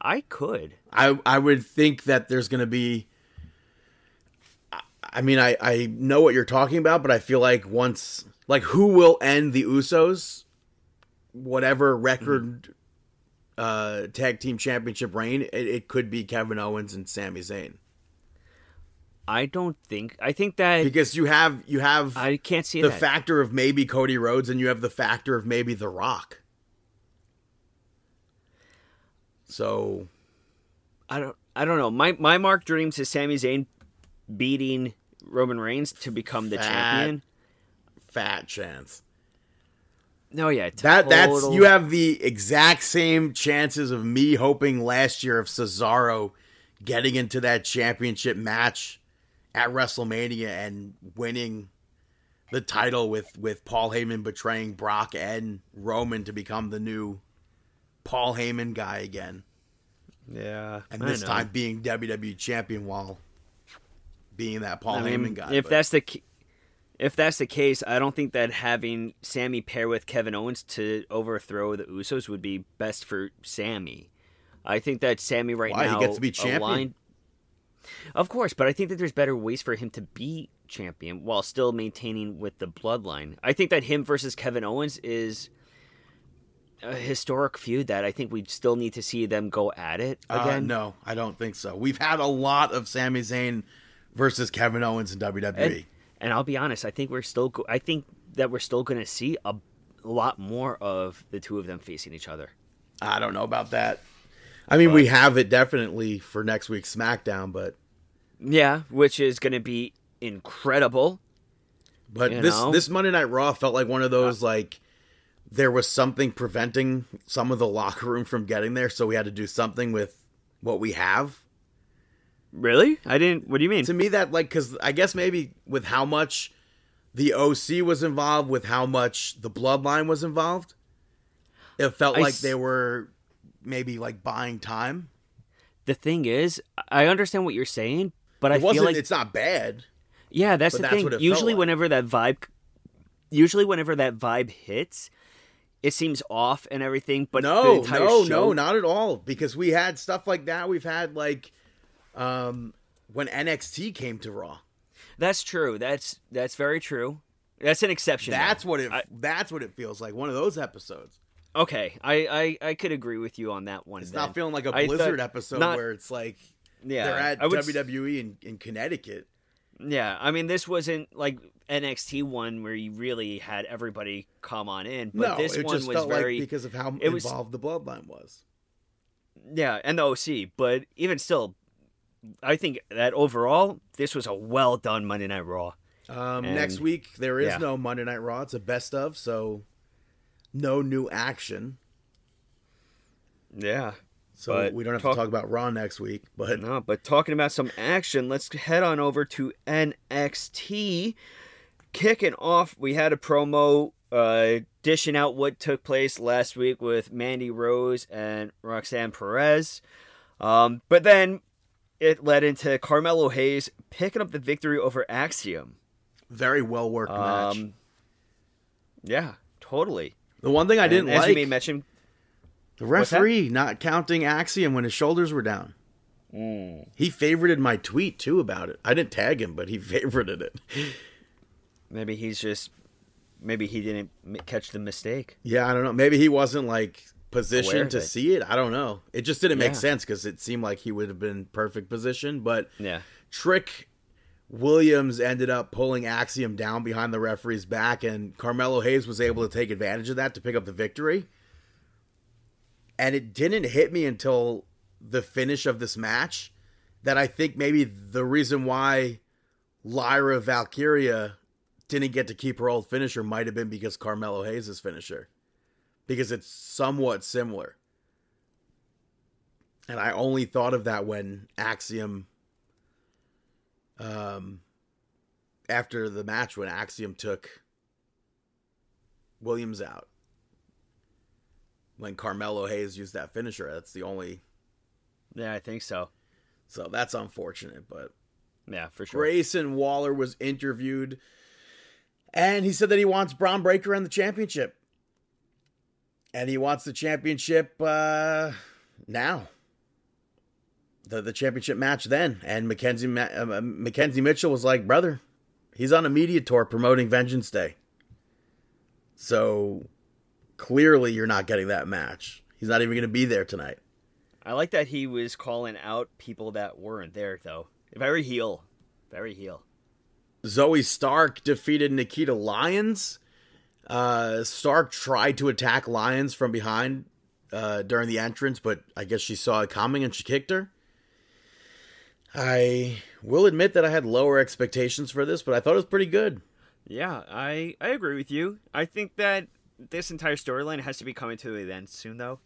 I 0.00 0.22
could. 0.22 0.74
I 0.92 1.18
I 1.24 1.38
would 1.38 1.64
think 1.64 2.04
that 2.04 2.28
there's 2.28 2.48
going 2.48 2.60
to 2.60 2.66
be. 2.66 3.06
I- 5.12 5.22
mean, 5.22 5.38
I 5.38 5.56
I 5.60 5.86
know 5.90 6.20
what 6.22 6.34
you're 6.34 6.44
talking 6.44 6.78
about, 6.78 7.02
but 7.02 7.10
I 7.10 7.18
feel 7.18 7.40
like 7.40 7.68
once, 7.68 8.24
like, 8.48 8.62
who 8.62 8.86
will 8.86 9.18
end 9.20 9.52
the 9.52 9.64
Usos, 9.64 10.44
whatever 11.32 11.96
record, 11.96 12.74
uh, 13.58 14.06
tag 14.12 14.40
team 14.40 14.56
championship 14.58 15.14
reign, 15.14 15.42
it, 15.52 15.66
it 15.66 15.88
could 15.88 16.10
be 16.10 16.24
Kevin 16.24 16.58
Owens 16.58 16.94
and 16.94 17.08
Sami 17.08 17.40
Zayn 17.40 17.74
I 19.28 19.46
don't 19.46 19.76
think. 19.88 20.16
I 20.20 20.32
think 20.32 20.56
that 20.56 20.82
because 20.82 21.14
you 21.14 21.26
have 21.26 21.62
you 21.66 21.78
have 21.80 22.16
I 22.16 22.36
can't 22.36 22.66
see 22.66 22.82
the 22.82 22.88
that. 22.88 22.98
factor 22.98 23.40
of 23.40 23.52
maybe 23.52 23.86
Cody 23.86 24.18
Rhodes, 24.18 24.48
and 24.48 24.58
you 24.58 24.66
have 24.68 24.80
the 24.80 24.90
factor 24.90 25.36
of 25.36 25.46
maybe 25.46 25.74
The 25.74 25.88
Rock. 25.88 26.42
So 29.44 30.08
I 31.08 31.20
don't. 31.20 31.36
I 31.54 31.64
don't 31.64 31.78
know. 31.78 31.90
My 31.90 32.16
my 32.18 32.38
Mark 32.38 32.64
dreams 32.64 32.98
is 32.98 33.08
Sami 33.08 33.36
Zayn 33.36 33.66
beating 34.34 34.94
Roman 35.24 35.60
Reigns 35.60 35.92
to 35.92 36.10
become 36.10 36.50
the 36.50 36.56
Fat. 36.56 36.68
champion. 36.68 37.22
fat 38.08 38.46
chance. 38.46 39.02
No, 40.34 40.48
yeah, 40.48 40.70
That 40.76 41.10
that's 41.10 41.44
you 41.50 41.64
have 41.64 41.90
the 41.90 42.22
exact 42.22 42.82
same 42.82 43.34
chances 43.34 43.90
of 43.90 44.04
me 44.04 44.34
hoping 44.34 44.82
last 44.82 45.22
year 45.22 45.38
of 45.38 45.46
Cesaro 45.46 46.32
getting 46.82 47.16
into 47.16 47.40
that 47.42 47.64
championship 47.64 48.36
match 48.36 48.98
at 49.54 49.68
WrestleMania 49.68 50.48
and 50.48 50.94
winning 51.16 51.68
the 52.50 52.62
title 52.62 53.10
with 53.10 53.36
with 53.38 53.64
Paul 53.64 53.90
Heyman 53.90 54.22
betraying 54.22 54.72
Brock 54.72 55.14
and 55.14 55.60
Roman 55.74 56.24
to 56.24 56.32
become 56.32 56.70
the 56.70 56.80
new 56.80 57.20
Paul 58.04 58.34
Heyman 58.34 58.72
guy 58.74 58.98
again, 58.98 59.42
Yeah, 60.32 60.80
and 60.90 61.02
this 61.02 61.22
time 61.22 61.50
being 61.52 61.82
WWE 61.82 62.36
champion 62.38 62.86
while 62.86 63.18
being 64.36 64.60
that 64.60 64.80
Paul 64.80 64.96
I 64.96 65.02
mean, 65.02 65.20
Heyman 65.20 65.34
guy. 65.34 65.52
if 65.54 65.64
but- 65.64 65.70
that's 65.70 65.88
the 65.90 66.02
if 66.98 67.16
that's 67.16 67.38
the 67.38 67.46
case, 67.46 67.82
I 67.86 67.98
don't 67.98 68.14
think 68.14 68.32
that 68.32 68.52
having 68.52 69.14
Sami 69.22 69.60
pair 69.60 69.88
with 69.88 70.06
Kevin 70.06 70.34
Owens 70.36 70.62
to 70.64 71.04
overthrow 71.10 71.74
the 71.74 71.84
Usos 71.84 72.28
would 72.28 72.42
be 72.42 72.64
best 72.78 73.04
for 73.04 73.30
Sami. 73.42 74.10
I 74.64 74.78
think 74.78 75.00
that 75.00 75.18
Sami 75.18 75.54
right 75.54 75.72
Why? 75.72 75.86
He 75.86 75.90
now 75.92 75.98
gets 76.00 76.14
to 76.16 76.20
be 76.20 76.30
champion. 76.30 76.62
aligned- 76.62 76.94
Of 78.14 78.28
course, 78.28 78.52
but 78.52 78.68
I 78.68 78.72
think 78.72 78.90
that 78.90 78.96
there's 78.98 79.10
better 79.10 79.34
ways 79.36 79.62
for 79.62 79.74
him 79.74 79.90
to 79.90 80.02
be 80.02 80.50
champion 80.68 81.24
while 81.24 81.42
still 81.42 81.72
maintaining 81.72 82.38
with 82.38 82.58
the 82.60 82.68
bloodline. 82.68 83.36
I 83.42 83.52
think 83.52 83.70
that 83.70 83.84
him 83.84 84.04
versus 84.04 84.36
Kevin 84.36 84.62
Owens 84.62 84.98
is 84.98 85.50
a 86.82 86.94
historic 86.94 87.58
feud 87.58 87.88
that 87.88 88.04
I 88.04 88.12
think 88.12 88.32
we 88.32 88.44
still 88.46 88.76
need 88.76 88.92
to 88.94 89.02
see 89.02 89.26
them 89.26 89.50
go 89.50 89.72
at 89.76 90.00
it 90.00 90.18
Uh, 90.30 90.40
again. 90.44 90.66
no, 90.66 90.94
I 91.04 91.14
don't 91.14 91.38
think 91.38 91.54
so. 91.56 91.74
We've 91.76 91.98
had 91.98 92.20
a 92.20 92.26
lot 92.26 92.72
of 92.72 92.86
Sami 92.86 93.20
Zayn 93.20 93.62
versus 94.14 94.50
Kevin 94.50 94.82
Owens 94.82 95.12
in 95.12 95.18
WWE. 95.18 95.54
And, 95.56 95.84
and 96.20 96.32
I'll 96.32 96.44
be 96.44 96.56
honest, 96.56 96.84
I 96.84 96.90
think 96.90 97.10
we're 97.10 97.22
still. 97.22 97.48
Go- 97.50 97.66
I 97.68 97.78
think 97.78 98.04
that 98.34 98.50
we're 98.50 98.58
still 98.58 98.82
going 98.82 99.00
to 99.00 99.06
see 99.06 99.36
a 99.44 99.54
lot 100.04 100.38
more 100.38 100.76
of 100.80 101.24
the 101.30 101.40
two 101.40 101.58
of 101.58 101.66
them 101.66 101.78
facing 101.78 102.12
each 102.12 102.28
other. 102.28 102.50
I 103.00 103.18
don't 103.18 103.34
know 103.34 103.44
about 103.44 103.70
that. 103.72 104.00
I 104.68 104.76
mean, 104.78 104.92
we 104.92 105.06
have 105.06 105.36
it 105.36 105.48
definitely 105.48 106.18
for 106.18 106.44
next 106.44 106.68
week's 106.68 106.94
SmackDown, 106.94 107.52
but 107.52 107.76
Yeah, 108.40 108.82
which 108.90 109.18
is 109.20 109.38
going 109.38 109.52
to 109.52 109.60
be 109.60 109.92
incredible. 110.20 111.18
but 112.12 112.30
You 112.32 112.40
this 112.40 112.54
know? 112.54 112.70
this 112.72 112.88
Monday 112.88 113.10
Night 113.10 113.24
Raw 113.28 113.52
felt 113.52 113.74
like 113.74 113.88
one 113.88 114.02
of 114.02 114.10
those 114.10 114.42
uh, 114.42 114.46
like 114.46 114.80
there 115.50 115.70
was 115.70 115.86
something 115.88 116.30
preventing 116.32 117.04
some 117.26 117.50
of 117.52 117.58
the 117.58 117.66
locker 117.66 118.06
room 118.06 118.24
from 118.24 118.46
getting 118.46 118.74
there, 118.74 118.88
so 118.88 119.06
we 119.06 119.14
had 119.16 119.24
to 119.26 119.30
do 119.30 119.46
something 119.46 119.92
with 119.92 120.16
what 120.62 120.80
we 120.80 120.92
have. 120.92 121.41
Really? 122.52 122.98
I 123.06 123.18
didn't. 123.18 123.48
What 123.48 123.58
do 123.58 123.64
you 123.64 123.70
mean? 123.70 123.84
To 123.86 123.94
me, 123.94 124.08
that 124.08 124.30
like 124.32 124.48
because 124.48 124.76
I 124.82 124.92
guess 124.92 125.14
maybe 125.14 125.52
with 125.66 125.84
how 125.86 126.04
much 126.04 126.52
the 127.14 127.32
OC 127.34 127.82
was 127.84 128.02
involved, 128.02 128.48
with 128.48 128.64
how 128.66 128.84
much 128.86 129.40
the 129.40 129.50
Bloodline 129.50 130.06
was 130.06 130.22
involved, 130.22 130.74
it 131.78 131.88
felt 131.90 132.16
I 132.18 132.20
like 132.20 132.34
s- 132.34 132.40
they 132.40 132.54
were 132.54 133.08
maybe 133.64 133.98
like 133.98 134.22
buying 134.22 134.58
time. 134.58 135.08
the 135.86 135.94
thing 135.94 136.24
is, 136.26 136.60
I 136.90 137.06
understand 137.06 137.44
what 137.44 137.54
you're 137.54 137.64
saying, 137.64 138.12
but 138.40 138.52
I 138.52 138.56
It 138.56 138.58
feel 138.58 138.66
wasn't. 138.68 138.86
like 138.86 138.96
it's 138.96 139.10
not 139.10 139.32
bad. 139.32 139.84
yeah, 140.30 140.56
that's 140.56 140.76
the 140.76 140.82
that's 140.82 140.94
thing. 140.94 141.04
what 141.04 141.12
it 141.14 141.16
felt 141.16 141.22
Usually, 141.22 141.54
like. 141.54 141.58
whenever 141.60 141.88
that 141.88 142.06
vibe, 142.06 142.44
usually 143.30 143.64
whenever 143.64 143.96
that 143.96 144.18
vibe 144.18 144.50
hits, 144.50 145.10
it 145.82 145.92
seems 145.94 146.22
off 146.30 146.66
and 146.70 146.82
everything. 146.82 147.28
But 147.32 147.42
no, 147.44 147.80
no, 147.82 147.84
show, 147.84 148.24
no, 148.28 148.52
not 148.52 148.76
at 148.76 148.84
all. 148.84 149.16
Because 149.16 149.56
we 149.56 149.70
had 149.70 149.98
stuff 149.98 150.26
like 150.26 150.44
that. 150.46 150.68
We've 150.68 150.84
had 150.84 151.16
like 151.16 151.50
um 152.14 152.74
when 153.12 153.26
NXT 153.28 153.94
came 153.94 154.18
to 154.20 154.32
Raw. 154.32 154.58
That's 155.18 155.42
true. 155.42 155.78
That's 155.78 156.18
that's 156.30 156.54
very 156.54 156.80
true. 156.80 157.20
That's 157.60 157.82
an 157.82 157.90
exception. 157.90 158.32
though. 158.32 158.38
That's 158.38 158.64
what 158.64 158.80
it. 158.80 158.90
I- 158.92 159.04
that's 159.10 159.52
what 159.52 159.62
it 159.62 159.72
feels 159.74 160.00
like. 160.00 160.14
One 160.14 160.28
of 160.28 160.34
those 160.34 160.58
episodes. 160.58 161.18
okay. 161.54 161.98
I, 162.02 162.56
I 162.62 162.68
I 162.70 162.74
could 162.74 162.92
agree 162.92 163.18
with 163.18 163.38
you 163.38 163.52
on 163.52 163.66
that 163.66 163.86
one. 163.86 164.02
It's 164.02 164.10
then. 164.10 164.20
not 164.20 164.34
feeling 164.34 164.52
like 164.52 164.66
a 164.66 164.70
I 164.74 164.86
thought- 164.86 164.96
Blizzard 164.96 165.20
episode 165.20 165.58
not- 165.60 165.76
where 165.76 165.90
it's 165.92 166.10
like 166.10 166.38
Yeah, 166.84 167.04
they're 167.06 167.18
at 167.18 167.40
WWE 167.40 168.18
in, 168.20 168.36
in 168.42 168.58
Connecticut. 168.58 169.26
Yeah, 169.84 170.16
I 170.20 170.30
mean, 170.30 170.46
this 170.46 170.66
wasn't 170.68 171.14
like 171.16 171.38
NXT 171.68 172.22
one 172.24 172.62
where 172.62 172.74
you 172.74 172.92
really 172.92 173.38
had 173.38 173.64
everybody 173.66 174.28
come 174.40 174.68
on 174.68 174.86
in, 174.86 175.10
but 175.14 175.28
no, 175.30 175.36
this 175.36 175.56
one 175.56 175.64
was 175.86 176.06
very 176.06 176.38
like 176.40 176.48
because 176.48 176.64
of 176.64 176.72
how 176.72 176.96
it 177.00 177.08
was- 177.10 177.24
involved 177.24 177.52
the 177.52 177.58
bloodline 177.58 178.06
was. 178.06 178.42
yeah, 179.54 179.80
and 179.84 179.98
the 179.98 180.04
OC. 180.04 180.50
But 180.56 180.84
even 180.96 181.18
still, 181.18 181.54
I 182.42 182.56
think 182.56 182.78
that 182.90 183.12
overall, 183.14 183.80
this 183.96 184.14
was 184.14 184.26
a 184.26 184.34
well 184.34 184.76
done 184.76 185.04
Monday 185.04 185.26
Night 185.26 185.44
Raw. 185.46 185.72
Um, 186.08 186.44
And- 186.44 186.54
next 186.54 186.80
week 186.80 187.16
there 187.18 187.40
is 187.40 187.48
yeah. 187.48 187.58
no 187.58 187.76
Monday 187.76 188.04
Night 188.04 188.18
Raw. 188.18 188.42
It's 188.42 188.54
a 188.54 188.60
best 188.60 188.94
of, 188.94 189.16
so 189.16 189.62
no 190.52 190.82
new 190.82 191.08
action. 191.10 191.78
Yeah, 193.54 193.92
So 194.34 194.70
we 194.72 194.82
don't 194.82 194.94
have 194.94 195.02
talk- 195.02 195.12
to 195.12 195.16
talk 195.18 195.28
about 195.28 195.50
Raw 195.50 195.68
next 195.70 196.00
week. 196.00 196.22
But 196.36 196.60
no, 196.60 196.80
but 196.80 197.04
talking 197.04 197.32
about 197.34 197.52
some 197.52 197.70
action, 197.76 198.28
let's 198.28 198.52
head 198.54 198.82
on 198.82 198.98
over 198.98 199.24
to 199.26 199.52
NXT. 199.66 201.14
Kicking 201.92 202.34
off, 202.34 202.74
we 202.78 202.94
had 202.94 203.12
a 203.12 203.16
promo 203.16 203.92
uh, 204.10 204.60
dishing 204.82 205.16
out 205.16 205.36
what 205.36 205.58
took 205.60 205.84
place 205.84 206.18
last 206.18 206.56
week 206.56 206.80
with 206.80 207.12
Mandy 207.12 207.50
Rose 207.50 208.06
and 208.10 208.52
Roxanne 208.62 209.10
Perez. 209.12 209.82
Um, 210.40 210.80
but 210.88 211.02
then 211.02 211.40
it 212.02 212.24
led 212.24 212.42
into 212.42 212.78
Carmelo 212.78 213.28
Hayes 213.28 213.70
picking 213.88 214.20
up 214.20 214.32
the 214.32 214.40
victory 214.40 214.76
over 214.76 215.06
Axiom. 215.08 215.76
very 216.28 216.60
well 216.60 216.90
worked 216.90 217.12
match. 217.12 217.56
Um, 217.56 217.74
yeah, 219.04 219.34
totally. 219.60 220.16
The 220.40 220.50
one 220.50 220.66
thing 220.66 220.80
I 220.80 220.88
didn't 220.88 221.08
And 221.10 221.18
as 221.18 221.28
you 221.28 221.34
may 221.34 221.44
mention, 221.44 221.84
the 222.78 222.86
referee 222.86 223.48
not 223.48 223.78
counting 223.78 224.24
Axiom 224.24 224.74
when 224.74 224.82
his 224.82 224.92
shoulders 224.92 225.32
were 225.32 225.42
down. 225.42 225.74
Mm. 226.34 226.88
He 226.96 227.08
favorited 227.08 227.58
my 227.58 227.76
tweet 227.76 228.18
too 228.18 228.40
about 228.40 228.68
it. 228.68 228.80
I 228.84 228.94
didn't 228.94 229.12
tag 229.12 229.40
him, 229.40 229.54
but 229.54 229.68
he 229.68 229.78
favorited 229.78 230.40
it. 230.40 230.58
maybe 231.88 232.16
he's 232.16 232.40
just 232.40 232.70
maybe 233.40 233.68
he 233.68 233.80
didn't 233.80 234.10
catch 234.46 234.72
the 234.72 234.80
mistake. 234.80 235.38
Yeah, 235.44 235.68
I 235.68 235.72
don't 235.72 235.84
know. 235.84 235.92
Maybe 235.92 236.18
he 236.18 236.28
wasn't 236.28 236.66
like 236.66 237.04
Of 237.36 237.88
to 237.90 237.98
it. 237.98 238.02
see 238.02 238.34
it. 238.34 238.42
I 238.48 238.54
don't 238.56 238.72
know. 238.72 239.00
It 239.12 239.22
just 239.22 239.40
didn't 239.40 239.58
make 239.58 239.72
Yeah. 239.72 239.78
sense 239.78 240.04
because 240.04 240.24
it 240.26 240.40
seemed 240.40 240.62
like 240.62 240.78
he 240.80 240.92
would 240.92 241.08
have 241.08 241.18
been 241.18 241.46
perfect 241.46 241.88
position. 241.88 242.40
But 242.40 242.70
Yeah. 242.78 243.00
Trick 243.30 243.88
Williams 244.50 245.18
ended 245.18 245.48
up 245.48 245.72
pulling 245.72 246.04
Axiom 246.04 246.56
down 246.56 246.84
behind 246.84 247.12
the 247.14 247.20
referee's 247.20 247.64
back, 247.64 248.04
and 248.04 248.36
Carmelo 248.36 248.80
Hayes 248.82 249.06
was 249.06 249.20
able 249.20 249.48
to 249.48 249.52
take 249.52 249.70
advantage 249.70 250.10
of 250.10 250.16
that 250.16 250.34
to 250.34 250.40
pick 250.42 250.54
up 250.54 250.66
the 250.66 250.72
victory. 250.72 251.26
And 252.98 253.14
it 253.14 253.32
didn't 253.32 253.64
hit 253.64 253.92
me 253.92 254.04
until 254.04 254.66
the 255.00 255.22
finish 255.22 255.66
of 255.66 255.78
this 255.80 255.96
match 255.96 256.52
that 257.02 257.16
I 257.18 257.26
think 257.26 257.56
maybe 257.56 257.82
the 257.84 258.24
reason 258.24 258.64
why 258.64 259.20
Lyra 259.82 260.38
Valkyria 260.40 261.38
didn't 261.88 262.12
get 262.12 262.28
to 262.28 262.34
keep 262.34 262.58
her 262.58 262.68
old 262.68 262.88
finisher 262.88 263.22
might 263.24 263.46
have 263.46 263.54
been 263.54 263.68
because 263.68 263.96
Carmelo 263.96 264.44
Hayes' 264.44 264.78
finisher. 264.80 265.28
Because 266.12 266.30
it's 266.30 266.46
somewhat 266.46 267.24
similar. 267.24 267.76
And 269.88 269.98
I 269.98 270.10
only 270.12 270.44
thought 270.44 270.74
of 270.74 270.84
that 270.84 271.06
when 271.06 271.48
Axiom 271.56 272.26
um 273.98 274.60
after 275.70 276.10
the 276.10 276.22
match 276.22 276.54
when 276.54 276.68
Axiom 276.68 277.14
took 277.14 277.62
Williams 279.40 279.80
out. 279.80 280.08
When 281.96 282.14
Carmelo 282.14 282.66
Hayes 282.66 282.98
used 282.98 283.14
that 283.14 283.32
finisher, 283.32 283.72
that's 283.72 283.94
the 283.94 284.02
only 284.02 284.42
Yeah, 285.34 285.54
I 285.54 285.60
think 285.60 285.80
so. 285.80 286.10
so 286.66 286.88
that's 286.92 287.14
unfortunate, 287.14 287.88
but 287.88 288.12
Yeah, 288.70 288.88
for 288.88 289.06
sure. 289.06 289.18
Grayson 289.22 289.76
Waller 289.76 290.12
was 290.12 290.36
interviewed 290.40 291.18
and 292.34 292.66
he 292.66 292.72
said 292.72 292.90
that 292.90 292.98
he 292.98 293.06
wants 293.06 293.32
Bron 293.32 293.62
Breakker 293.62 293.94
and 293.94 294.04
the 294.04 294.10
championship. 294.10 294.76
And 296.34 296.48
he 296.48 296.56
wants 296.56 296.84
the 296.84 296.92
championship 296.92 297.74
uh, 297.80 298.52
now. 299.06 299.48
The 301.08 301.20
the 301.20 301.32
championship 301.32 301.76
match 301.76 302.04
then. 302.04 302.40
And 302.44 302.70
McKenzie 302.70 303.18
uh, 303.18 303.60
McKenzie 303.60 304.22
Mitchell 304.22 304.50
was 304.50 304.64
like, 304.64 304.86
"Brother, 304.86 305.20
he's 305.74 305.92
on 305.92 306.06
a 306.06 306.10
media 306.10 306.40
tour 306.40 306.64
promoting 306.64 307.08
Vengeance 307.08 307.50
Day." 307.50 307.76
So 309.14 309.88
clearly 310.56 311.12
you're 311.12 311.26
not 311.26 311.46
getting 311.46 311.68
that 311.68 311.86
match. 311.86 312.42
He's 312.58 312.68
not 312.68 312.82
even 312.82 312.94
going 312.94 313.02
to 313.02 313.08
be 313.08 313.24
there 313.24 313.44
tonight. 313.44 313.78
I 314.44 314.52
like 314.52 314.70
that 314.70 314.88
he 314.88 315.06
was 315.06 315.36
calling 315.36 315.76
out 315.76 316.08
people 316.18 316.52
that 316.52 316.78
weren't 316.78 317.14
there 317.14 317.38
though. 317.42 317.68
Very 317.94 318.22
heel. 318.22 318.64
Very 319.10 319.34
heel. 319.34 319.62
Zoey 320.44 320.84
Stark 320.84 321.44
defeated 321.44 321.92
Nikita 321.92 322.34
Lyons. 322.34 323.18
Uh, 323.86 324.44
Stark 324.44 324.92
tried 324.92 325.38
to 325.38 325.48
attack 325.48 325.88
Lyons 325.88 326.34
from 326.34 326.52
behind 326.52 327.04
uh, 327.52 327.82
during 327.82 328.08
the 328.08 328.18
entrance, 328.18 328.58
but 328.58 328.82
I 328.96 329.04
guess 329.04 329.20
she 329.20 329.34
saw 329.34 329.60
it 329.62 329.70
coming 329.70 330.04
and 330.04 330.14
she 330.14 330.22
kicked 330.22 330.50
her. 330.50 330.70
I 332.34 333.02
will 333.22 333.46
admit 333.46 333.74
that 333.74 333.84
I 333.84 333.90
had 333.90 334.06
lower 334.06 334.38
expectations 334.38 335.10
for 335.10 335.26
this, 335.26 335.42
but 335.42 335.54
I 335.54 335.60
thought 335.60 335.74
it 335.74 335.76
was 335.76 335.84
pretty 335.84 336.06
good. 336.06 336.40
Yeah, 336.86 337.22
I 337.30 337.76
I 337.80 337.88
agree 337.88 338.16
with 338.16 338.30
you. 338.30 338.58
I 338.72 338.86
think 338.86 339.16
that 339.16 339.48
this 339.90 340.10
entire 340.10 340.36
storyline 340.36 340.80
has 340.80 340.98
to 340.98 341.04
be 341.04 341.12
coming 341.12 341.36
to 341.38 341.56
an 341.56 341.70
end 341.70 341.88
soon 341.88 342.16
though. 342.16 342.40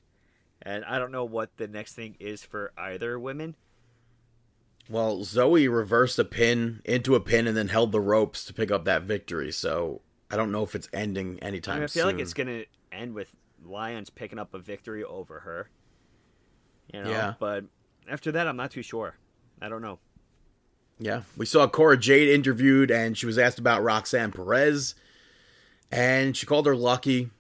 And 0.62 0.84
I 0.84 0.98
don't 0.98 1.12
know 1.12 1.24
what 1.24 1.56
the 1.58 1.68
next 1.68 1.94
thing 1.94 2.16
is 2.18 2.42
for 2.42 2.72
either 2.76 3.18
women. 3.18 3.54
Well, 4.88 5.18
Zoey 5.18 5.72
reversed 5.72 6.18
a 6.18 6.24
pin 6.24 6.80
into 6.84 7.14
a 7.14 7.20
pin 7.20 7.46
and 7.46 7.56
then 7.56 7.68
held 7.68 7.92
the 7.92 8.00
ropes 8.00 8.44
to 8.44 8.54
pick 8.54 8.70
up 8.70 8.84
that 8.84 9.02
victory, 9.02 9.52
so 9.52 10.00
I 10.30 10.36
don't 10.36 10.50
know 10.52 10.62
if 10.62 10.74
it's 10.74 10.88
ending 10.92 11.38
I, 11.42 11.46
anytime 11.46 11.76
mean, 11.76 11.84
I 11.84 11.86
feel 11.86 12.04
soon. 12.04 12.12
like 12.16 12.22
it's 12.22 12.34
gonna 12.34 12.64
end 12.92 13.14
with 13.14 13.34
Lyons 13.64 14.10
picking 14.10 14.38
up 14.38 14.54
a 14.54 14.58
victory 14.58 15.04
over 15.04 15.40
her. 15.40 15.70
You 16.92 17.02
know, 17.04 17.10
Yeah. 17.10 17.34
but 17.38 17.64
after 18.08 18.32
that, 18.32 18.46
I'm 18.48 18.56
not 18.56 18.70
too 18.70 18.82
sure. 18.82 19.16
I 19.60 19.68
don't 19.68 19.82
know. 19.82 19.98
Yeah, 20.98 21.22
we 21.36 21.44
saw 21.46 21.66
Cora 21.68 21.98
Jade 21.98 22.28
interviewed, 22.28 22.90
and 22.90 23.18
she 23.18 23.26
was 23.26 23.38
asked 23.38 23.58
about 23.58 23.82
Roxanne 23.82 24.32
Perez, 24.32 24.94
and 25.90 26.36
she 26.36 26.46
called 26.46 26.66
her 26.66 26.76
lucky, 26.76 27.30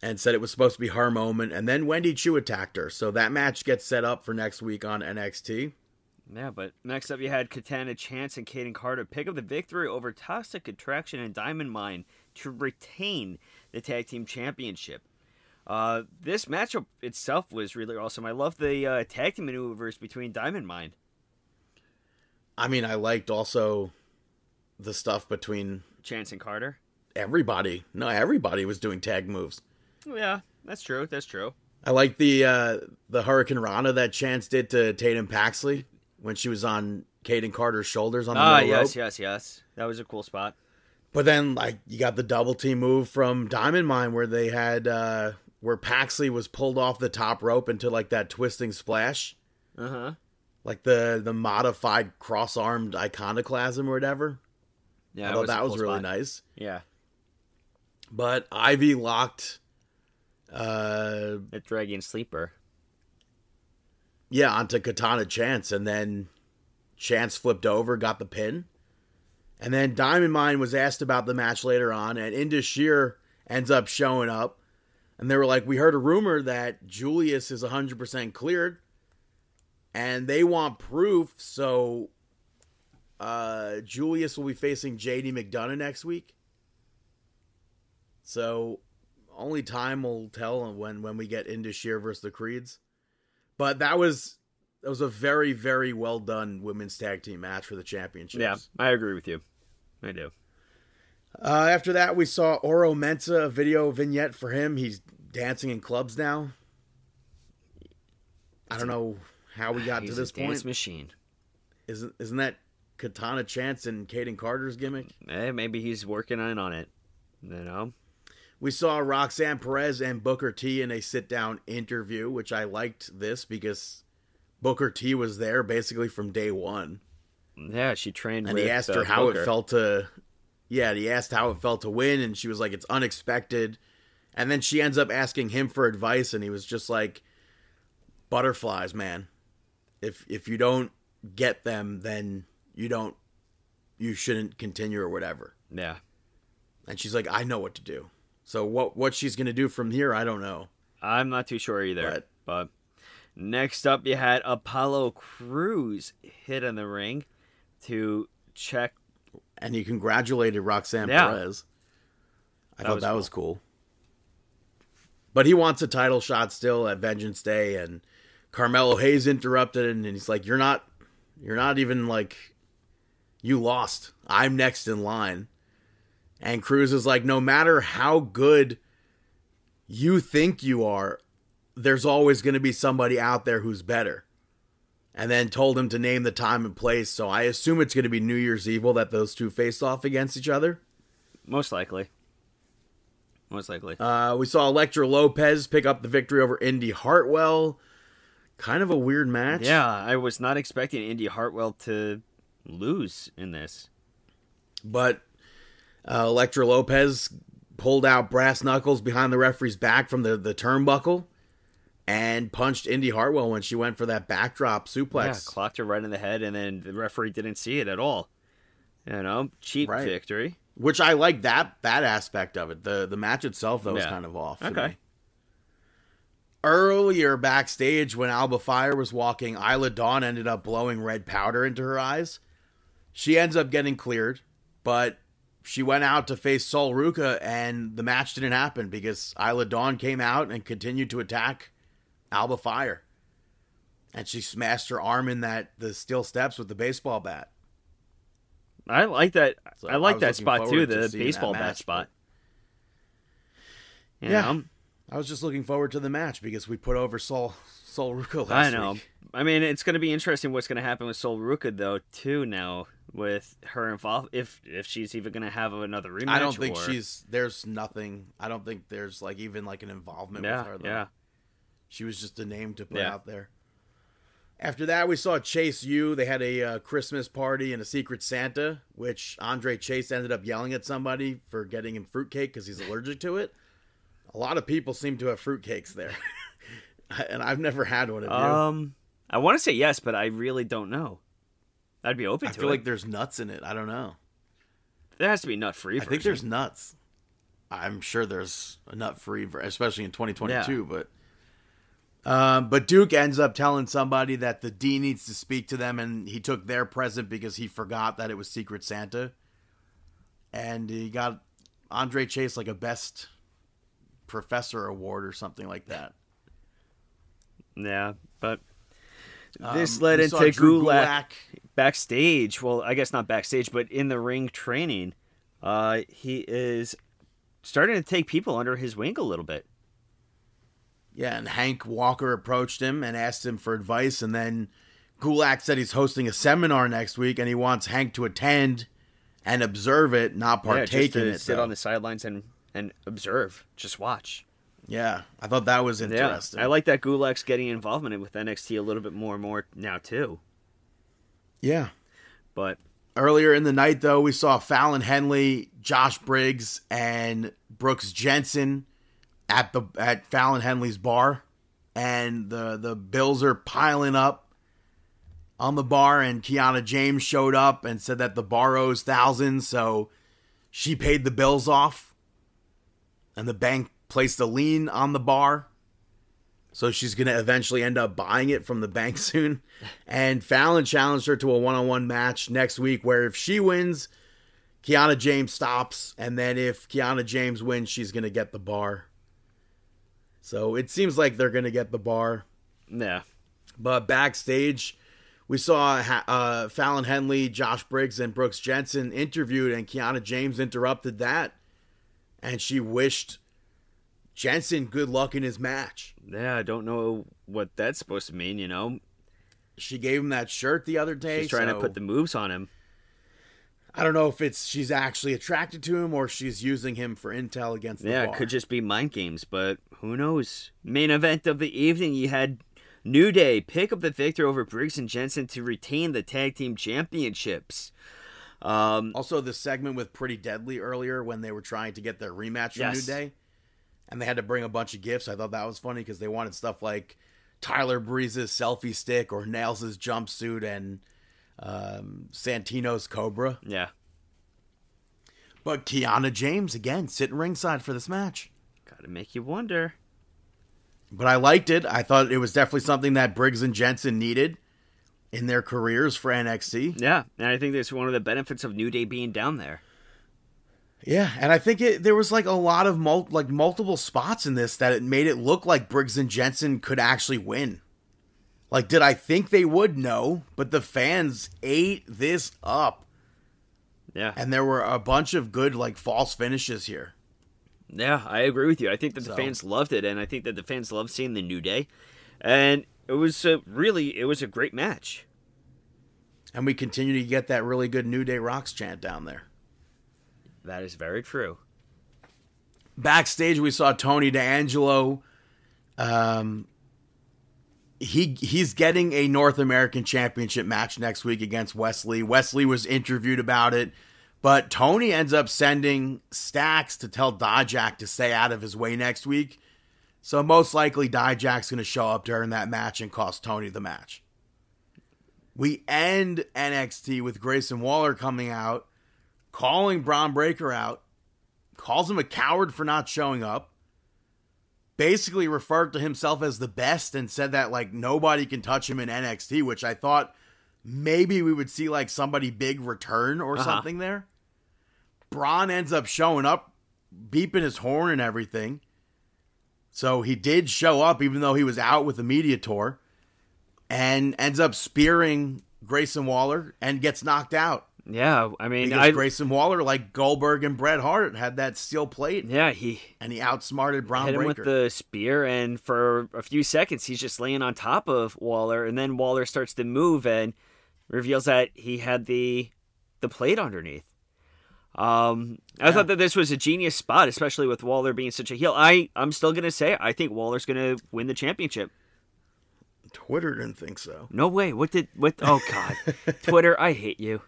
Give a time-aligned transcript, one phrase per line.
[0.00, 1.52] and said it was supposed to be her moment.
[1.52, 4.84] And then Wendy Choo attacked her, so that match gets set up for next week
[4.84, 5.72] on NXT.
[6.34, 9.86] Yeah, but next up you had Katana Chance and Kayden Carter pick up the victory
[9.86, 12.04] over Toxic Attraction and Diamond Mine
[12.36, 13.38] to retain
[13.72, 15.02] the tag team championship.
[15.66, 18.26] Uh, this matchup itself was really awesome.
[18.26, 20.92] I love the uh, tag team maneuvers between Diamond Mine.
[22.58, 23.92] I mean, I liked also
[24.78, 26.78] the stuff between Chance and Carter.
[27.14, 27.84] everybody.
[27.94, 29.62] No, everybody was doing tag moves.
[30.06, 31.06] Yeah, that's true.
[31.06, 31.54] That's true.
[31.84, 32.78] I like the uh,
[33.08, 35.84] the Hurricane Rana that Chance did to Tatum Paxley
[36.20, 38.96] when she was on Kayden Carter's shoulders on the Ah, yes, rope.
[39.04, 39.62] yes, yes.
[39.76, 40.54] That was a cool spot.
[41.12, 44.88] But then, like, you got the double team move from Diamond Mine where they had
[44.88, 49.36] uh, where Paxley was pulled off the top rope into like that twisting splash,
[49.76, 50.12] Uh huh.
[50.64, 54.38] like the the modified cross armed iconoclasm or whatever.
[55.14, 56.02] Yeah, I thought a that was cool really spot.
[56.02, 56.42] nice.
[56.56, 56.80] Yeah,
[58.10, 59.58] But Ivy locked
[60.50, 62.52] uh, the Dragon Sleeper.
[64.30, 66.28] yeah, onto Katana Chance, and then
[66.96, 68.64] Chance flipped over, got the pin.
[69.62, 73.16] And then Diamond Mine was asked about the match later on, and Indus Sher
[73.48, 74.58] ends up showing up.
[75.18, 78.78] And they were like, We heard a rumor that Julius is 100% cleared,
[79.94, 82.10] and they want proof, so
[83.20, 86.34] uh, Julius will be facing JD McDonagh next week.
[88.24, 88.80] So
[89.36, 92.80] only time will tell when when we get into Sher versus the Creeds.
[93.58, 94.38] But that was
[94.82, 98.40] that was a very very well done women's tag team match for the championships.
[98.40, 99.40] Yeah, I agree with you.
[100.02, 100.30] I do.
[101.40, 104.76] Uh, after that, we saw Oro Mensah, a video vignette for him.
[104.76, 105.00] He's
[105.32, 106.50] dancing in clubs now.
[108.70, 109.16] I don't know
[109.54, 110.64] how we got He's to this a dance point.
[110.64, 111.10] machine.
[111.88, 112.56] Isn't isn't that
[112.96, 115.08] Katana Chance and Kayden Carter's gimmick?
[115.28, 116.88] Eh, maybe he's working in on it.
[117.42, 117.92] You know.
[118.60, 123.18] We saw Roxanne Perez and Booker T in a sit down interview, which I liked
[123.18, 124.04] this because
[124.62, 127.00] Booker T was there basically from day one.
[127.56, 128.46] Yeah, she trained.
[128.46, 129.42] And with, he asked uh, her how Booker.
[129.42, 130.08] it felt to
[130.68, 133.78] Yeah, he asked how it felt to win and she was like, It's unexpected.
[134.34, 137.22] And then she ends up asking him for advice and he was just like
[138.30, 139.28] Butterflies, man.
[140.00, 140.90] If if you don't
[141.36, 143.14] get them, then you don't
[143.98, 145.54] you shouldn't continue or whatever.
[145.70, 145.96] Yeah,
[146.86, 148.10] And she's like, I know what to do.
[148.44, 150.68] So what what she's gonna do from here, I don't know.
[151.02, 152.10] I'm not too sure either.
[152.10, 152.68] But- But
[153.36, 157.24] next up, you had Apollo Crews hit in the ring
[157.82, 158.94] to check.
[159.58, 161.28] And he congratulated Roxanne Yeah.
[161.28, 161.64] Perez.
[162.78, 163.60] I That thought was that was cool.
[165.34, 168.00] But he wants a title shot still at Vengeance Day, and
[168.50, 170.86] Carmelo Hayes interrupted, and he's like, "You're not,
[171.40, 172.36] you're not even like,
[173.40, 174.12] you lost.
[174.26, 175.48] I'm next in line."
[176.40, 178.78] And Crews is like, "No matter how good
[179.86, 181.20] you think you are,
[181.76, 184.24] there's always going to be somebody out there who's better."
[185.14, 187.10] And then told him to name the time and place.
[187.10, 190.04] So I assume it's going to be New Year's Evil that those two face off
[190.04, 190.80] against each other.
[191.46, 192.08] Most likely.
[193.50, 193.96] Most likely.
[194.00, 197.78] Uh, we saw Elektra Lopez pick up the victory over Indy Hartwell.
[198.56, 199.62] Kind of a weird match.
[199.62, 202.22] yeah, I was not expecting Indy Hartwell to
[202.64, 203.90] lose in this.
[204.84, 205.20] But
[206.08, 207.28] uh, Elektra Lopez
[207.76, 211.24] pulled out brass knuckles behind the referee's back from the, the turnbuckle
[212.06, 215.26] and punched Indy Hartwell when she went for that backdrop suplex.
[215.26, 217.98] Yeah, clocked her right in the head, and then the referee didn't see it at
[217.98, 218.28] all.
[219.06, 220.04] You know, cheap Right.
[220.04, 220.58] victory.
[220.74, 222.82] which I like that that aspect of it.
[222.84, 224.62] The the match itself though was kind of off.
[224.62, 224.88] Okay.
[224.88, 224.96] me.
[226.64, 231.82] Earlier backstage when Alba Fyre was walking, Isla Dawn ended up blowing red powder into
[231.82, 232.38] her eyes.
[233.12, 234.40] She ends up getting cleared,
[234.84, 235.18] but
[235.64, 239.96] she went out to face Sol Ruca and the match didn't happen because Isla Dawn
[239.96, 241.71] came out and continued to attack
[242.32, 243.02] Alba Fyre.
[244.14, 247.50] And she smashed her arm in that the steel steps with the baseball bat.
[248.88, 249.56] I like that.
[249.78, 250.84] So I I like was that spot too.
[250.86, 252.08] to The baseball bat spot.
[254.20, 254.40] You Yeah.
[254.52, 254.64] know?
[255.10, 257.54] I was just looking forward to the match because we put over Sol
[257.84, 258.92] Sol Ruca I know.
[258.92, 259.08] week.
[259.34, 261.98] I mean, it's going to be interesting what's going to happen with Sol Ruca though
[262.12, 262.46] too.
[262.46, 266.28] Now with her involved, if if she's even going to have another rematch.
[266.28, 268.28] I don't think or- she's there's nothing.
[268.40, 270.78] I don't think there's like even like an involvement Yeah, with her.
[270.78, 270.88] Though.
[270.88, 271.06] yeah.
[271.92, 273.12] She was just a name to put Yeah.
[273.12, 273.50] out there.
[274.58, 276.14] After that, we saw Chase U.
[276.14, 280.46] They had a uh, Christmas party and a Secret Santa, which Andre Chase ended up
[280.46, 283.52] yelling at somebody for getting him fruitcake because he's allergic to it.
[284.34, 286.12] A lot of people seem to have fruitcakes there,
[287.28, 288.36] and I've never had one of you.
[288.36, 288.94] Um,
[289.28, 291.18] I want to say yes, but I really don't know.
[292.02, 293.62] I'd be open I to feel like there's nuts in it.
[293.62, 294.16] I don't know.
[295.18, 296.00] there has to be nut free.
[296.00, 296.96] I think there's nuts.
[297.70, 300.84] I'm sure there's a nut free, especially in 2022.
[300.86, 301.08] But
[302.24, 305.98] um, but Duke ends up telling somebody that the D needs to speak to them,
[305.98, 309.32] and he took their present because he forgot that it was Secret Santa,
[310.52, 311.42] and he got
[311.90, 313.28] Andre Chase like a best
[314.26, 316.14] professor award or something like that.
[317.76, 318.60] Yeah, but
[319.74, 321.32] this Um, led into Drew Gulak,
[321.74, 322.62] backstage.
[322.62, 325.14] Well, I guess not backstage, but in the ring training.
[325.62, 326.96] Uh, he is
[327.62, 329.66] starting to take people under his wing a little bit.
[331.14, 334.68] Yeah, and Hank Walker approached him and asked him for advice, and then
[335.20, 338.86] Gulak said he's hosting a seminar next week, and he wants Hank to attend
[339.44, 341.40] and observe it, not Yeah, partake to in it.
[341.40, 341.62] sit though.
[341.62, 342.42] on the sidelines and
[342.74, 344.46] and observe, just watch.
[344.86, 346.58] Yeah, I thought that was interesting.
[346.58, 346.64] Yeah.
[346.64, 349.98] I like that Gulak's getting involvement with NXT a little bit more and more now
[349.98, 350.40] too.
[351.60, 351.88] Yeah.
[352.54, 352.78] But
[353.14, 358.86] Earlier in the night, though, we saw Fallon Henley, Josh Briggs, and Brooks Jensen
[359.52, 361.44] at the at Fallon Henley's bar,
[361.94, 364.52] and the the bills are piling up
[365.62, 369.68] on the bar and Kiana James showed up and said that the bar owes thousands,
[369.68, 370.10] so
[370.72, 372.14] she paid the bills off.
[373.36, 375.68] And the bank placed a lien on the bar.
[376.72, 379.62] So she's going to eventually end up buying it from the bank soon.
[380.06, 383.60] And Fallon challenged her to a one on one match next week where if she
[383.60, 384.08] wins,
[384.82, 386.14] Kiana James stops.
[386.18, 389.04] And then if Kiana James wins, she's going to get the bar.
[390.42, 392.44] So it seems like they're going to get the bar.
[392.88, 393.22] Yeah.
[393.78, 394.98] But backstage,
[395.48, 401.18] we saw uh, Fallon Henley, Josh Briggs, and Brooks Jensen interviewed, and Kiana James interrupted
[401.18, 401.54] that.
[402.42, 403.38] And she wished
[404.34, 406.14] Jensen good luck in his match.
[406.26, 408.98] Yeah, I don't know what that's supposed to mean, you know?
[409.78, 411.42] She gave him that shirt the other day.
[411.42, 412.68] She's trying so to put the moves on him.
[413.94, 417.32] I don't know if it's she's actually attracted to him or she's using him for
[417.34, 420.70] intel against the Yeah, it could just be mind games, but who knows?
[420.82, 422.58] Main event of the evening, you had
[423.04, 426.74] New Day pick up the victor over Briggs and Jensen to retain the tag team
[426.74, 427.92] championships.
[428.62, 432.32] Um, Also, the segment with Pretty Deadly earlier when they were trying to get their
[432.32, 433.06] rematch from Yes.
[433.06, 433.32] New Day,
[434.08, 435.28] and they had to bring a bunch of gifts.
[435.28, 437.18] I thought that was funny because they wanted stuff like
[437.60, 441.00] Tyler Breeze's selfie stick or Nails's jumpsuit and
[441.58, 443.58] um, Santino's Cobra.
[443.66, 443.88] yeah,
[445.64, 448.50] But Kiana James again sitting ringside for this match.
[448.88, 449.94] gotta make you wonder.
[451.10, 451.84] But I liked it.
[451.84, 454.56] I thought it was definitely something that Briggs and Jensen needed
[455.30, 457.00] in their careers for NXT.
[457.00, 459.82] Yeah, and I think that's one of the benefits of New Day being down there.
[461.04, 464.46] Yeah, and I think it there was like a lot of mul- like multiple spots
[464.46, 467.80] in this that it made it look like Briggs and Jensen could actually win.
[468.72, 469.98] Like, did I think they would?
[469.98, 473.04] No, but the fans ate this up,
[474.14, 477.12] Yeah, and there were a bunch of good like false finishes here.
[477.94, 478.90] yeah, I agree with you.
[478.90, 481.10] I think that the So- fans loved it, and I think that the fans loved
[481.10, 481.86] seeing the New Day,
[482.40, 485.26] and it was a, really it was a great match.
[486.54, 489.44] And we continue to get that really good New Day Rocks chant down there.
[490.64, 491.58] That is very true.
[492.96, 495.22] backstage we saw Tony D'Angelo.
[495.98, 496.66] Um,
[498.02, 502.22] he he's getting a North American Championship match next week against Wes Lee.
[502.22, 503.92] Wesley was interviewed about it,
[504.42, 508.96] but Tony ends up sending Stacks to tell Dijak to stay out of his way
[508.96, 509.60] next week.
[510.20, 513.80] So most likely Dijak's going to show up during that match and cost Tony the
[513.80, 514.22] match.
[515.54, 518.86] We end NXT with Grayson Waller coming out,
[519.52, 521.02] calling Bron Breakker out,
[521.76, 523.71] calls him a coward for not showing up,
[524.96, 529.00] basically referred to himself as the best and said that like nobody can touch him
[529.00, 530.34] in NXT, which I thought
[530.84, 533.64] maybe we would see like somebody big return or Uh-huh.
[533.64, 534.26] something there.
[535.30, 536.72] Bron ends up showing up,
[537.30, 538.80] beeping his horn and everything.
[539.90, 542.98] So he did show up, even though he was out with the media tour,
[543.90, 547.88] and ends up spearing Grayson Waller and gets knocked out.
[548.04, 552.06] Yeah, I mean, Because I Grayson Waller, like Goldberg and Bret Hart, had that steel
[552.06, 556.42] plate, yeah he and he outsmarted Bron hit him with the spear, and for a
[556.42, 560.26] few seconds he's just laying on top of Waller, and then Waller starts to move
[560.26, 560.52] and
[561.08, 562.70] reveals that he had the
[563.20, 564.08] the plate underneath.
[564.96, 565.92] Um, I Yeah.
[565.92, 568.74] thought that this was a genius spot, especially with Waller being such a heel.
[568.76, 571.92] I I'm still gonna say I think Waller's gonna win the championship.
[573.12, 574.26] Twitter didn't think so.
[574.30, 574.72] No way.
[574.72, 575.34] What did what?
[575.40, 575.96] Oh God,
[576.42, 577.42] Twitter, I hate you.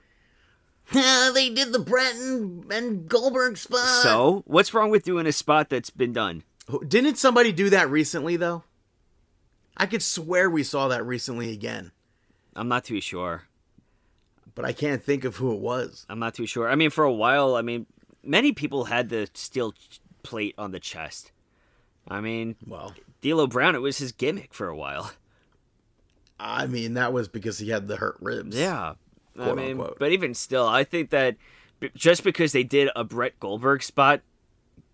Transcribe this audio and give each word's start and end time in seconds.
they 1.35 1.51
did 1.51 1.73
the 1.73 1.79
Bret 1.79 2.15
and, 2.15 2.71
and 2.73 3.09
Goldberg 3.09 3.57
spot. 3.57 4.03
So 4.03 4.43
what's 4.47 4.75
wrong 4.75 4.91
with 4.91 5.05
doing 5.05 5.27
a 5.27 5.33
spot 5.33 5.69
that's 5.71 5.91
been 5.91 6.13
done? 6.13 6.43
didn't 6.89 7.17
somebody 7.17 7.53
do 7.53 7.71
that 7.71 7.91
recently 7.91 8.37
though? 8.37 8.63
I 9.77 9.87
could 9.87 10.03
swear 10.03 10.49
we 10.49 10.63
saw 10.63 10.89
that 10.89 11.05
recently 11.05 11.53
again, 11.53 11.93
I'm 12.55 12.69
not 12.69 12.85
too 12.85 13.01
sure. 13.01 13.45
but 14.55 14.65
I 14.65 14.73
can't 14.73 15.03
think 15.03 15.25
of 15.25 15.37
who 15.37 15.53
it 15.53 15.59
was. 15.61 16.07
I'm 16.09 16.19
not 16.21 16.35
too 16.35 16.47
sure. 16.47 16.69
I 16.69 16.75
mean, 16.77 16.91
for 16.91 17.05
a 17.05 17.13
while, 17.13 17.55
I 17.57 17.63
mean, 17.63 17.87
many 18.23 18.53
people 18.53 18.85
had 18.85 19.09
the 19.09 19.29
steel 19.35 19.75
plate 20.23 20.55
on 20.57 20.71
the 20.71 20.81
chest. 20.81 21.33
I 22.07 22.21
mean, 22.21 22.55
Well, 22.67 22.95
D'Lo 23.21 23.47
Brown, 23.47 23.75
it 23.75 23.79
was 23.81 23.99
his 23.99 24.13
gimmick 24.13 24.55
for 24.55 24.69
a 24.69 24.77
while. 24.77 25.13
I 26.39 26.67
mean 26.67 26.95
that 26.95 27.13
was 27.13 27.29
because 27.29 27.59
he 27.59 27.71
had 27.71 27.89
the 27.89 27.97
hurt 27.97 28.17
ribs. 28.21 28.57
Yeah. 28.57 28.95
I 29.39 29.53
mean, 29.53 29.73
unquote. 29.73 29.99
but 29.99 30.13
even 30.13 30.35
still, 30.35 30.67
I 30.67 30.85
think 30.85 31.11
that 31.11 31.37
just 31.95 32.25
because 32.25 32.53
they 32.53 32.63
did 32.63 32.89
a 32.95 33.05
Bret 33.05 33.39
Goldberg 33.41 33.83
spot, 33.83 34.21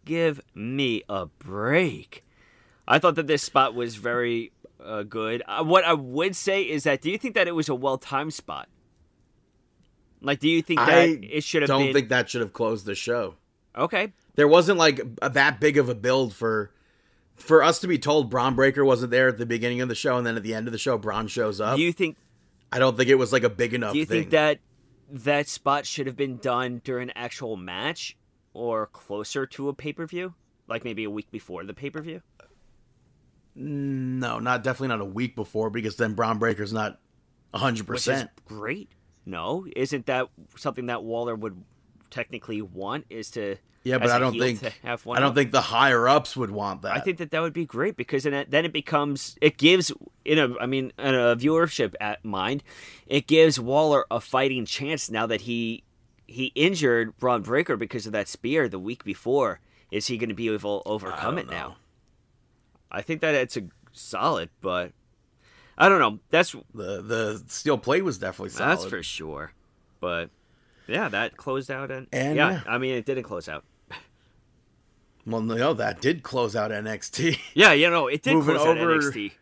give 0.04 0.40
me 0.54 1.02
a 1.08 1.26
break. 1.26 2.24
I 2.88 2.98
thought 2.98 3.14
that 3.16 3.26
this 3.26 3.42
spot 3.42 3.74
was 3.74 3.96
very 3.96 4.52
uh, 4.84 5.02
good. 5.02 5.42
Uh, 5.46 5.64
what 5.64 5.84
I 5.84 5.92
would 5.92 6.34
say 6.34 6.62
is 6.62 6.84
that 6.84 7.00
do 7.00 7.10
you 7.10 7.18
think 7.18 7.34
that 7.34 7.46
it 7.46 7.54
was 7.54 7.68
a 7.68 7.74
well 7.74 7.98
timed 7.98 8.34
spot? 8.34 8.68
Like, 10.22 10.40
do 10.40 10.48
you 10.48 10.62
think 10.62 10.80
that 10.80 10.88
I 10.88 11.18
it 11.22 11.44
should 11.44 11.62
have 11.62 11.68
don't 11.68 11.84
been 11.84 11.94
think 11.94 12.08
that 12.10 12.28
should 12.28 12.40
have 12.40 12.52
closed 12.52 12.84
the 12.86 12.94
show. 12.94 13.36
okay? 13.76 14.12
There 14.34 14.48
wasn't 14.48 14.78
like 14.78 15.00
a, 15.22 15.30
that 15.30 15.60
big 15.60 15.78
of 15.78 15.88
a 15.88 15.94
build 15.94 16.34
for 16.34 16.70
for 17.36 17.62
us 17.62 17.80
to 17.80 17.88
be 17.88 17.98
told 17.98 18.28
Bron 18.28 18.54
Breakker 18.54 18.84
wasn't 18.84 19.10
there 19.10 19.28
at 19.28 19.38
the 19.38 19.46
beginning 19.46 19.80
of 19.80 19.88
the 19.88 19.94
show, 19.94 20.16
and 20.16 20.26
then 20.26 20.36
at 20.36 20.42
the 20.42 20.54
end 20.54 20.68
of 20.68 20.72
the 20.72 20.78
show, 20.78 20.98
Bron 20.98 21.26
shows 21.26 21.60
up. 21.60 21.76
Do 21.76 21.82
you 21.82 21.92
think 21.92 22.16
I 22.72 22.78
don't 22.78 22.96
think 22.96 23.08
it 23.08 23.16
was 23.16 23.32
like 23.32 23.42
a 23.42 23.50
big 23.50 23.74
enough. 23.74 23.92
Do 23.92 23.98
you 23.98 24.06
thing. 24.06 24.22
think 24.22 24.30
that 24.30 24.58
that 25.10 25.48
spot 25.48 25.86
should 25.86 26.06
have 26.06 26.16
been 26.16 26.36
done 26.36 26.80
during 26.84 27.10
an 27.10 27.16
actual 27.16 27.56
match 27.56 28.16
or 28.52 28.86
closer 28.86 29.46
to 29.46 29.68
a 29.68 29.74
pay 29.74 29.92
per 29.92 30.06
view, 30.06 30.34
like 30.68 30.84
maybe 30.84 31.04
a 31.04 31.10
week 31.10 31.30
before 31.30 31.64
the 31.64 31.74
pay 31.74 31.90
per 31.90 32.00
view? 32.00 32.22
No, 33.54 34.38
not 34.38 34.62
definitely 34.62 34.88
not 34.88 35.00
a 35.00 35.04
week 35.04 35.34
before 35.34 35.70
because 35.70 35.96
then 35.96 36.14
Bron 36.14 36.38
Breakker's 36.38 36.72
not 36.72 37.00
hundred 37.52 37.86
percent. 37.86 38.30
great. 38.44 38.90
No, 39.26 39.66
isn't 39.76 40.06
that 40.06 40.28
something 40.56 40.86
that 40.86 41.02
Waller 41.02 41.34
would 41.34 41.62
technically 42.10 42.62
want? 42.62 43.06
Is 43.10 43.30
to 43.32 43.56
Yeah, 43.82 43.98
but 43.98 44.10
I 44.10 44.18
don't 44.18 44.38
think 44.38 44.62
I 44.84 45.20
don't 45.20 45.34
think 45.34 45.52
the 45.52 45.60
higher 45.60 46.06
ups 46.06 46.36
would 46.36 46.50
want 46.50 46.82
that. 46.82 46.94
I 46.94 47.00
think 47.00 47.18
that 47.18 47.30
that 47.30 47.40
would 47.40 47.54
be 47.54 47.64
great 47.64 47.96
because 47.96 48.24
then 48.24 48.34
it, 48.34 48.50
then 48.50 48.66
it 48.66 48.72
becomes 48.72 49.36
it 49.40 49.56
gives 49.56 49.90
in 50.24 50.38
a 50.38 50.58
I 50.58 50.66
mean 50.66 50.92
in 50.98 51.14
a 51.14 51.34
viewership 51.34 51.94
at 52.00 52.22
mind, 52.24 52.62
it 53.06 53.26
gives 53.26 53.58
Waller 53.58 54.04
a 54.10 54.20
fighting 54.20 54.66
chance 54.66 55.10
now 55.10 55.26
that 55.26 55.42
he 55.42 55.82
he 56.26 56.52
injured 56.54 57.16
Bron 57.16 57.42
Breakker 57.42 57.76
because 57.76 58.06
of 58.06 58.12
that 58.12 58.28
spear 58.28 58.68
the 58.68 58.78
week 58.78 59.02
before. 59.02 59.60
Is 59.90 60.06
he 60.06 60.18
going 60.18 60.28
to 60.28 60.34
be 60.34 60.48
able 60.48 60.82
to 60.82 60.88
overcome 60.88 61.38
it 61.38 61.50
now? 61.50 61.76
I 62.92 63.02
think 63.02 63.22
that 63.22 63.34
it's 63.34 63.56
a 63.56 63.62
solid, 63.92 64.50
but 64.60 64.92
I 65.78 65.88
don't 65.88 65.98
know. 65.98 66.20
That's 66.28 66.52
the 66.74 67.00
the 67.02 67.42
steel 67.48 67.78
plate 67.78 68.04
was 68.04 68.18
definitely 68.18 68.50
solid. 68.50 68.70
that's 68.70 68.84
for 68.84 69.02
sure. 69.02 69.52
But 70.00 70.30
yeah, 70.86 71.08
that 71.08 71.36
closed 71.36 71.70
out 71.70 71.90
and, 71.90 72.06
And, 72.12 72.36
yeah, 72.36 72.50
yeah. 72.52 72.60
I 72.66 72.78
mean 72.78 72.94
it 72.94 73.06
didn't 73.06 73.24
close 73.24 73.48
out. 73.48 73.64
Well, 75.26 75.42
no, 75.42 75.74
that 75.74 76.00
did 76.00 76.22
close 76.22 76.56
out 76.56 76.70
NXT. 76.70 77.38
Yeah, 77.54 77.72
you 77.72 77.90
know 77.90 78.06
it 78.06 78.22
did 78.22 78.34
Moving 78.34 78.56
close 78.56 78.66
out 78.68 78.78
over- 78.78 79.00
NXT. 79.00 79.32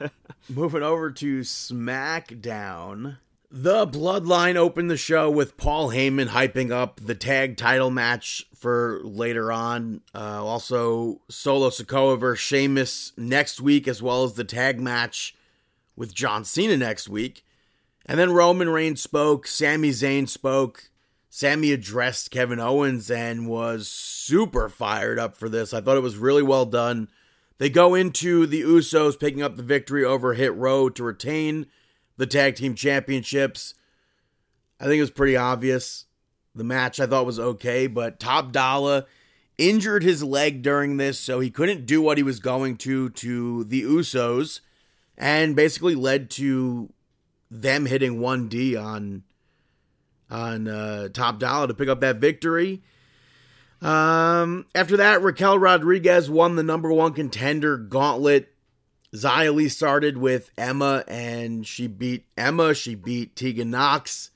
Moving 0.48 0.82
over 0.82 1.10
to 1.10 1.40
SmackDown. 1.40 3.18
The 3.50 3.86
Bloodline 3.86 4.56
opened 4.56 4.90
the 4.90 4.96
show 4.98 5.30
with 5.30 5.56
Paul 5.56 5.88
Heyman 5.90 6.28
hyping 6.28 6.70
up 6.70 7.00
the 7.00 7.14
tag 7.14 7.56
title 7.56 7.90
match 7.90 8.46
for 8.54 9.00
later 9.02 9.50
on. 9.50 10.02
Uh, 10.14 10.44
also, 10.44 11.22
Solo 11.30 11.70
Sikoa 11.70 12.18
versus 12.20 12.44
Sheamus 12.44 13.12
next 13.16 13.60
week, 13.60 13.88
as 13.88 14.02
well 14.02 14.24
as 14.24 14.34
the 14.34 14.44
tag 14.44 14.78
match 14.80 15.34
with 15.96 16.14
John 16.14 16.44
Cena 16.44 16.76
next 16.76 17.08
week. 17.08 17.44
And 18.04 18.18
then 18.20 18.32
Roman 18.32 18.68
Reigns 18.68 19.00
spoke, 19.02 19.46
Sami 19.46 19.90
Zayn 19.90 20.28
spoke. 20.28 20.90
Sami 21.30 21.72
addressed 21.72 22.30
Kevin 22.30 22.58
Owens 22.58 23.10
and 23.10 23.46
was 23.48 23.88
super 23.88 24.68
fired 24.68 25.18
up 25.18 25.36
for 25.36 25.48
this. 25.48 25.74
I 25.74 25.80
thought 25.80 25.96
it 25.96 26.02
was 26.02 26.16
really 26.16 26.42
well 26.42 26.64
done. 26.64 27.08
They 27.58 27.68
go 27.68 27.94
into 27.94 28.46
the 28.46 28.62
Usos 28.62 29.18
picking 29.18 29.42
up 29.42 29.56
the 29.56 29.62
victory 29.62 30.04
over 30.04 30.34
Hit 30.34 30.54
Row 30.54 30.88
to 30.90 31.02
retain 31.02 31.66
the 32.16 32.26
tag 32.26 32.56
team 32.56 32.74
championships. 32.74 33.74
I 34.80 34.84
think 34.84 34.98
it 34.98 35.02
was 35.02 35.10
pretty 35.10 35.36
obvious. 35.36 36.06
The 36.54 36.64
match 36.64 36.98
I 36.98 37.06
thought 37.06 37.26
was 37.26 37.38
okay, 37.38 37.86
but 37.86 38.18
Top 38.18 38.52
Dollar 38.52 39.04
injured 39.58 40.04
his 40.04 40.22
leg 40.22 40.62
during 40.62 40.96
this, 40.96 41.18
so 41.18 41.40
he 41.40 41.50
couldn't 41.50 41.86
do 41.86 42.00
what 42.00 42.16
he 42.16 42.22
was 42.22 42.38
going 42.40 42.76
to 42.78 43.10
to 43.10 43.64
the 43.64 43.82
Usos, 43.82 44.60
and 45.16 45.56
basically 45.56 45.94
led 45.96 46.30
to 46.30 46.92
them 47.50 47.86
hitting 47.86 48.20
1D 48.20 48.80
on 48.80 49.24
on 50.30 50.68
uh, 50.68 51.08
Top 51.12 51.38
Dollar 51.38 51.68
to 51.68 51.74
pick 51.74 51.88
up 51.88 52.00
that 52.00 52.16
victory. 52.16 52.82
Um, 53.80 54.66
after 54.74 54.96
that, 54.96 55.22
Raquel 55.22 55.58
Rodriguez 55.58 56.28
won 56.28 56.56
the 56.56 56.62
number 56.62 56.92
one 56.92 57.12
contender 57.12 57.76
gauntlet. 57.76 58.52
Xia 59.14 59.54
Li 59.54 59.68
started 59.68 60.18
with 60.18 60.50
Emma 60.58 61.04
and 61.08 61.66
she 61.66 61.86
beat 61.86 62.26
Emma. 62.36 62.74
She 62.74 62.94
beat 62.94 63.36
Tegan 63.36 63.70
Nox. 63.70 64.30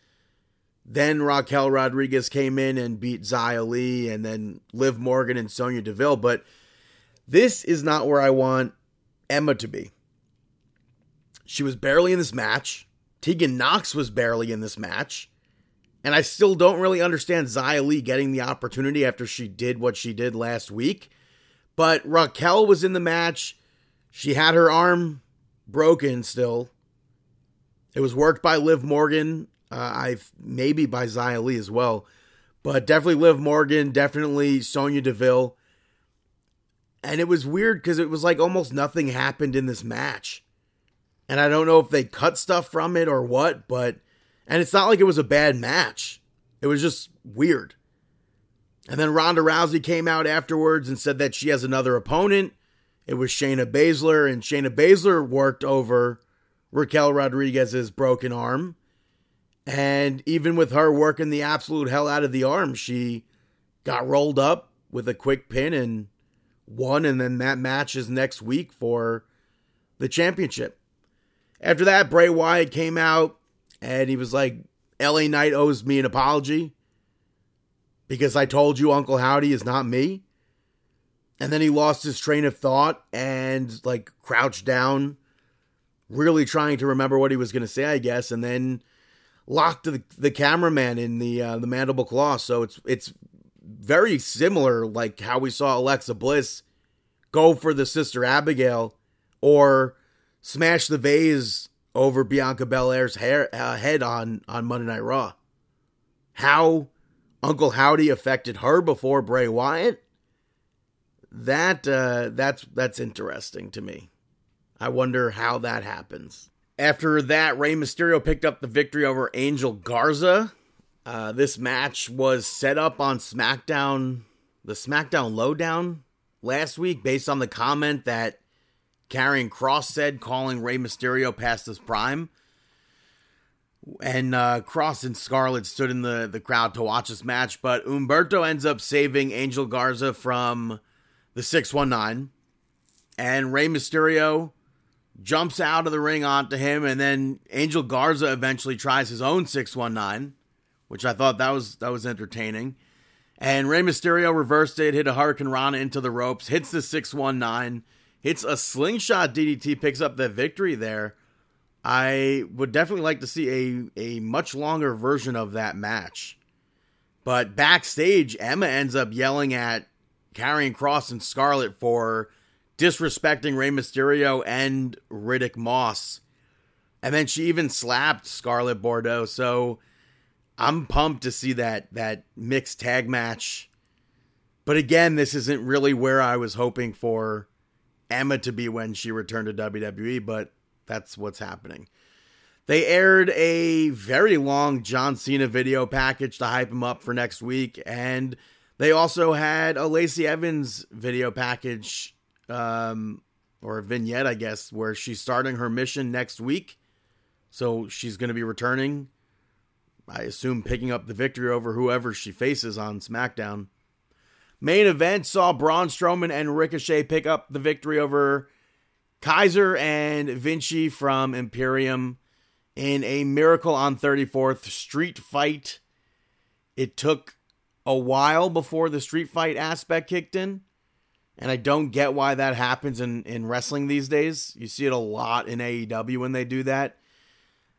Then 0.84 1.22
Raquel 1.22 1.70
Rodriguez 1.70 2.28
came 2.28 2.58
in 2.58 2.78
and 2.78 2.98
beat 2.98 3.22
Xia 3.22 3.66
Li 3.66 4.08
and 4.08 4.24
then 4.24 4.60
Liv 4.72 4.98
Morgan 4.98 5.36
and 5.36 5.50
Sonya 5.50 5.82
Deville. 5.82 6.16
But 6.16 6.44
this 7.28 7.64
is 7.64 7.82
not 7.82 8.06
where 8.06 8.20
I 8.20 8.30
want 8.30 8.72
Emma 9.28 9.54
to 9.56 9.68
be. 9.68 9.90
She 11.44 11.62
was 11.62 11.76
barely 11.76 12.12
in 12.12 12.18
this 12.18 12.32
match. 12.32 12.88
Tegan 13.20 13.56
Nox 13.56 13.94
was 13.94 14.10
barely 14.10 14.52
in 14.52 14.60
this 14.60 14.78
match. 14.78 15.30
And 16.04 16.14
I 16.14 16.22
still 16.22 16.54
don't 16.54 16.80
really 16.80 17.00
understand 17.00 17.46
Xia 17.46 17.84
Li 17.84 18.00
getting 18.00 18.32
the 18.32 18.40
opportunity 18.40 19.04
after 19.04 19.26
she 19.26 19.46
did 19.46 19.78
what 19.78 19.96
she 19.96 20.12
did 20.12 20.34
last 20.34 20.70
week. 20.70 21.10
But 21.76 22.04
Raquel 22.04 22.66
was 22.66 22.82
in 22.82 22.92
the 22.92 23.00
match. 23.00 23.56
She 24.10 24.34
had 24.34 24.54
her 24.54 24.70
arm 24.70 25.22
broken 25.66 26.22
still. 26.22 26.68
It 27.94 28.00
was 28.00 28.14
worked 28.14 28.42
by 28.42 28.56
Liv 28.56 28.82
Morgan. 28.82 29.48
Uh, 29.70 29.76
I 29.76 30.16
maybe 30.38 30.84
by 30.84 31.06
Xia 31.06 31.42
Li 31.42 31.56
as 31.56 31.70
well, 31.70 32.06
but 32.62 32.86
definitely 32.86 33.22
Liv 33.22 33.38
Morgan, 33.38 33.90
definitely 33.90 34.60
Sonya 34.60 35.00
Deville. 35.00 35.56
And 37.02 37.20
it 37.20 37.28
was 37.28 37.46
weird 37.46 37.78
because 37.78 37.98
it 37.98 38.10
was 38.10 38.22
like 38.22 38.38
almost 38.38 38.72
nothing 38.72 39.08
happened 39.08 39.56
in 39.56 39.66
this 39.66 39.82
match. 39.82 40.44
And 41.26 41.40
I 41.40 41.48
don't 41.48 41.66
know 41.66 41.80
if 41.80 41.88
they 41.88 42.04
cut 42.04 42.36
stuff 42.36 42.70
from 42.70 42.96
it 42.96 43.08
or 43.08 43.22
what, 43.22 43.66
but 43.66 43.96
and 44.46 44.60
it's 44.60 44.72
not 44.72 44.88
like 44.88 45.00
it 45.00 45.04
was 45.04 45.18
a 45.18 45.24
bad 45.24 45.56
match. 45.56 46.20
It 46.60 46.66
was 46.66 46.80
just 46.80 47.10
weird. 47.24 47.74
And 48.88 48.98
then 48.98 49.12
Ronda 49.14 49.42
Rousey 49.42 49.82
came 49.82 50.08
out 50.08 50.26
afterwards 50.26 50.88
and 50.88 50.98
said 50.98 51.18
that 51.18 51.34
she 51.34 51.50
has 51.50 51.62
another 51.62 51.96
opponent. 51.96 52.52
It 53.06 53.14
was 53.14 53.30
Shayna 53.30 53.66
Baszler, 53.66 54.30
and 54.30 54.42
Shayna 54.42 54.68
Baszler 54.68 55.26
worked 55.26 55.64
over 55.64 56.20
Raquel 56.70 57.12
Rodriguez's 57.12 57.90
broken 57.90 58.32
arm. 58.32 58.76
And 59.66 60.22
even 60.26 60.56
with 60.56 60.72
her 60.72 60.92
working 60.92 61.30
the 61.30 61.42
absolute 61.42 61.88
hell 61.88 62.08
out 62.08 62.24
of 62.24 62.32
the 62.32 62.44
arm, 62.44 62.74
she 62.74 63.24
got 63.84 64.06
rolled 64.06 64.38
up 64.38 64.72
with 64.90 65.08
a 65.08 65.14
quick 65.14 65.48
pin 65.48 65.72
and 65.72 66.08
won. 66.66 67.04
And 67.04 67.20
then 67.20 67.38
that 67.38 67.58
match 67.58 67.94
is 67.94 68.08
next 68.10 68.42
week 68.42 68.72
for 68.72 69.24
the 69.98 70.08
championship. 70.08 70.80
After 71.60 71.84
that, 71.84 72.10
Bray 72.10 72.28
Wyatt 72.28 72.72
came 72.72 72.98
out 72.98 73.38
and 73.82 74.08
he 74.08 74.16
was 74.16 74.32
like, 74.32 74.58
LA 75.00 75.26
Knight 75.26 75.52
owes 75.52 75.84
me 75.84 75.98
an 75.98 76.06
apology 76.06 76.72
because 78.06 78.36
I 78.36 78.46
told 78.46 78.78
you 78.78 78.92
Uncle 78.92 79.18
Howdy 79.18 79.52
is 79.52 79.64
not 79.64 79.84
me. 79.84 80.22
And 81.40 81.52
then 81.52 81.60
he 81.60 81.68
lost 81.68 82.04
his 82.04 82.20
train 82.20 82.44
of 82.44 82.56
thought 82.56 83.02
and 83.12 83.84
like 83.84 84.12
crouched 84.22 84.64
down, 84.64 85.16
really 86.08 86.44
trying 86.44 86.78
to 86.78 86.86
remember 86.86 87.18
what 87.18 87.32
he 87.32 87.36
was 87.36 87.50
going 87.50 87.62
to 87.62 87.68
say, 87.68 87.84
I 87.84 87.98
guess, 87.98 88.30
and 88.30 88.44
then 88.44 88.80
locked 89.48 89.84
the, 89.84 90.04
the 90.16 90.30
cameraman 90.30 90.98
in 90.98 91.18
the 91.18 91.42
uh, 91.42 91.58
the 91.58 91.66
mandible 91.66 92.04
claw. 92.04 92.36
So 92.36 92.62
it's 92.62 92.78
it's 92.86 93.12
very 93.60 94.20
similar, 94.20 94.86
like 94.86 95.18
how 95.18 95.40
we 95.40 95.50
saw 95.50 95.76
Alexa 95.76 96.14
Bliss 96.14 96.62
go 97.32 97.54
for 97.54 97.74
the 97.74 97.86
sister 97.86 98.24
Abigail 98.24 98.94
or 99.40 99.96
smash 100.40 100.86
the 100.86 100.98
vase 100.98 101.68
over 101.94 102.24
Bianca 102.24 102.66
Belair's 102.66 103.16
hair, 103.16 103.48
uh, 103.52 103.76
head 103.76 104.02
on 104.02 104.42
on 104.48 104.64
Monday 104.64 104.86
Night 104.86 105.02
Raw. 105.02 105.32
How 106.34 106.88
Uncle 107.42 107.70
Howdy 107.70 108.08
affected 108.08 108.58
her 108.58 108.80
before 108.80 109.20
Bray 109.22 109.48
Wyatt. 109.48 110.02
That 111.30 111.88
uh, 111.88 112.30
that's 112.32 112.66
that's 112.74 113.00
interesting 113.00 113.70
to 113.72 113.80
me. 113.80 114.10
I 114.78 114.88
wonder 114.88 115.30
how 115.30 115.58
that 115.58 115.84
happens. 115.84 116.50
After 116.78 117.22
that, 117.22 117.58
Rey 117.58 117.74
Mysterio 117.74 118.22
picked 118.22 118.44
up 118.44 118.60
the 118.60 118.66
victory 118.66 119.04
over 119.04 119.30
Angel 119.34 119.72
Garza. 119.72 120.52
Uh, 121.04 121.32
this 121.32 121.58
match 121.58 122.08
was 122.08 122.46
set 122.46 122.78
up 122.78 123.00
on 123.00 123.18
SmackDown, 123.18 124.22
the 124.64 124.74
SmackDown 124.74 125.34
Lowdown 125.34 126.04
last 126.42 126.78
week, 126.78 127.02
based 127.02 127.28
on 127.28 127.38
the 127.38 127.48
comment 127.48 128.04
that 128.04 128.40
Karrion 129.12 129.50
Kross 129.50 129.84
said, 129.84 130.20
calling 130.20 130.62
Rey 130.62 130.78
Mysterio 130.78 131.36
past 131.36 131.66
his 131.66 131.78
prime. 131.78 132.30
And 134.00 134.34
uh, 134.34 134.62
Kross 134.64 135.04
and 135.04 135.16
Scarlett 135.16 135.66
stood 135.66 135.90
in 135.90 136.02
the, 136.02 136.28
the 136.30 136.40
crowd 136.40 136.72
to 136.74 136.82
watch 136.82 137.08
this 137.08 137.22
match, 137.22 137.60
but 137.60 137.84
Humberto 137.84 138.48
ends 138.48 138.64
up 138.64 138.80
saving 138.80 139.32
Angel 139.32 139.66
Garza 139.66 140.14
from 140.14 140.80
the 141.34 141.42
619. 141.42 142.30
And 143.18 143.52
Rey 143.52 143.68
Mysterio 143.68 144.52
jumps 145.20 145.60
out 145.60 145.86
of 145.86 145.92
the 145.92 146.00
ring 146.00 146.24
onto 146.24 146.56
him, 146.56 146.84
and 146.84 146.98
then 146.98 147.40
Angel 147.50 147.82
Garza 147.82 148.32
eventually 148.32 148.76
tries 148.76 149.10
his 149.10 149.20
own 149.20 149.44
619, 149.46 150.32
which 150.88 151.04
I 151.04 151.12
thought 151.12 151.38
that 151.38 151.50
was 151.50 151.76
that 151.76 151.92
was 151.92 152.06
entertaining. 152.06 152.76
And 153.36 153.68
Rey 153.68 153.82
Mysterio 153.82 154.34
reversed 154.34 154.78
it, 154.78 154.94
hit 154.94 155.06
a 155.06 155.14
Hurricane 155.14 155.48
Rana 155.48 155.78
into 155.78 156.00
the 156.00 156.10
ropes, 156.10 156.48
hits 156.48 156.70
the 156.70 156.80
619, 156.80 157.82
hits 158.22 158.44
a 158.44 158.56
slingshot 158.56 159.34
DDT, 159.34 159.80
picks 159.80 160.00
up 160.00 160.16
the 160.16 160.28
victory 160.28 160.74
there. 160.74 161.16
I 161.84 162.44
would 162.54 162.72
definitely 162.72 163.02
like 163.02 163.20
to 163.20 163.26
see 163.26 163.90
a, 163.96 164.00
a 164.00 164.20
much 164.20 164.54
longer 164.54 164.94
version 164.94 165.34
of 165.34 165.52
that 165.52 165.76
match. 165.76 166.38
But 167.24 167.56
backstage, 167.56 168.36
Emma 168.38 168.66
ends 168.66 168.94
up 168.94 169.08
yelling 169.12 169.52
at 169.52 169.86
Karrion 170.34 170.74
Kross 170.74 171.10
and 171.10 171.22
Scarlett 171.22 171.78
for 171.78 172.30
disrespecting 172.78 173.56
Rey 173.56 173.70
Mysterio 173.70 174.42
and 174.46 174.96
Riddick 175.10 175.56
Moss. 175.56 176.20
And 177.02 177.12
then 177.14 177.26
she 177.26 177.44
even 177.44 177.68
slapped 177.68 178.26
Scarlett 178.26 178.80
Bordeaux. 178.80 179.24
So 179.24 179.80
I'm 180.56 180.86
pumped 180.86 181.24
to 181.24 181.32
see 181.32 181.52
that 181.54 181.92
that 181.92 182.24
mixed 182.36 182.80
tag 182.80 183.08
match. 183.08 183.68
But 184.64 184.76
again, 184.76 185.16
this 185.16 185.34
isn't 185.34 185.64
really 185.64 185.92
where 185.92 186.22
I 186.22 186.36
was 186.36 186.54
hoping 186.54 186.92
for 186.92 187.48
Emma 188.12 188.38
to 188.38 188.52
be 188.52 188.68
when 188.68 188.94
she 188.94 189.10
returned 189.10 189.46
to 189.46 189.54
WWE, 189.70 190.24
but 190.24 190.52
that's 190.86 191.16
what's 191.18 191.38
happening. 191.38 191.88
They 192.66 192.86
aired 192.86 193.30
a 193.30 193.88
very 193.90 194.36
long 194.36 194.82
John 194.84 195.16
Cena 195.16 195.48
video 195.48 195.84
package 195.86 196.38
to 196.38 196.46
hype 196.46 196.70
him 196.70 196.84
up 196.84 197.02
for 197.02 197.12
next 197.12 197.42
week, 197.42 197.82
and 197.84 198.36
They 198.78 198.90
also 198.90 199.32
had 199.32 199.76
a 199.76 199.86
Lacey 199.86 200.26
Evans 200.26 200.84
video 200.90 201.30
package, 201.30 202.16
um, 202.48 203.22
or 203.60 203.80
vignette, 203.80 204.26
I 204.26 204.34
guess, 204.34 204.72
where 204.72 204.94
she's 204.94 205.20
starting 205.20 205.56
her 205.56 205.70
mission 205.70 206.10
next 206.10 206.40
week. 206.40 206.78
So 207.50 207.86
she's 207.88 208.16
going 208.16 208.28
to 208.28 208.34
be 208.34 208.42
returning, 208.42 209.08
I 210.08 210.22
assume, 210.22 210.62
picking 210.62 210.90
up 210.90 211.06
the 211.06 211.14
victory 211.14 211.50
over 211.50 211.74
whoever 211.74 212.12
she 212.12 212.32
faces 212.32 212.76
on 212.76 212.98
SmackDown. 213.00 213.66
Main 214.64 214.86
event 214.86 215.26
saw 215.26 215.52
Braun 215.52 215.88
Strowman 215.88 216.30
and 216.30 216.56
Ricochet 216.56 217.02
pick 217.02 217.26
up 217.26 217.46
the 217.50 217.58
victory 217.58 217.98
over 217.98 218.48
Kaiser 219.20 219.76
and 219.76 220.28
Vinci 220.28 220.88
from 220.88 221.34
Imperium 221.34 222.18
in 222.76 223.02
a 223.02 223.24
Miracle 223.24 223.74
on 223.74 223.96
34th 223.96 224.66
street 224.66 225.18
fight. 225.18 225.80
It 226.76 226.96
took 226.96 227.34
a 227.84 227.96
while 227.96 228.50
before 228.50 228.88
the 228.88 229.00
street 229.00 229.28
fight 229.28 229.56
aspect 229.56 230.08
kicked 230.08 230.36
in. 230.36 230.60
And 231.36 231.50
I 231.50 231.56
don't 231.56 231.88
get 231.88 232.14
why 232.14 232.36
that 232.36 232.54
happens 232.54 233.00
in, 233.00 233.24
in 233.24 233.46
wrestling 233.46 233.88
these 233.88 234.08
days. 234.08 234.54
You 234.56 234.68
see 234.68 234.86
it 234.86 234.92
a 234.92 234.96
lot 234.96 235.48
in 235.48 235.58
AEW 235.58 236.18
when 236.18 236.30
they 236.30 236.44
do 236.44 236.62
that. 236.62 236.98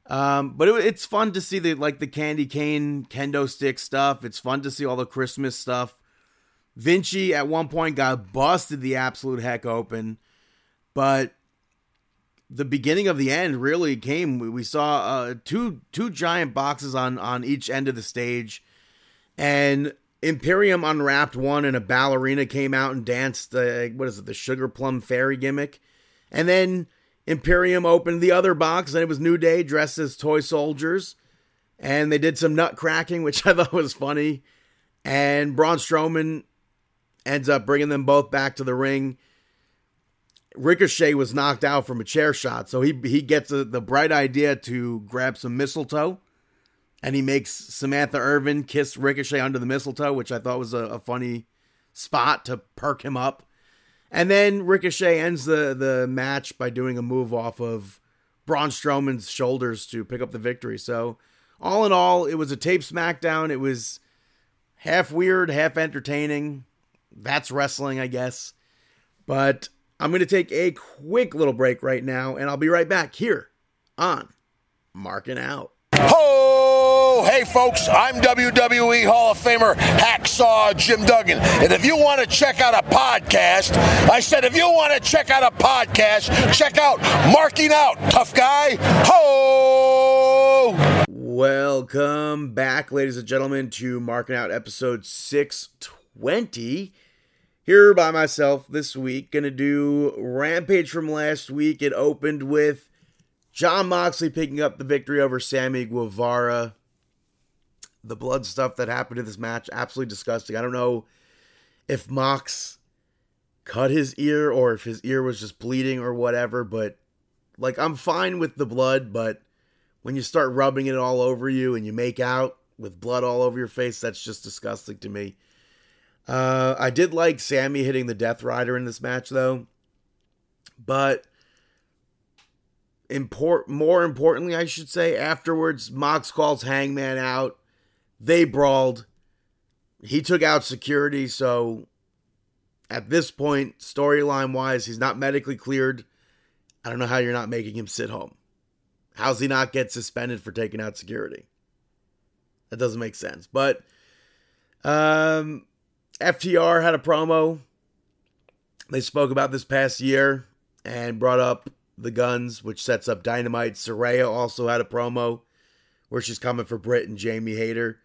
Um, 0.07 0.55
but 0.57 0.67
it, 0.67 0.85
it's 0.85 1.05
fun 1.05 1.31
to 1.31 1.39
see 1.39 1.59
the 1.59 1.75
like 1.75 1.99
the 1.99 2.07
candy 2.07 2.45
cane 2.45 3.05
kendo 3.05 3.47
stick 3.47 3.79
stuff. 3.79 4.25
It's 4.25 4.39
fun 4.39 4.59
to 4.63 4.71
see 4.71 4.85
all 4.85 4.97
the 4.97 5.05
Christmas 5.05 5.57
stuff. 5.57 5.95
Vinci 6.75 7.33
at 7.33 7.47
one 7.47 7.67
point 7.67 7.95
got 7.95 8.33
busted 8.33 8.81
the 8.81 8.95
absolute 8.95 9.39
heck 9.39 9.65
open, 9.65 10.17
but 10.93 11.33
the 12.49 12.65
beginning 12.65 13.07
of 13.07 13.17
the 13.17 13.31
end 13.31 13.61
really 13.61 13.95
came. 13.95 14.39
We 14.39 14.63
saw 14.63 15.01
uh, 15.01 15.35
two 15.43 15.81
two 15.91 16.09
giant 16.09 16.53
boxes 16.53 16.95
on 16.95 17.19
on 17.19 17.43
each 17.43 17.69
end 17.69 17.87
of 17.87 17.95
the 17.95 18.01
stage, 18.01 18.63
and 19.37 19.93
Imperium 20.21 20.83
unwrapped 20.83 21.35
one, 21.35 21.65
and 21.65 21.75
a 21.75 21.81
ballerina 21.81 22.45
came 22.45 22.73
out 22.73 22.91
and 22.91 23.05
danced. 23.05 23.53
Uh, 23.53 23.87
what 23.89 24.07
is 24.07 24.19
it? 24.19 24.25
The 24.25 24.33
sugar 24.33 24.67
plum 24.67 25.01
fairy 25.01 25.37
gimmick, 25.37 25.79
and 26.31 26.47
then 26.47 26.87
Imperium 27.27 27.85
opened 27.85 28.21
the 28.21 28.31
other 28.31 28.53
box, 28.53 28.93
and 28.93 29.01
it 29.01 29.07
was 29.07 29.19
New 29.19 29.37
Day 29.37 29.63
dressed 29.63 29.97
as 29.97 30.17
toy 30.17 30.39
soldiers, 30.39 31.15
and 31.79 32.11
they 32.11 32.17
did 32.17 32.37
some 32.37 32.55
nut 32.55 32.75
cracking, 32.75 33.23
which 33.23 33.45
I 33.45 33.53
thought 33.53 33.73
was 33.73 33.93
funny. 33.93 34.43
And 35.05 35.55
Braun 35.55 35.77
Strowman 35.77 36.43
ends 37.25 37.49
up 37.49 37.65
bringing 37.65 37.89
them 37.89 38.05
both 38.05 38.31
back 38.31 38.55
to 38.55 38.63
the 38.63 38.75
ring. 38.75 39.17
Ricochet 40.55 41.13
was 41.15 41.33
knocked 41.33 41.63
out 41.63 41.87
from 41.87 41.99
a 41.99 42.03
chair 42.03 42.33
shot, 42.33 42.69
so 42.69 42.81
he 42.81 42.93
he 43.03 43.21
gets 43.21 43.51
a, 43.51 43.63
the 43.63 43.81
bright 43.81 44.11
idea 44.11 44.55
to 44.57 45.01
grab 45.01 45.37
some 45.37 45.57
mistletoe, 45.57 46.19
and 47.01 47.15
he 47.15 47.21
makes 47.21 47.51
Samantha 47.51 48.17
Irvin 48.17 48.63
kiss 48.63 48.95
Ricochet 48.95 49.39
under 49.39 49.57
the 49.57 49.65
mistletoe, 49.65 50.13
which 50.13 50.31
I 50.31 50.39
thought 50.39 50.59
was 50.59 50.73
a, 50.73 50.85
a 50.85 50.99
funny 50.99 51.47
spot 51.91 52.45
to 52.45 52.57
perk 52.75 53.03
him 53.03 53.17
up. 53.17 53.43
And 54.11 54.29
then 54.29 54.63
Ricochet 54.65 55.19
ends 55.19 55.45
the 55.45 55.73
the 55.73 56.05
match 56.07 56.57
by 56.59 56.69
doing 56.69 56.99
a 56.99 57.01
move 57.01 57.33
off 57.33 57.59
of 57.59 57.99
Braun 58.45 58.69
Strowman's 58.69 59.29
shoulders 59.29 59.87
to 59.87 60.05
pick 60.05 60.21
up 60.21 60.31
the 60.31 60.37
victory. 60.37 60.77
So 60.77 61.17
all 61.59 61.83
in 61.85 61.91
all, 61.91 62.25
it 62.25 62.35
was 62.35 62.51
a 62.51 62.57
tape 62.57 62.81
SmackDown. 62.81 63.49
It 63.49 63.59
was 63.59 63.99
half 64.77 65.11
weird, 65.11 65.49
half 65.49 65.77
entertaining 65.77 66.65
that's 67.15 67.51
wrestling, 67.51 67.99
I 67.99 68.07
guess. 68.07 68.53
But 69.25 69.69
I'm 69.99 70.11
going 70.11 70.19
to 70.19 70.25
take 70.25 70.51
a 70.51 70.71
quick 70.71 71.33
little 71.35 71.53
break 71.53 71.83
right 71.83 72.03
now, 72.03 72.35
and 72.35 72.49
I'll 72.49 72.57
be 72.57 72.69
right 72.69 72.87
back 72.87 73.15
here 73.15 73.49
on 73.97 74.29
Marking 74.93 75.37
Out. 75.37 75.71
Ho! 75.95 77.23
Hey, 77.25 77.45
folks, 77.45 77.87
I'm 77.87 78.15
WWE 78.15 79.05
Hall 79.05 79.31
of 79.31 79.37
Famer 79.37 79.75
Hacksaw 79.75 80.75
Jim 80.75 81.05
Duggan. 81.05 81.39
And 81.39 81.71
if 81.71 81.85
you 81.85 81.95
want 81.95 82.19
to 82.19 82.27
check 82.27 82.59
out 82.59 82.73
a 82.73 82.85
podcast, 82.87 83.77
I 84.09 84.19
said, 84.19 84.43
if 84.43 84.55
you 84.55 84.67
want 84.67 84.93
to 84.93 84.99
check 84.99 85.29
out 85.29 85.43
a 85.43 85.55
podcast, 85.55 86.53
check 86.53 86.77
out 86.77 86.99
Marking 87.31 87.71
Out, 87.71 87.95
tough 88.11 88.33
guy. 88.33 88.77
Ho! 89.05 90.75
Welcome 91.07 92.53
back, 92.53 92.91
ladies 92.91 93.17
and 93.17 93.27
gentlemen, 93.27 93.69
to 93.71 93.99
Marking 93.99 94.35
Out 94.35 94.51
episode 94.51 95.05
620 95.05 96.93
here 97.63 97.93
by 97.93 98.11
myself 98.11 98.67
this 98.67 98.95
week. 98.95 99.31
Gonna 99.31 99.49
do 99.49 100.13
Rampage 100.17 100.91
from 100.91 101.09
last 101.09 101.49
week. 101.49 101.81
It 101.81 101.93
opened 101.93 102.43
with 102.43 102.89
Jon 103.51 103.87
Moxley 103.89 104.29
picking 104.29 104.61
up 104.61 104.77
the 104.77 104.83
victory 104.83 105.19
over 105.19 105.39
Sammy 105.39 105.85
Guevara. 105.85 106.75
The 108.03 108.17
blood 108.17 108.45
stuff 108.45 108.75
that 108.75 108.89
happened 108.89 109.19
in 109.19 109.25
this 109.25 109.37
match, 109.37 109.69
absolutely 109.71 110.09
disgusting. 110.09 110.57
I 110.57 110.61
don't 110.61 110.73
know 110.73 111.05
if 111.87 112.11
Mox 112.11 112.79
cut 113.63 113.91
his 113.91 114.13
ear 114.15 114.51
or 114.51 114.73
if 114.73 114.83
his 114.83 115.01
ear 115.03 115.23
was 115.23 115.39
just 115.39 115.57
bleeding 115.57 115.99
or 115.99 116.13
whatever, 116.13 116.65
but 116.65 116.97
like 117.57 117.79
I'm 117.79 117.95
fine 117.95 118.39
with 118.39 118.57
the 118.57 118.65
blood, 118.65 119.13
but 119.13 119.41
when 120.01 120.17
you 120.17 120.21
start 120.21 120.51
rubbing 120.51 120.87
it 120.87 120.97
all 120.97 121.21
over 121.21 121.49
you 121.49 121.75
and 121.75 121.85
you 121.85 121.93
make 121.93 122.19
out 122.19 122.57
with 122.77 122.99
blood 122.99 123.23
all 123.23 123.41
over 123.41 123.57
your 123.57 123.67
face, 123.67 124.01
that's 124.01 124.21
just 124.21 124.43
disgusting 124.43 124.97
to 124.97 125.07
me. 125.07 125.37
Uh, 126.27 126.75
I 126.79 126.89
did 126.89 127.13
like 127.13 127.39
Sammy 127.39 127.83
hitting 127.83 128.05
the 128.05 128.13
Death 128.13 128.43
Rider 128.43 128.77
in 128.77 128.85
this 128.85 129.01
match, 129.01 129.29
though. 129.29 129.67
But 130.83 131.25
import 133.09 133.69
more 133.69 134.03
importantly, 134.03 134.55
I 134.55 134.65
should 134.65 134.89
say, 134.89 135.17
afterwards, 135.17 135.91
Mox 135.91 136.31
calls 136.31 136.63
Hangman 136.63 137.17
out. 137.17 137.57
They 138.19 138.45
brawled. 138.45 139.05
He 140.01 140.21
took 140.21 140.41
out 140.41 140.63
security, 140.63 141.27
so 141.27 141.87
at 142.89 143.09
this 143.09 143.31
point, 143.31 143.79
storyline 143.79 144.53
wise, 144.53 144.85
he's 144.85 144.99
not 144.99 145.17
medically 145.17 145.55
cleared. 145.55 146.05
I 146.83 146.89
don't 146.89 146.99
know 146.99 147.07
how 147.07 147.17
you're 147.17 147.33
not 147.33 147.49
making 147.49 147.75
him 147.75 147.87
sit 147.87 148.09
home. 148.09 148.35
How's 149.15 149.39
he 149.39 149.47
not 149.47 149.71
get 149.71 149.91
suspended 149.91 150.41
for 150.41 150.51
taking 150.51 150.81
out 150.81 150.97
security? 150.97 151.45
That 152.69 152.77
doesn't 152.77 152.99
make 152.99 153.15
sense. 153.15 153.47
But 153.47 153.81
um 154.83 155.65
FTR 156.23 156.81
had 156.81 156.95
a 156.95 156.99
promo. 156.99 157.59
They 158.89 159.01
spoke 159.01 159.31
about 159.31 159.51
this 159.51 159.65
past 159.65 159.99
year 159.99 160.45
and 160.85 161.19
brought 161.19 161.39
up 161.39 161.69
the 161.97 162.11
Gunns, 162.11 162.63
which 162.63 162.83
sets 162.83 163.07
up 163.07 163.23
Dynamite. 163.23 163.73
Saraya 163.73 164.29
also 164.29 164.67
had 164.67 164.81
a 164.81 164.85
promo 164.85 165.41
where 166.09 166.21
she's 166.21 166.39
coming 166.39 166.65
for 166.65 166.77
Britt 166.77 167.09
and 167.09 167.17
Jamie 167.17 167.55
Hayter. 167.55 167.99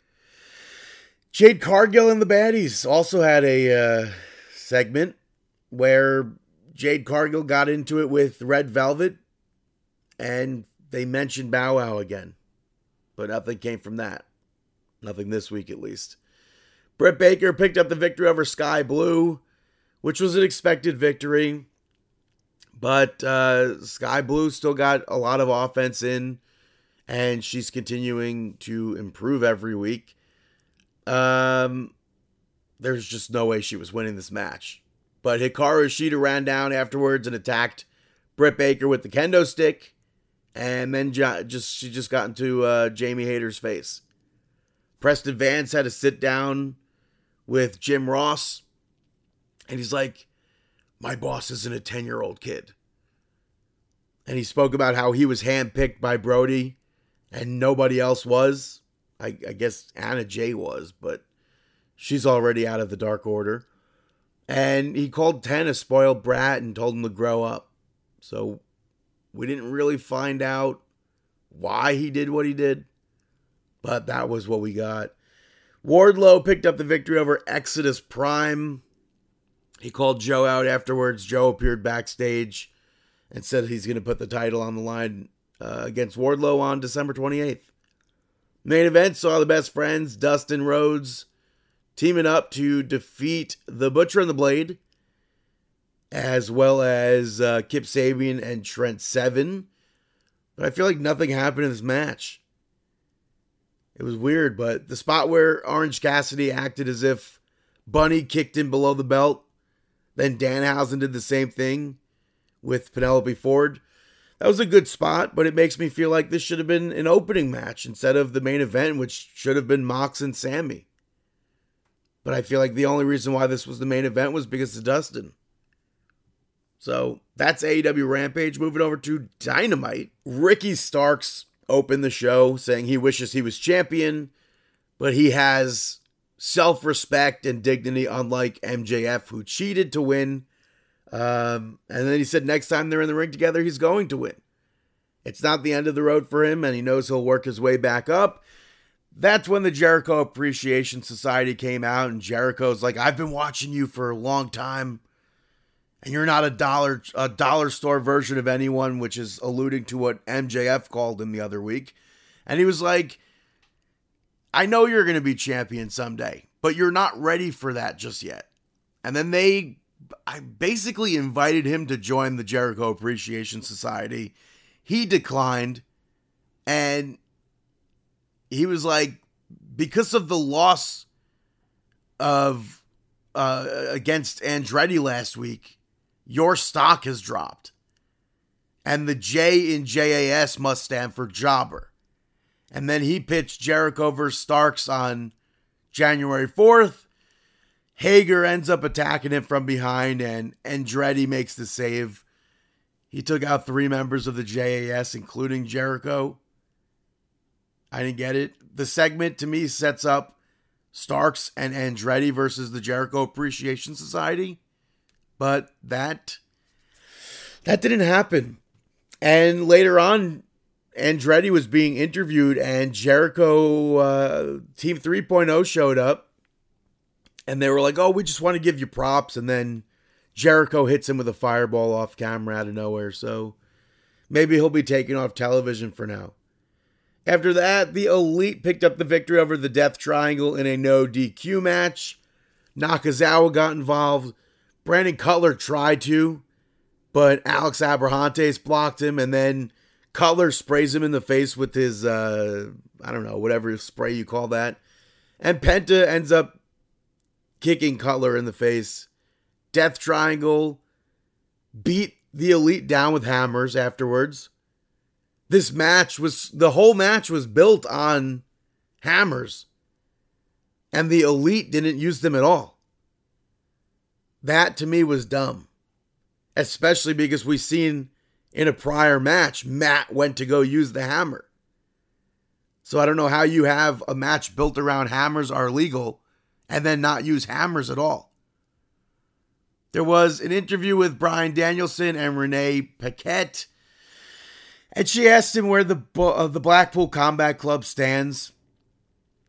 Jade 1.31 1.61
Cargill 1.61 2.11
and 2.11 2.21
the 2.21 2.27
Baddies 2.27 2.89
also 2.89 3.21
had 3.21 3.45
a 3.45 3.73
uh, 3.73 4.11
segment 4.53 5.15
where 5.71 6.33
Jade 6.75 7.05
Cargill 7.05 7.45
got 7.45 7.69
into 7.69 8.01
it 8.01 8.11
with 8.11 8.43
Red 8.43 8.71
Velvet 8.71 9.17
and 10.19 10.65
they 10.91 11.05
mentioned 11.05 11.51
Bow 11.51 11.77
Wow 11.77 11.99
again. 11.99 12.35
But 13.15 13.31
nothing 13.31 13.59
came 13.59 13.79
from 13.79 13.97
that. 13.97 14.25
Nothing 15.03 15.31
this 15.31 15.51
week, 15.51 15.71
at 15.71 15.81
least. 15.81 16.17
Britt 16.99 17.19
Baker 17.19 17.53
picked 17.53 17.79
up 17.79 17.89
the 17.89 17.95
victory 17.95 18.27
over 18.27 18.45
Skye 18.45 18.83
Blue, 18.83 19.41
which 20.01 20.21
was 20.21 20.35
an 20.35 20.43
expected 20.43 20.99
victory. 20.99 21.65
But 22.79 23.23
uh, 23.25 23.81
Skye 23.85 24.21
Blue 24.21 24.51
still 24.51 24.75
got 24.75 25.03
a 25.09 25.17
lot 25.17 25.41
of 25.41 25.49
offense 25.49 26.03
in, 26.03 26.41
and 27.07 27.45
she's 27.45 27.71
continuing 27.71 28.55
to 28.59 28.97
improve 28.97 29.43
every 29.43 29.75
week. 29.75 30.17
Um, 31.07 31.95
there's 32.79 33.07
just 33.07 33.33
no 33.33 33.47
way 33.47 33.61
she 33.61 33.77
was 33.77 33.93
winning 33.93 34.17
this 34.17 34.31
match. 34.31 34.83
But 35.23 35.41
Hikaru 35.41 35.87
Shida 35.87 36.21
ran 36.21 36.45
down 36.45 36.73
afterwards 36.73 37.27
and 37.27 37.35
attacked 37.35 37.85
Britt 38.37 38.57
Baker 38.57 38.87
with 38.87 39.03
the 39.03 39.09
kendo 39.09 39.47
stick, 39.47 39.95
and 40.55 40.95
then 40.95 41.13
just 41.13 41.77
she 41.77 41.91
just 41.91 42.11
got 42.11 42.27
into 42.27 42.65
uh, 42.65 42.89
Jamie 42.89 43.25
Hayter's 43.25 43.59
face. 43.59 44.03
Preston 45.01 45.37
Vance 45.37 45.73
had 45.73 45.85
to 45.85 45.91
sit 45.91 46.21
down 46.21 46.77
with 47.49 47.81
Jim 47.81 48.09
Ross. 48.09 48.63
And 49.69 49.81
he's 49.81 49.93
like, 49.93 50.29
My 51.01 51.17
boss 51.17 51.51
isn't 51.51 51.75
a 51.75 51.81
10 51.81 52.05
year 52.05 52.23
old 52.23 52.41
kid. 52.41 52.75
And 54.25 54.37
he 54.37 54.45
spoke 54.45 54.75
about 54.75 54.95
how 54.95 55.11
he 55.11 55.27
was 55.27 55.43
handpicked 55.43 56.01
by 56.01 56.19
Brodie 56.19 56.77
and 57.33 57.59
nobody 57.59 57.99
else 57.99 58.25
was. 58.25 58.83
I, 59.19 59.39
I 59.49 59.53
guess 59.55 59.91
Anna 59.97 60.23
Jay 60.23 60.55
was, 60.55 60.93
but 60.93 61.25
she's 61.97 62.27
already 62.27 62.67
out 62.67 62.79
of 62.79 62.91
the 62.91 62.97
Dark 62.97 63.27
Order. 63.27 63.65
And 64.47 64.95
he 64.95 65.09
called 65.09 65.43
Ten 65.43 65.67
a 65.67 65.75
spoiled 65.75 66.23
brat 66.23 66.63
and 66.63 66.77
told 66.77 66.95
him 66.95 67.03
to 67.03 67.09
grow 67.09 67.43
up. 67.43 67.71
So 68.21 68.61
we 69.33 69.47
didn't 69.47 69.73
really 69.73 69.97
find 69.97 70.43
out 70.43 70.83
why 71.49 71.95
he 71.95 72.11
did 72.11 72.31
what 72.31 72.47
he 72.47 72.55
did, 72.55 72.85
but 73.83 74.07
that 74.07 74.29
was 74.29 74.47
what 74.47 74.61
we 74.61 74.73
got. 74.73 75.13
Wardlow 75.87 76.45
picked 76.45 76.67
up 76.67 76.77
the 76.77 76.85
victory 76.85 77.19
over 77.19 77.43
Exodus 77.47 78.01
Prime. 78.01 78.83
He 79.81 79.91
called 79.91 80.21
Joe 80.21 80.45
out 80.45 80.67
afterwards. 80.67 81.25
Joe 81.25 81.49
appeared 81.49 81.83
backstage 81.83 82.73
and 83.31 83.45
said 83.45 83.69
he's 83.69 83.87
going 83.87 83.97
to 83.97 84.01
put 84.01 84.19
the 84.19 84.27
title 84.27 84.61
on 84.61 84.75
the 84.75 84.81
line 84.81 85.29
uh, 85.61 85.83
against 85.85 86.19
Wardlow 86.19 86.61
on 86.61 86.81
December 86.81 87.13
28th. 87.13 87.71
Main 88.65 88.87
event 88.87 89.17
saw 89.17 89.39
the 89.39 89.47
best 89.47 89.73
friends, 89.73 90.17
Dustin 90.17 90.63
Rhodes, 90.63 91.27
teaming 91.97 92.27
up 92.27 92.51
to 92.53 92.83
defeat 92.83 93.57
the 93.67 93.91
Butcher 93.91 94.21
and 94.21 94.29
the 94.29 94.35
Blade, 94.35 94.79
as 96.11 96.51
well 96.51 96.83
as 96.83 97.41
uh, 97.41 97.63
Kip 97.69 97.85
Sabian 97.85 98.43
and 98.43 98.65
Trent 98.65 99.01
Seven. 99.01 99.69
But 100.57 100.67
I 100.67 100.71
feel 100.71 100.87
like 100.87 100.99
nothing 100.99 101.31
happened 101.31 101.67
in 101.67 101.71
this 101.71 101.83
match. 101.83 102.43
It 103.99 104.05
was 104.05 104.17
weird, 104.17 104.57
but 104.57 104.89
the 104.89 104.97
spot 104.97 105.29
where 105.29 105.67
Orange 105.67 106.01
Cassidy 106.01 106.53
acted 106.53 106.89
as 106.89 107.03
if 107.03 107.41
Bunny 107.87 108.23
kicked 108.23 108.57
him 108.57 108.71
below 108.71 108.95
the 108.95 109.03
belt, 109.03 109.45
then 110.15 110.39
Danhausen 110.39 111.01
did 111.01 111.13
the 111.13 111.21
same 111.21 111.51
thing 111.51 111.99
with 112.63 112.93
Penelope 112.93 113.35
Ford. 113.35 113.81
That 114.39 114.47
was 114.47 114.61
a 114.61 114.67
good 114.67 114.87
spot, 114.87 115.35
but 115.35 115.47
it 115.47 115.55
makes 115.55 115.81
me 115.81 115.89
feel 115.89 116.11
like 116.11 116.31
this 116.31 116.43
should 116.43 116.59
have 116.59 116.69
been 116.69 116.93
an 116.93 117.09
opening 117.09 117.51
match 117.51 117.87
instead 117.87 118.15
of 118.15 118.33
the 118.33 118.41
main 118.41 118.61
event, 118.61 118.99
which 118.99 119.31
should 119.35 119.57
have 119.57 119.67
been 119.67 119.85
Mox 119.85 120.21
and 120.21 120.37
Sammy. 120.37 120.87
But 122.23 122.35
I 122.35 122.43
feel 122.43 122.61
like 122.61 122.75
the 122.75 122.87
only 122.87 123.05
reason 123.05 123.33
why 123.33 123.49
this 123.49 123.67
was 123.67 123.81
the 123.81 123.87
main 123.87 124.05
event 124.05 124.33
was 124.33 124.47
because 124.47 124.77
of 124.77 124.85
Dustin. 124.85 125.33
So 126.79 127.21
that's 127.35 127.65
AEW 127.65 128.09
Rampage. 128.09 128.61
Moving 128.61 128.83
over 128.83 128.97
to 128.99 129.29
Dynamite. 129.41 130.13
Ricky 130.25 130.77
Starks 130.77 131.47
opened 131.69 132.05
the 132.05 132.11
show 132.11 132.57
saying 132.57 132.87
he 132.87 132.97
wishes 132.97 133.33
he 133.33 133.43
was 133.43 133.59
champion, 133.59 134.31
but 134.99 135.15
he 135.15 135.31
has 135.31 136.01
self 136.39 136.85
respect 136.85 137.45
and 137.47 137.63
dignity, 137.63 138.07
unlike 138.07 138.61
MJF, 138.63 139.29
who 139.29 139.45
cheated 139.45 139.93
to 139.93 140.03
win. 140.03 140.47
Um, 141.13 141.79
and 141.89 142.07
then 142.07 142.19
he 142.19 142.25
said 142.25 142.47
next 142.47 142.69
time 142.69 142.91
they're 142.91 143.01
in 143.03 143.09
the 143.09 143.15
ring 143.15 143.31
together, 143.31 143.63
he's 143.63 143.79
going 143.79 144.09
to 144.09 144.17
win. 144.17 144.41
It's 145.25 145.43
not 145.43 145.63
the 145.63 145.73
end 145.73 145.87
of 145.87 145.95
the 145.95 146.03
road 146.03 146.29
for 146.29 146.45
him, 146.45 146.65
and 146.65 146.75
he 146.75 146.83
knows 146.83 147.09
he'll 147.09 147.25
work 147.25 147.45
his 147.45 147.61
way 147.61 147.77
back 147.77 148.09
up. 148.09 148.43
That's 149.15 149.49
when 149.49 149.63
the 149.63 149.71
Jericho 149.71 150.21
Appreciation 150.21 151.03
Society 151.03 151.55
came 151.55 151.83
out, 151.83 152.11
and 152.11 152.23
Jericho's 152.23 152.83
like, 152.83 152.97
I've 152.97 153.17
been 153.17 153.33
watching 153.33 153.73
you 153.73 153.87
for 153.87 154.11
a 154.11 154.17
long 154.17 154.49
time 154.49 155.01
and 156.03 156.13
you're 156.13 156.27
not 156.27 156.45
a 156.45 156.51
dollar 156.51 157.03
a 157.15 157.29
dollar 157.29 157.71
store 157.71 158.01
version 158.01 158.39
of 158.39 158.47
anyone, 158.47 158.99
which 158.99 159.17
is 159.17 159.39
alluding 159.41 159.85
to 159.87 159.99
what 159.99 160.25
MJF 160.27 160.89
called 160.89 161.21
him 161.21 161.33
the 161.33 161.41
other 161.41 161.61
week. 161.61 161.95
And 162.47 162.59
he 162.59 162.65
was 162.65 162.81
like, 162.81 163.19
I 164.55 164.67
know 164.67 164.87
you're 164.87 165.05
going 165.05 165.15
to 165.17 165.21
be 165.21 165.35
champion 165.35 165.91
someday, 165.91 166.45
but 166.63 166.77
you're 166.77 166.91
not 166.91 167.21
ready 167.21 167.51
for 167.51 167.73
that 167.75 167.99
just 167.99 168.23
yet. 168.23 168.49
And 169.05 169.15
then 169.15 169.31
they 169.31 169.79
I 170.27 170.41
basically 170.41 171.17
invited 171.17 171.67
him 171.67 171.87
to 171.87 171.97
join 171.97 172.37
the 172.37 172.45
Jericho 172.45 172.91
Appreciation 172.91 173.63
Society. 173.63 174.35
He 174.83 175.05
declined 175.05 175.83
and 176.67 177.19
he 178.51 178.67
was 178.67 178.85
like 178.85 179.15
because 179.75 180.15
of 180.15 180.29
the 180.29 180.39
loss 180.39 181.07
of 182.21 182.83
uh, 183.35 183.67
against 183.91 184.43
Andretti 184.43 185.01
last 185.01 185.37
week, 185.37 185.78
your 186.29 186.55
stock 186.55 187.05
has 187.05 187.21
dropped. 187.21 187.73
And 188.85 189.09
the 189.09 189.15
J 189.15 189.75
in 189.75 189.85
JAS 189.85 190.59
must 190.59 190.85
stand 190.85 191.15
for 191.15 191.27
jobber. 191.27 191.91
And 192.71 192.89
then 192.89 193.03
he 193.03 193.19
pitched 193.19 193.61
Jericho 193.61 194.11
versus 194.11 194.39
Starks 194.39 194.89
on 194.89 195.33
January 195.91 196.47
4th. 196.47 197.07
Hager 197.95 198.45
ends 198.45 198.71
up 198.71 198.85
attacking 198.85 199.33
him 199.33 199.43
from 199.43 199.67
behind, 199.67 200.21
and 200.21 200.55
Andretti 200.65 201.27
makes 201.27 201.57
the 201.57 201.67
save. 201.67 202.25
He 203.09 203.23
took 203.23 203.43
out 203.43 203.67
three 203.67 203.89
members 203.89 204.27
of 204.27 204.37
the 204.37 204.45
JAS, 204.45 205.15
including 205.15 205.67
Jericho. 205.67 206.39
I 207.91 208.03
didn't 208.03 208.19
get 208.19 208.37
it. 208.37 208.55
The 208.77 208.87
segment 208.87 209.39
to 209.39 209.47
me 209.47 209.67
sets 209.67 210.05
up 210.05 210.39
Starks 210.93 211.53
and 211.57 211.75
Andretti 211.75 212.31
versus 212.31 212.71
the 212.71 212.81
Jericho 212.83 213.23
Appreciation 213.23 213.95
Society. 213.95 214.61
But 215.39 215.71
that 215.83 216.39
that 217.65 217.81
didn't 217.81 218.01
happen. 218.01 218.59
And 219.21 219.67
later 219.67 219.99
on, 219.99 220.43
Andretti 220.99 221.51
was 221.51 221.67
being 221.67 221.97
interviewed, 221.97 222.59
and 222.59 222.93
Jericho 222.93 223.97
uh, 223.97 224.59
Team 224.77 224.99
3.0 224.99 225.67
showed 225.67 225.99
up, 225.99 226.31
and 227.47 227.63
they 227.63 227.69
were 227.69 227.81
like, 227.81 227.99
"Oh, 227.99 228.11
we 228.11 228.25
just 228.25 228.41
want 228.41 228.57
to 228.57 228.63
give 228.63 228.81
you 228.81 228.87
props." 228.87 229.37
And 229.37 229.49
then 229.49 229.85
Jericho 230.35 230.87
hits 230.87 231.09
him 231.09 231.19
with 231.19 231.29
a 231.29 231.33
fireball 231.33 231.93
off 231.95 232.17
camera 232.17 232.57
out 232.57 232.69
of 232.69 232.75
nowhere. 232.75 233.13
So 233.13 233.55
maybe 234.31 234.55
he'll 234.55 234.71
be 234.71 234.83
taken 234.83 235.17
off 235.17 235.35
television 235.35 235.91
for 235.91 236.07
now. 236.07 236.33
After 237.27 237.53
that, 237.53 237.93
the 237.93 238.07
Elite 238.07 238.63
picked 238.63 238.83
up 238.83 238.97
the 238.97 239.05
victory 239.05 239.39
over 239.39 239.57
the 239.57 239.69
Death 239.69 239.99
Triangle 239.99 240.57
in 240.57 240.67
a 240.67 240.77
no 240.77 241.07
DQ 241.07 241.61
match. 241.61 242.19
Nakazawa 242.77 243.53
got 243.53 243.73
involved. 243.73 244.35
Brandon 244.89 245.19
Cutler 245.19 245.53
tried 245.53 246.01
to, 246.01 246.43
but 247.13 247.43
Alex 247.45 247.83
Abrahantes 247.83 248.57
blocked 248.57 249.03
him, 249.03 249.19
and 249.19 249.35
then 249.35 249.71
Cutler 250.15 250.51
sprays 250.51 250.95
him 250.95 251.03
in 251.03 251.11
the 251.11 251.21
face 251.21 251.59
with 251.59 251.75
his, 251.75 252.07
uh, 252.07 252.71
I 253.05 253.13
don't 253.13 253.23
know, 253.23 253.37
whatever 253.37 253.77
spray 253.77 254.15
you 254.15 254.25
call 254.25 254.49
that. 254.49 254.79
And 255.39 255.61
Penta 255.61 256.07
ends 256.07 256.33
up 256.33 256.59
kicking 257.61 257.99
Cutler 257.99 258.35
in 258.35 258.47
the 258.47 258.53
face. 258.55 259.09
Death 259.73 259.99
Triangle 259.99 260.81
beat 261.83 262.15
the 262.33 262.51
Elite 262.51 262.87
down 262.87 263.13
with 263.13 263.27
hammers 263.27 263.77
afterwards. 263.77 264.49
This 265.51 265.71
match 265.71 266.19
was, 266.19 266.49
the 266.49 266.71
whole 266.71 266.95
match 266.95 267.29
was 267.29 267.47
built 267.47 267.85
on 267.85 268.43
hammers. 269.01 269.67
And 270.95 271.11
the 271.11 271.21
Elite 271.21 271.71
didn't 271.71 271.99
use 271.99 272.23
them 272.23 272.35
at 272.35 272.43
all. 272.43 272.78
That 274.43 274.77
to 274.79 274.87
me 274.87 275.05
was 275.05 275.25
dumb. 275.25 275.69
Especially 276.57 277.15
because 277.15 277.45
we've 277.45 277.61
seen 277.61 278.11
in 278.53 278.69
a 278.69 278.73
prior 278.73 279.21
match, 279.21 279.65
Matt 279.65 280.13
went 280.13 280.37
to 280.39 280.47
go 280.47 280.61
use 280.61 280.93
the 280.93 281.05
hammer. 281.05 281.45
So 282.83 282.99
I 282.99 283.07
don't 283.07 283.17
know 283.17 283.29
how 283.29 283.43
you 283.43 283.65
have 283.65 284.03
a 284.09 284.15
match 284.15 284.57
built 284.57 284.79
around 284.79 285.09
hammers 285.09 285.51
are 285.51 285.71
legal 285.71 286.21
and 286.69 286.85
then 286.85 287.01
not 287.01 287.25
use 287.25 287.45
hammers 287.45 287.91
at 287.91 287.99
all. 287.99 288.33
There 289.93 290.05
was 290.05 290.41
an 290.41 290.53
interview 290.53 290.97
with 290.97 291.19
Bryan 291.19 291.55
Danielson 291.55 292.17
and 292.17 292.39
Renee 292.39 292.83
Paquette, 292.83 293.67
and 294.93 295.09
she 295.09 295.29
asked 295.29 295.57
him 295.57 295.69
where 295.69 295.85
the 295.85 296.03
uh, 296.17 296.47
the 296.47 296.61
Blackpool 296.61 297.09
Combat 297.09 297.59
Club 297.59 297.85
stands, 297.85 298.53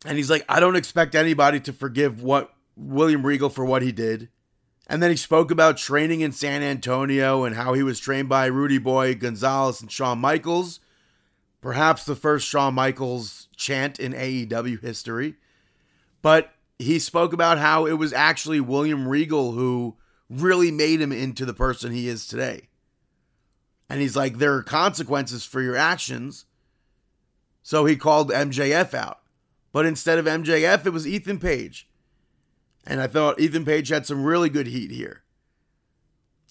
and 0.05 0.17
he's 0.17 0.29
like, 0.29 0.45
"I 0.47 0.59
don't 0.59 0.77
expect 0.77 1.13
anybody 1.13 1.59
to 1.61 1.73
forgive 1.73 2.23
what 2.23 2.53
William 2.77 3.25
Regal 3.25 3.49
for 3.49 3.65
what 3.65 3.81
he 3.81 3.91
did. 3.91 4.29
And 4.89 5.03
then 5.03 5.11
he 5.11 5.15
spoke 5.15 5.51
about 5.51 5.77
training 5.77 6.21
in 6.21 6.31
San 6.31 6.63
Antonio 6.63 7.43
and 7.43 7.55
how 7.55 7.73
he 7.73 7.83
was 7.83 7.99
trained 7.99 8.27
by 8.27 8.47
Rudy 8.47 8.79
Boy 8.79 9.13
Gonzalez 9.13 9.81
and 9.81 9.91
Shawn 9.91 10.17
Michaels, 10.17 10.79
perhaps 11.61 12.03
the 12.03 12.15
first 12.15 12.47
Shawn 12.47 12.73
Michaels 12.73 13.47
chant 13.55 13.99
in 13.99 14.13
AEW 14.13 14.81
history. 14.81 15.35
But 16.23 16.53
he 16.79 16.97
spoke 16.97 17.33
about 17.33 17.59
how 17.59 17.85
it 17.85 17.93
was 17.93 18.13
actually 18.13 18.59
William 18.59 19.07
Regal 19.07 19.51
who 19.51 19.95
really 20.27 20.71
made 20.71 21.01
him 21.01 21.11
into 21.11 21.45
the 21.45 21.53
person 21.53 21.91
he 21.91 22.07
is 22.07 22.25
today. 22.25 22.69
And 23.91 24.01
he's 24.01 24.15
like, 24.15 24.37
there 24.37 24.55
are 24.55 24.63
consequences 24.63 25.45
for 25.45 25.61
your 25.61 25.75
actions. 25.75 26.45
So 27.61 27.85
he 27.85 27.95
called 27.95 28.31
MJF 28.31 28.95
out. 28.95 29.19
But 29.71 29.85
instead 29.85 30.17
of 30.17 30.25
MJF, 30.25 30.87
it 30.87 30.93
was 30.93 31.07
Ethan 31.07 31.39
Page. 31.39 31.88
And 32.89 32.99
I 32.99 33.05
thought 33.05 33.39
Ethan 33.39 33.65
Page 33.65 33.89
had 33.89 34.07
some 34.07 34.23
really 34.23 34.49
good 34.49 34.65
heat 34.65 34.89
here. 34.89 35.21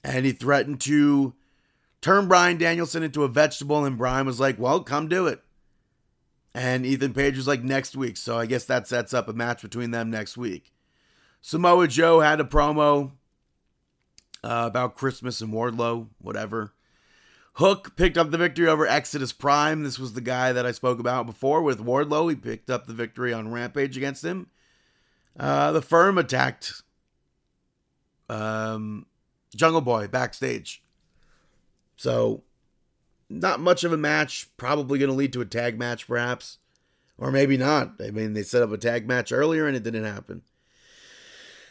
And 0.05 0.25
he 0.25 0.31
threatened 0.31 0.81
to 0.83 1.35
turn 2.01 2.29
Bryan 2.29 2.59
Danielson 2.59 3.03
into 3.03 3.25
a 3.25 3.29
vegetable, 3.29 3.85
and 3.85 3.99
Bryan 3.99 4.25
was 4.25 4.39
like, 4.39 4.57
Well, 4.57 4.85
come 4.85 5.09
do 5.09 5.27
it. 5.27 5.43
And 6.55 6.87
Ethan 6.87 7.13
Page 7.13 7.37
was 7.37 7.49
like, 7.49 7.65
Next 7.65 7.97
week. 7.97 8.17
So 8.17 8.39
I 8.39 8.47
guess 8.47 8.65
that 8.67 8.87
sets 8.87 9.13
up 9.13 9.29
a 9.29 9.33
match 9.33 9.63
between 9.63 9.91
them 9.91 10.11
next 10.11 10.37
week. 10.37 10.73
Samoa 11.41 11.89
Joe 11.89 12.21
had 12.21 12.41
a 12.41 12.45
promo 12.45 13.11
uh, 14.45 14.65
about 14.67 14.97
Christmas 14.97 15.41
and 15.41 15.53
Wardlow, 15.53 16.07
whatever. 16.19 16.73
Hook 17.55 17.97
picked 17.97 18.17
up 18.17 18.31
the 18.31 18.39
victory 18.39 18.69
over 18.69 18.87
Exodus 18.87 19.33
Prime. 19.33 19.83
This 19.83 19.99
was 19.99 20.13
the 20.13 20.21
guy 20.21 20.53
that 20.53 20.65
I 20.65 20.71
spoke 20.71 21.01
about 21.01 21.27
before 21.27 21.63
with 21.63 21.85
Wardlow. 21.85 22.31
He 22.31 22.37
picked 22.37 22.71
up 22.71 22.87
the 22.87 22.95
victory 22.95 23.33
on 23.33 23.51
Rampage 23.51 23.97
against 23.97 24.25
him. 24.25 24.47
Uh, 25.39 25.73
the 25.73 25.83
firm 25.83 26.19
attacked 26.19 26.83
um, 28.29 29.07
Jungle 29.55 29.81
Boy 29.81 30.09
backstage. 30.09 30.83
So, 31.97 32.43
not 33.29 33.61
much 33.61 33.85
of 33.85 33.93
a 33.93 33.97
match. 33.97 34.49
Probably 34.57 34.99
going 34.99 35.11
to 35.11 35.17
lead 35.17 35.33
to 35.33 35.41
a 35.41 35.47
tag 35.47 35.79
match, 35.79 36.07
perhaps. 36.07 36.59
Or 37.19 37.33
maybe 37.33 37.57
not. 37.57 37.95
I 38.01 38.11
mean, 38.11 38.35
they 38.35 38.45
set 38.45 38.63
up 38.63 38.71
a 38.71 38.79
tag 38.79 39.09
match 39.09 39.33
earlier 39.33 39.67
and 39.67 39.77
it 39.77 39.83
didn't 39.83 40.05
happen. 40.05 40.43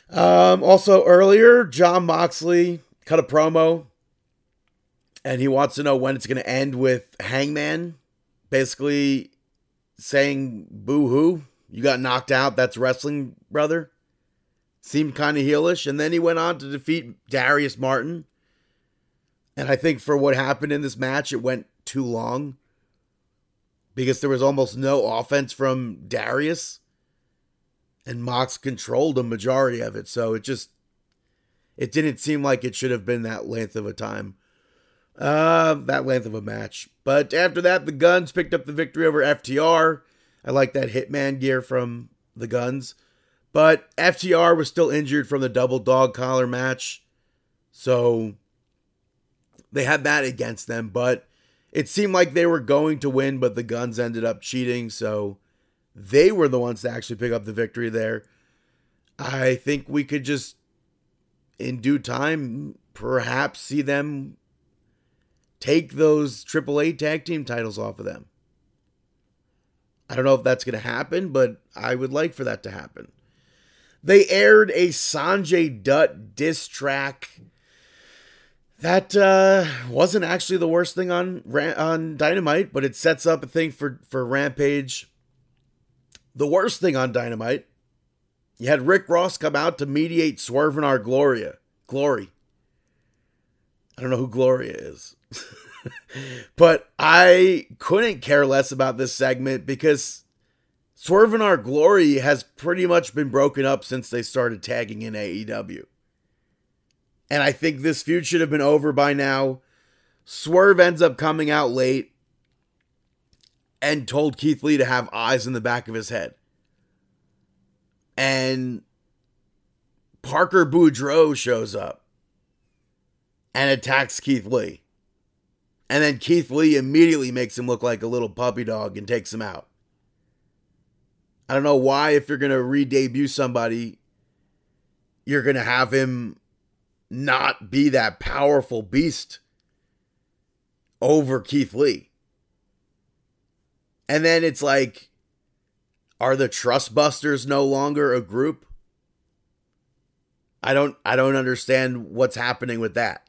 Um, 0.10 0.64
also, 0.64 1.06
earlier, 1.06 1.64
Jon 1.64 2.06
Moxley 2.06 2.82
cut 3.06 3.20
a 3.20 3.24
promo 3.24 3.86
and 5.24 5.42
he 5.42 5.48
wants 5.48 5.76
to 5.76 5.84
know 5.84 5.96
when 5.96 6.16
it's 6.16 6.28
going 6.28 6.38
to 6.38 6.50
end 6.50 6.76
with 6.76 7.16
Hangman 7.20 7.96
basically 8.50 9.32
saying 9.98 10.68
boo 10.70 11.08
hoo 11.08 11.44
you 11.70 11.84
got 11.84 12.00
knocked 12.00 12.32
out. 12.32 12.56
That's 12.56 12.78
wrestling, 12.78 13.36
brother. 13.52 13.92
seemed 14.82 15.16
kind 15.16 15.38
of 15.38 15.44
heelish, 15.44 15.88
and 15.88 16.00
then 16.00 16.12
he 16.12 16.20
went 16.20 16.40
on 16.40 16.58
to 16.60 16.72
defeat 16.72 17.16
Darius 17.30 17.78
Martin. 17.78 18.26
And 19.56 19.70
I 19.70 19.76
think 19.76 20.00
for 20.00 20.16
what 20.16 20.36
happened 20.36 20.72
in 20.72 20.82
this 20.82 20.98
match, 20.98 21.34
it 21.34 21.42
went 21.42 21.66
too 21.84 22.06
long 22.06 22.58
because 23.96 24.22
there 24.22 24.30
was 24.30 24.44
almost 24.44 24.78
no 24.78 25.08
offense 25.08 25.52
from 25.52 26.08
Darius, 26.08 26.80
and 28.06 28.24
Mox 28.24 28.58
controlled 28.58 29.16
the 29.16 29.24
majority 29.24 29.82
of 29.82 29.96
it. 29.96 30.08
So 30.08 30.36
it 30.36 30.44
just 30.44 30.70
it 31.76 31.92
didn't 31.92 32.20
seem 32.20 32.44
like 32.44 32.64
it 32.64 32.76
should 32.76 32.92
have 32.92 33.06
been 33.06 33.24
that 33.24 33.48
length 33.48 33.76
of 33.76 33.86
a 33.86 33.94
time. 33.94 34.36
Uh, 35.18 35.74
that 35.74 36.06
length 36.06 36.28
of 36.28 36.36
a 36.36 36.42
match. 36.42 36.90
But 37.04 37.34
after 37.34 37.60
that, 37.62 37.88
the 37.88 37.92
Gunns 37.92 38.32
picked 38.32 38.54
up 38.54 38.66
the 38.66 38.72
victory 38.72 39.06
over 39.06 39.22
FTR. 39.22 40.02
I 40.48 40.52
like 40.52 40.72
that 40.74 40.92
Hitman 40.92 41.42
gear 41.42 41.62
from 41.62 42.08
the 42.34 42.48
Gunns. 42.48 42.96
But 43.52 43.94
FTR 43.98 44.56
was 44.56 44.70
still 44.70 44.90
injured 44.90 45.28
from 45.28 45.42
the 45.42 45.50
double 45.50 45.80
dog 45.80 46.14
collar 46.14 46.48
match. 46.48 47.04
So 47.70 48.36
they 49.74 49.84
had 49.84 50.06
that 50.06 50.24
against 50.24 50.68
them. 50.68 50.88
But 50.88 51.28
it 51.74 51.90
seemed 51.90 52.14
like 52.14 52.34
they 52.34 52.46
were 52.46 52.62
going 52.62 53.00
to 53.00 53.10
win, 53.10 53.40
but 53.40 53.56
the 53.56 53.64
Gunns 53.64 54.00
ended 54.00 54.24
up 54.24 54.40
cheating. 54.42 54.90
So 54.90 55.38
they 55.94 56.32
were 56.32 56.48
the 56.48 56.60
ones 56.60 56.82
to 56.84 56.90
actually 56.90 57.18
pick 57.18 57.34
up 57.34 57.44
the 57.44 57.52
victory 57.52 57.90
there. 57.90 58.24
I 59.20 59.56
think 59.56 59.88
we 59.90 60.06
could 60.06 60.24
just, 60.24 60.56
in 61.60 61.82
due 61.82 62.00
time, 62.00 62.78
perhaps 62.94 63.60
see 63.60 63.82
them 63.82 64.38
take 65.60 65.94
those 65.94 66.46
AAA 66.46 66.98
tag 66.98 67.26
team 67.26 67.44
titles 67.44 67.78
off 67.78 68.00
of 68.00 68.06
them. 68.06 68.28
I 70.10 70.16
don't 70.16 70.26
know 70.26 70.36
if 70.36 70.44
that's 70.44 70.64
going 70.64 70.74
to 70.74 70.88
happen, 70.88 71.30
but 71.30 71.62
I 71.76 71.96
would 71.96 72.14
like 72.14 72.34
for 72.34 72.44
that 72.46 72.64
to 72.64 72.72
happen. 72.72 73.12
They 74.04 74.28
aired 74.28 74.72
a 74.74 74.90
Sanjay 74.90 75.84
Dutt 75.84 76.36
diss 76.36 76.68
track. 76.68 77.42
That 78.80 79.16
uh, 79.16 79.66
wasn't 79.90 80.24
actually 80.24 80.58
the 80.58 80.68
worst 80.68 80.96
thing 80.96 81.12
on 81.12 81.44
on 81.76 82.16
Dynamite, 82.16 82.72
but 82.72 82.86
it 82.86 82.96
sets 82.96 83.26
up 83.26 83.44
a 83.44 83.48
thing 83.48 83.72
for 83.72 84.00
for 84.08 84.26
Rampage. 84.26 85.10
The 86.36 86.48
worst 86.48 86.80
thing 86.80 86.96
on 86.96 87.12
Dynamite, 87.12 87.66
you 88.60 88.70
had 88.70 88.86
Rick 88.86 89.10
Ross 89.10 89.38
come 89.38 89.56
out 89.56 89.80
to 89.80 89.88
mediate 89.88 90.40
Swerve 90.40 90.78
and 90.78 90.86
our 90.86 91.00
Gloria 91.00 91.56
Glory. 91.88 92.30
I 93.98 94.02
don't 94.02 94.12
know 94.12 94.18
who 94.18 94.28
Gloria 94.28 94.74
is. 94.74 95.16
but 96.56 96.90
I 96.98 97.68
couldn't 97.80 98.22
care 98.22 98.46
less 98.46 98.72
about 98.72 98.98
this 98.98 99.14
segment 99.14 99.66
because 99.66 100.24
Swerve 100.96 101.34
and 101.34 101.44
Our 101.44 101.58
Glory 101.58 102.16
has 102.16 102.44
pretty 102.44 102.86
much 102.86 103.14
been 103.14 103.30
broken 103.30 103.66
up 103.66 103.84
since 103.84 104.10
they 104.10 104.22
started 104.22 104.64
tagging 104.64 105.02
in 105.02 105.14
AEW. 105.14 105.86
And 107.30 107.44
I 107.44 107.52
think 107.52 107.82
this 107.82 108.04
feud 108.04 108.26
should 108.26 108.42
have 108.42 108.50
been 108.50 108.62
over 108.62 108.92
by 108.92 109.14
now. 109.14 109.62
Swerve 110.26 110.80
ends 110.80 111.02
up 111.02 111.18
coming 111.18 111.50
out 111.50 111.72
late 111.72 112.14
and 113.82 114.08
told 114.08 114.38
Keith 114.38 114.64
Lee 114.64 114.78
to 114.78 114.86
have 114.86 115.10
eyes 115.14 115.46
in 115.46 115.54
the 115.54 115.62
back 115.62 115.88
of 115.88 115.96
his 115.96 116.10
head. 116.10 116.34
And 118.18 118.82
Parker 120.22 120.66
Boudreaux 120.66 121.36
shows 121.36 121.76
up 121.76 122.04
and 123.54 123.70
attacks 123.70 124.20
Keith 124.20 124.46
Lee. 124.46 124.82
And 125.90 126.04
then 126.04 126.18
Keith 126.18 126.52
Lee 126.52 126.76
immediately 126.76 127.32
makes 127.32 127.58
him 127.58 127.68
look 127.68 127.82
like 127.82 128.04
a 128.04 128.08
little 128.08 128.30
puppy 128.30 128.64
dog 128.64 128.98
and 128.98 129.08
takes 129.08 129.34
him 129.34 129.42
out. 129.42 129.68
I 131.48 131.54
don't 131.54 131.64
know 131.64 131.78
why, 131.78 132.12
if 132.12 132.28
you're 132.28 132.38
going 132.38 132.52
to 132.52 132.62
re 132.62 132.84
debut 132.84 133.28
somebody, 133.28 134.00
you're 135.26 135.44
going 135.44 135.56
to 135.56 135.64
have 135.64 135.94
him 135.94 136.38
not 137.10 137.72
be 137.72 137.90
that 137.90 138.20
powerful 138.20 138.82
beast 138.82 139.40
over 141.02 141.40
Keith 141.40 141.74
Lee. 141.74 142.10
And 144.10 144.26
then 144.26 144.44
it's 144.44 144.62
like, 144.62 145.10
are 146.20 146.36
the 146.36 146.50
Trustbusters 146.50 147.48
no 147.48 147.64
longer 147.64 148.14
a 148.14 148.22
group? 148.22 148.66
I 150.64 150.74
don't 150.74 150.98
I 151.06 151.16
don't 151.16 151.36
understand 151.36 152.10
what's 152.10 152.36
happening 152.36 152.80
with 152.80 152.94
that. 152.96 153.27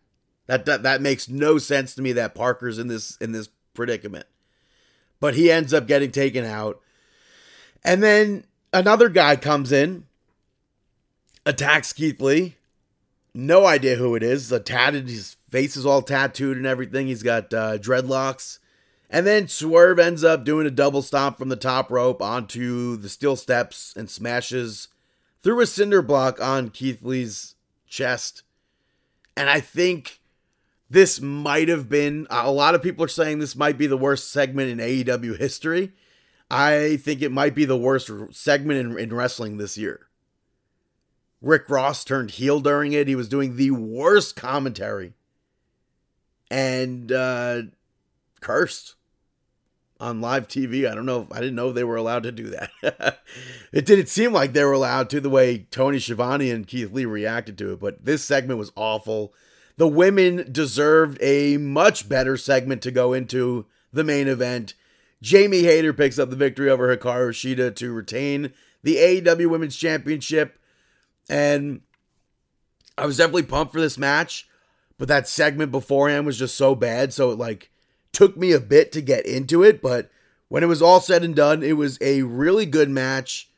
That, 0.49 0.65
that 0.65 0.83
that 0.83 1.03
makes 1.03 1.29
no 1.29 1.59
sense 1.59 1.95
to 1.95 2.03
me 2.03 2.13
that 2.13 2.35
Parker's 2.35 2.79
in 2.79 2.89
this 2.89 3.17
in 3.19 3.33
this 3.33 3.49
predicament. 3.75 4.27
But 5.21 5.35
he 5.35 5.53
ends 5.53 5.73
up 5.73 5.87
getting 5.87 6.11
taken 6.11 6.45
out. 6.45 6.81
And 7.85 8.03
then 8.03 8.45
another 8.73 9.09
guy 9.09 9.37
comes 9.37 9.71
in, 9.71 10.07
attacks 11.47 11.93
Keith 11.93 12.21
Lee. 12.21 12.57
No 13.35 13.67
idea 13.67 13.97
who 13.97 14.15
it 14.15 14.23
is. 14.23 14.51
A 14.51 14.59
tatted, 14.59 15.09
his 15.09 15.37
face 15.51 15.77
is 15.77 15.87
all 15.87 16.03
tattooed 16.03 16.57
and 16.57 16.67
everything. 16.67 17.07
He's 17.07 17.23
got 17.23 17.53
uh, 17.53 17.79
dreadlocks. 17.79 18.59
And 19.11 19.27
then 19.27 19.49
Swerve 19.49 19.99
ends 19.99 20.25
up 20.25 20.45
doing 20.45 20.67
a 20.67 20.71
double 20.71 21.03
stomp 21.03 21.39
from 21.39 21.49
the 21.49 21.57
top 21.57 21.91
rope 21.91 22.21
onto 22.21 22.97
the 22.97 23.09
steel 23.09 23.37
steps 23.37 23.95
and 23.97 24.11
smashes 24.11 24.89
through 25.43 25.61
a 25.61 25.67
cinder 25.67 26.03
block 26.03 26.41
on 26.41 26.71
Keith 26.71 27.03
Lee's 27.03 27.55
chest. 27.87 28.43
And 29.37 29.49
I 29.49 29.61
think 29.61 30.21
this 30.91 31.21
might 31.21 31.69
have 31.69 31.89
been 31.89 32.27
a 32.31 32.51
lot 32.51 32.75
of 32.75 32.83
people 32.83 33.05
are 33.05 33.09
saying 33.09 33.39
this 33.39 33.57
might 33.57 33.77
be 33.77 33.87
the 33.87 33.97
worst 33.97 34.31
segment 34.31 34.71
in 34.71 34.79
AEW 34.79 35.39
history. 35.39 35.93
I 36.51 36.97
think 36.97 37.21
it 37.21 37.33
might 37.33 37.55
be 37.55 37.67
the 37.67 37.77
worst 37.77 38.11
segment 38.31 38.81
in, 38.81 38.99
in, 38.99 39.15
wrestling 39.15 39.59
this 39.59 39.77
year. 39.77 40.09
Rick 41.43 41.69
Ross 41.69 42.05
turned 42.05 42.33
heel 42.33 42.61
during 42.61 42.93
it. 42.93 43.07
He 43.07 43.15
was 43.15 43.29
doing 43.29 43.57
the 43.57 43.71
worst 43.71 44.35
commentary 44.35 45.13
and 46.51 47.13
uh, 47.13 47.63
cursed 48.41 48.95
on 50.01 50.23
live 50.23 50.49
TV. 50.49 50.91
I 50.91 50.95
don't 50.95 51.07
know. 51.07 51.23
If, 51.23 51.33
I 51.33 51.41
didn't 51.41 51.55
know 51.55 51.71
they 51.71 51.85
were 51.85 51.97
allowed 51.97 52.23
to 52.23 52.33
do 52.33 52.51
that. 52.51 52.71
it 53.73 53.85
didn't 53.85 54.09
seem 54.09 54.33
like 54.33 54.53
they 54.53 54.65
were 54.65 54.73
allowed 54.73 55.11
to 55.11 55.21
the 55.21 55.31
way 55.31 55.67
Tony 55.71 55.99
Schiavone 55.99 56.51
and 56.51 56.67
Keith 56.67 56.93
Lee 56.93 57.05
reacted 57.05 57.59
to 57.59 57.73
it, 57.75 57.81
but 57.81 58.05
this 58.05 58.25
segment 58.25 58.59
was 58.59 58.73
awful. 58.75 59.35
The 59.79 59.89
women 59.89 60.49
deserved 60.51 61.19
a 61.23 61.57
much 61.57 62.09
better 62.09 62.37
segment 62.37 62.83
to 62.83 62.91
go 62.91 63.13
into 63.13 63.65
the 63.93 64.03
main 64.03 64.27
event. 64.27 64.75
Jamie 65.23 65.63
Hayter 65.63 65.93
picks 65.93 66.19
up 66.19 66.31
the 66.31 66.37
victory 66.37 66.69
over 66.69 66.95
Hikaru 66.95 67.31
Shida 67.31 67.75
to 67.77 67.93
retain 67.93 68.53
the 68.83 68.97
AEW 68.97 69.49
Women's 69.49 69.77
Championship. 69.77 70.59
And 71.31 71.83
I 72.97 73.07
was 73.07 73.19
definitely 73.19 73.45
pumped 73.45 73.73
for 73.73 73.81
this 73.81 73.97
match, 73.97 74.49
but 74.99 75.07
that 75.07 75.29
segment 75.29 75.71
beforehand 75.71 76.27
was 76.27 76.41
just 76.41 76.57
so 76.57 76.75
bad. 76.75 77.15
So 77.15 77.31
it 77.31 77.39
like 77.39 77.71
took 78.13 78.37
me 78.37 78.51
a 78.51 78.61
bit 78.61 78.91
to 78.93 79.01
get 79.01 79.27
into 79.27 79.63
it. 79.63 79.81
But 79.81 80.11
when 80.49 80.65
it 80.65 80.69
was 80.69 80.83
all 80.83 81.01
said 81.01 81.23
and 81.23 81.37
done, 81.37 81.63
it 81.63 81.77
was 81.77 81.99
a 82.01 82.23
really 82.23 82.67
good 82.67 82.91
match. 82.91 83.49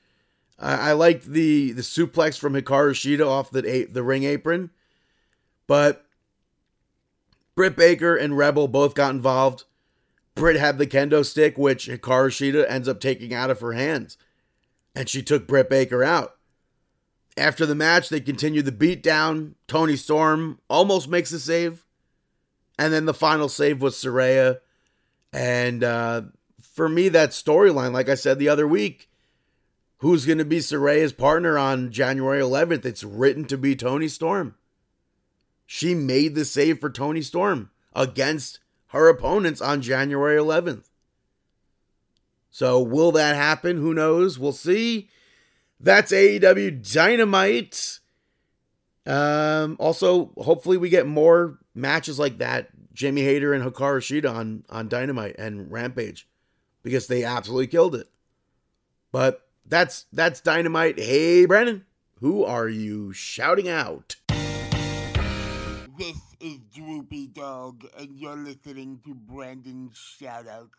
I, 0.58 0.90
I 0.90 0.92
liked 0.92 1.24
the 1.24 1.72
the 1.72 1.80
suplex 1.80 2.38
from 2.38 2.52
Hikaru 2.52 2.92
Shida 2.92 3.26
off 3.26 3.50
the 3.50 3.88
the 3.90 4.02
ring 4.02 4.24
apron, 4.24 4.68
but 5.66 6.04
Britt 7.60 7.76
Baker 7.76 8.16
and 8.16 8.38
Rebel 8.38 8.68
both 8.68 8.94
got 8.94 9.14
involved. 9.14 9.64
Britt 10.34 10.56
had 10.56 10.78
the 10.78 10.86
kendo 10.86 11.22
stick, 11.22 11.58
which 11.58 11.88
Hikaru 11.88 12.30
Shida 12.30 12.64
ends 12.66 12.88
up 12.88 13.00
taking 13.00 13.34
out 13.34 13.50
of 13.50 13.60
her 13.60 13.74
hands. 13.74 14.16
And 14.94 15.10
she 15.10 15.22
took 15.22 15.46
Britt 15.46 15.68
Baker 15.68 16.02
out. 16.02 16.36
After 17.36 17.66
the 17.66 17.74
match, 17.74 18.08
they 18.08 18.18
continued 18.18 18.64
the 18.64 18.72
beatdown. 18.72 19.56
Toni 19.68 19.96
Storm 19.96 20.58
almost 20.70 21.10
makes 21.10 21.32
a 21.32 21.38
save. 21.38 21.84
And 22.78 22.94
then 22.94 23.04
the 23.04 23.12
final 23.12 23.50
save 23.50 23.82
was 23.82 23.94
Saraya. 23.94 24.60
And 25.30 25.84
uh, 25.84 26.22
for 26.62 26.88
me, 26.88 27.10
that 27.10 27.32
storyline, 27.32 27.92
like 27.92 28.08
I 28.08 28.14
said 28.14 28.38
the 28.38 28.48
other 28.48 28.66
week, 28.66 29.10
who's 29.98 30.24
going 30.24 30.38
to 30.38 30.46
be 30.46 30.60
Saraya's 30.60 31.12
partner 31.12 31.58
on 31.58 31.92
January 31.92 32.40
11th? 32.40 32.86
It's 32.86 33.04
written 33.04 33.44
to 33.44 33.58
be 33.58 33.76
Toni 33.76 34.08
Storm. 34.08 34.54
She 35.72 35.94
made 35.94 36.34
the 36.34 36.44
save 36.44 36.80
for 36.80 36.90
Toni 36.90 37.22
Storm 37.22 37.70
against 37.94 38.58
her 38.88 39.08
opponents 39.08 39.60
on 39.60 39.82
January 39.82 40.36
11th. 40.36 40.86
So, 42.50 42.80
will 42.80 43.12
that 43.12 43.36
happen? 43.36 43.76
Who 43.76 43.94
knows? 43.94 44.36
We'll 44.36 44.50
see. 44.50 45.10
That's 45.78 46.10
AEW 46.10 46.92
Dynamite. 46.92 48.00
Um, 49.06 49.76
also, 49.78 50.32
hopefully, 50.38 50.76
we 50.76 50.88
get 50.88 51.06
more 51.06 51.60
matches 51.72 52.18
like 52.18 52.38
that. 52.38 52.70
Jamie 52.92 53.22
Hayter 53.22 53.54
and 53.54 53.62
Hikaru 53.62 54.00
Shida 54.00 54.34
on, 54.34 54.64
on 54.70 54.88
Dynamite 54.88 55.36
and 55.38 55.70
Rampage 55.70 56.26
because 56.82 57.06
they 57.06 57.22
absolutely 57.22 57.68
killed 57.68 57.94
it. 57.94 58.08
But 59.12 59.46
that's 59.64 60.06
that's 60.12 60.40
Dynamite. 60.40 60.98
Hey, 60.98 61.46
Brandon, 61.46 61.84
who 62.18 62.42
are 62.42 62.68
you 62.68 63.12
shouting 63.12 63.68
out? 63.68 64.16
This 66.00 66.16
is 66.40 66.60
Droopy 66.74 67.26
Dog, 67.26 67.84
and 67.98 68.18
you're 68.18 68.34
listening 68.34 69.00
to 69.04 69.14
Brandon's 69.14 69.98
Shoutout. 69.98 70.70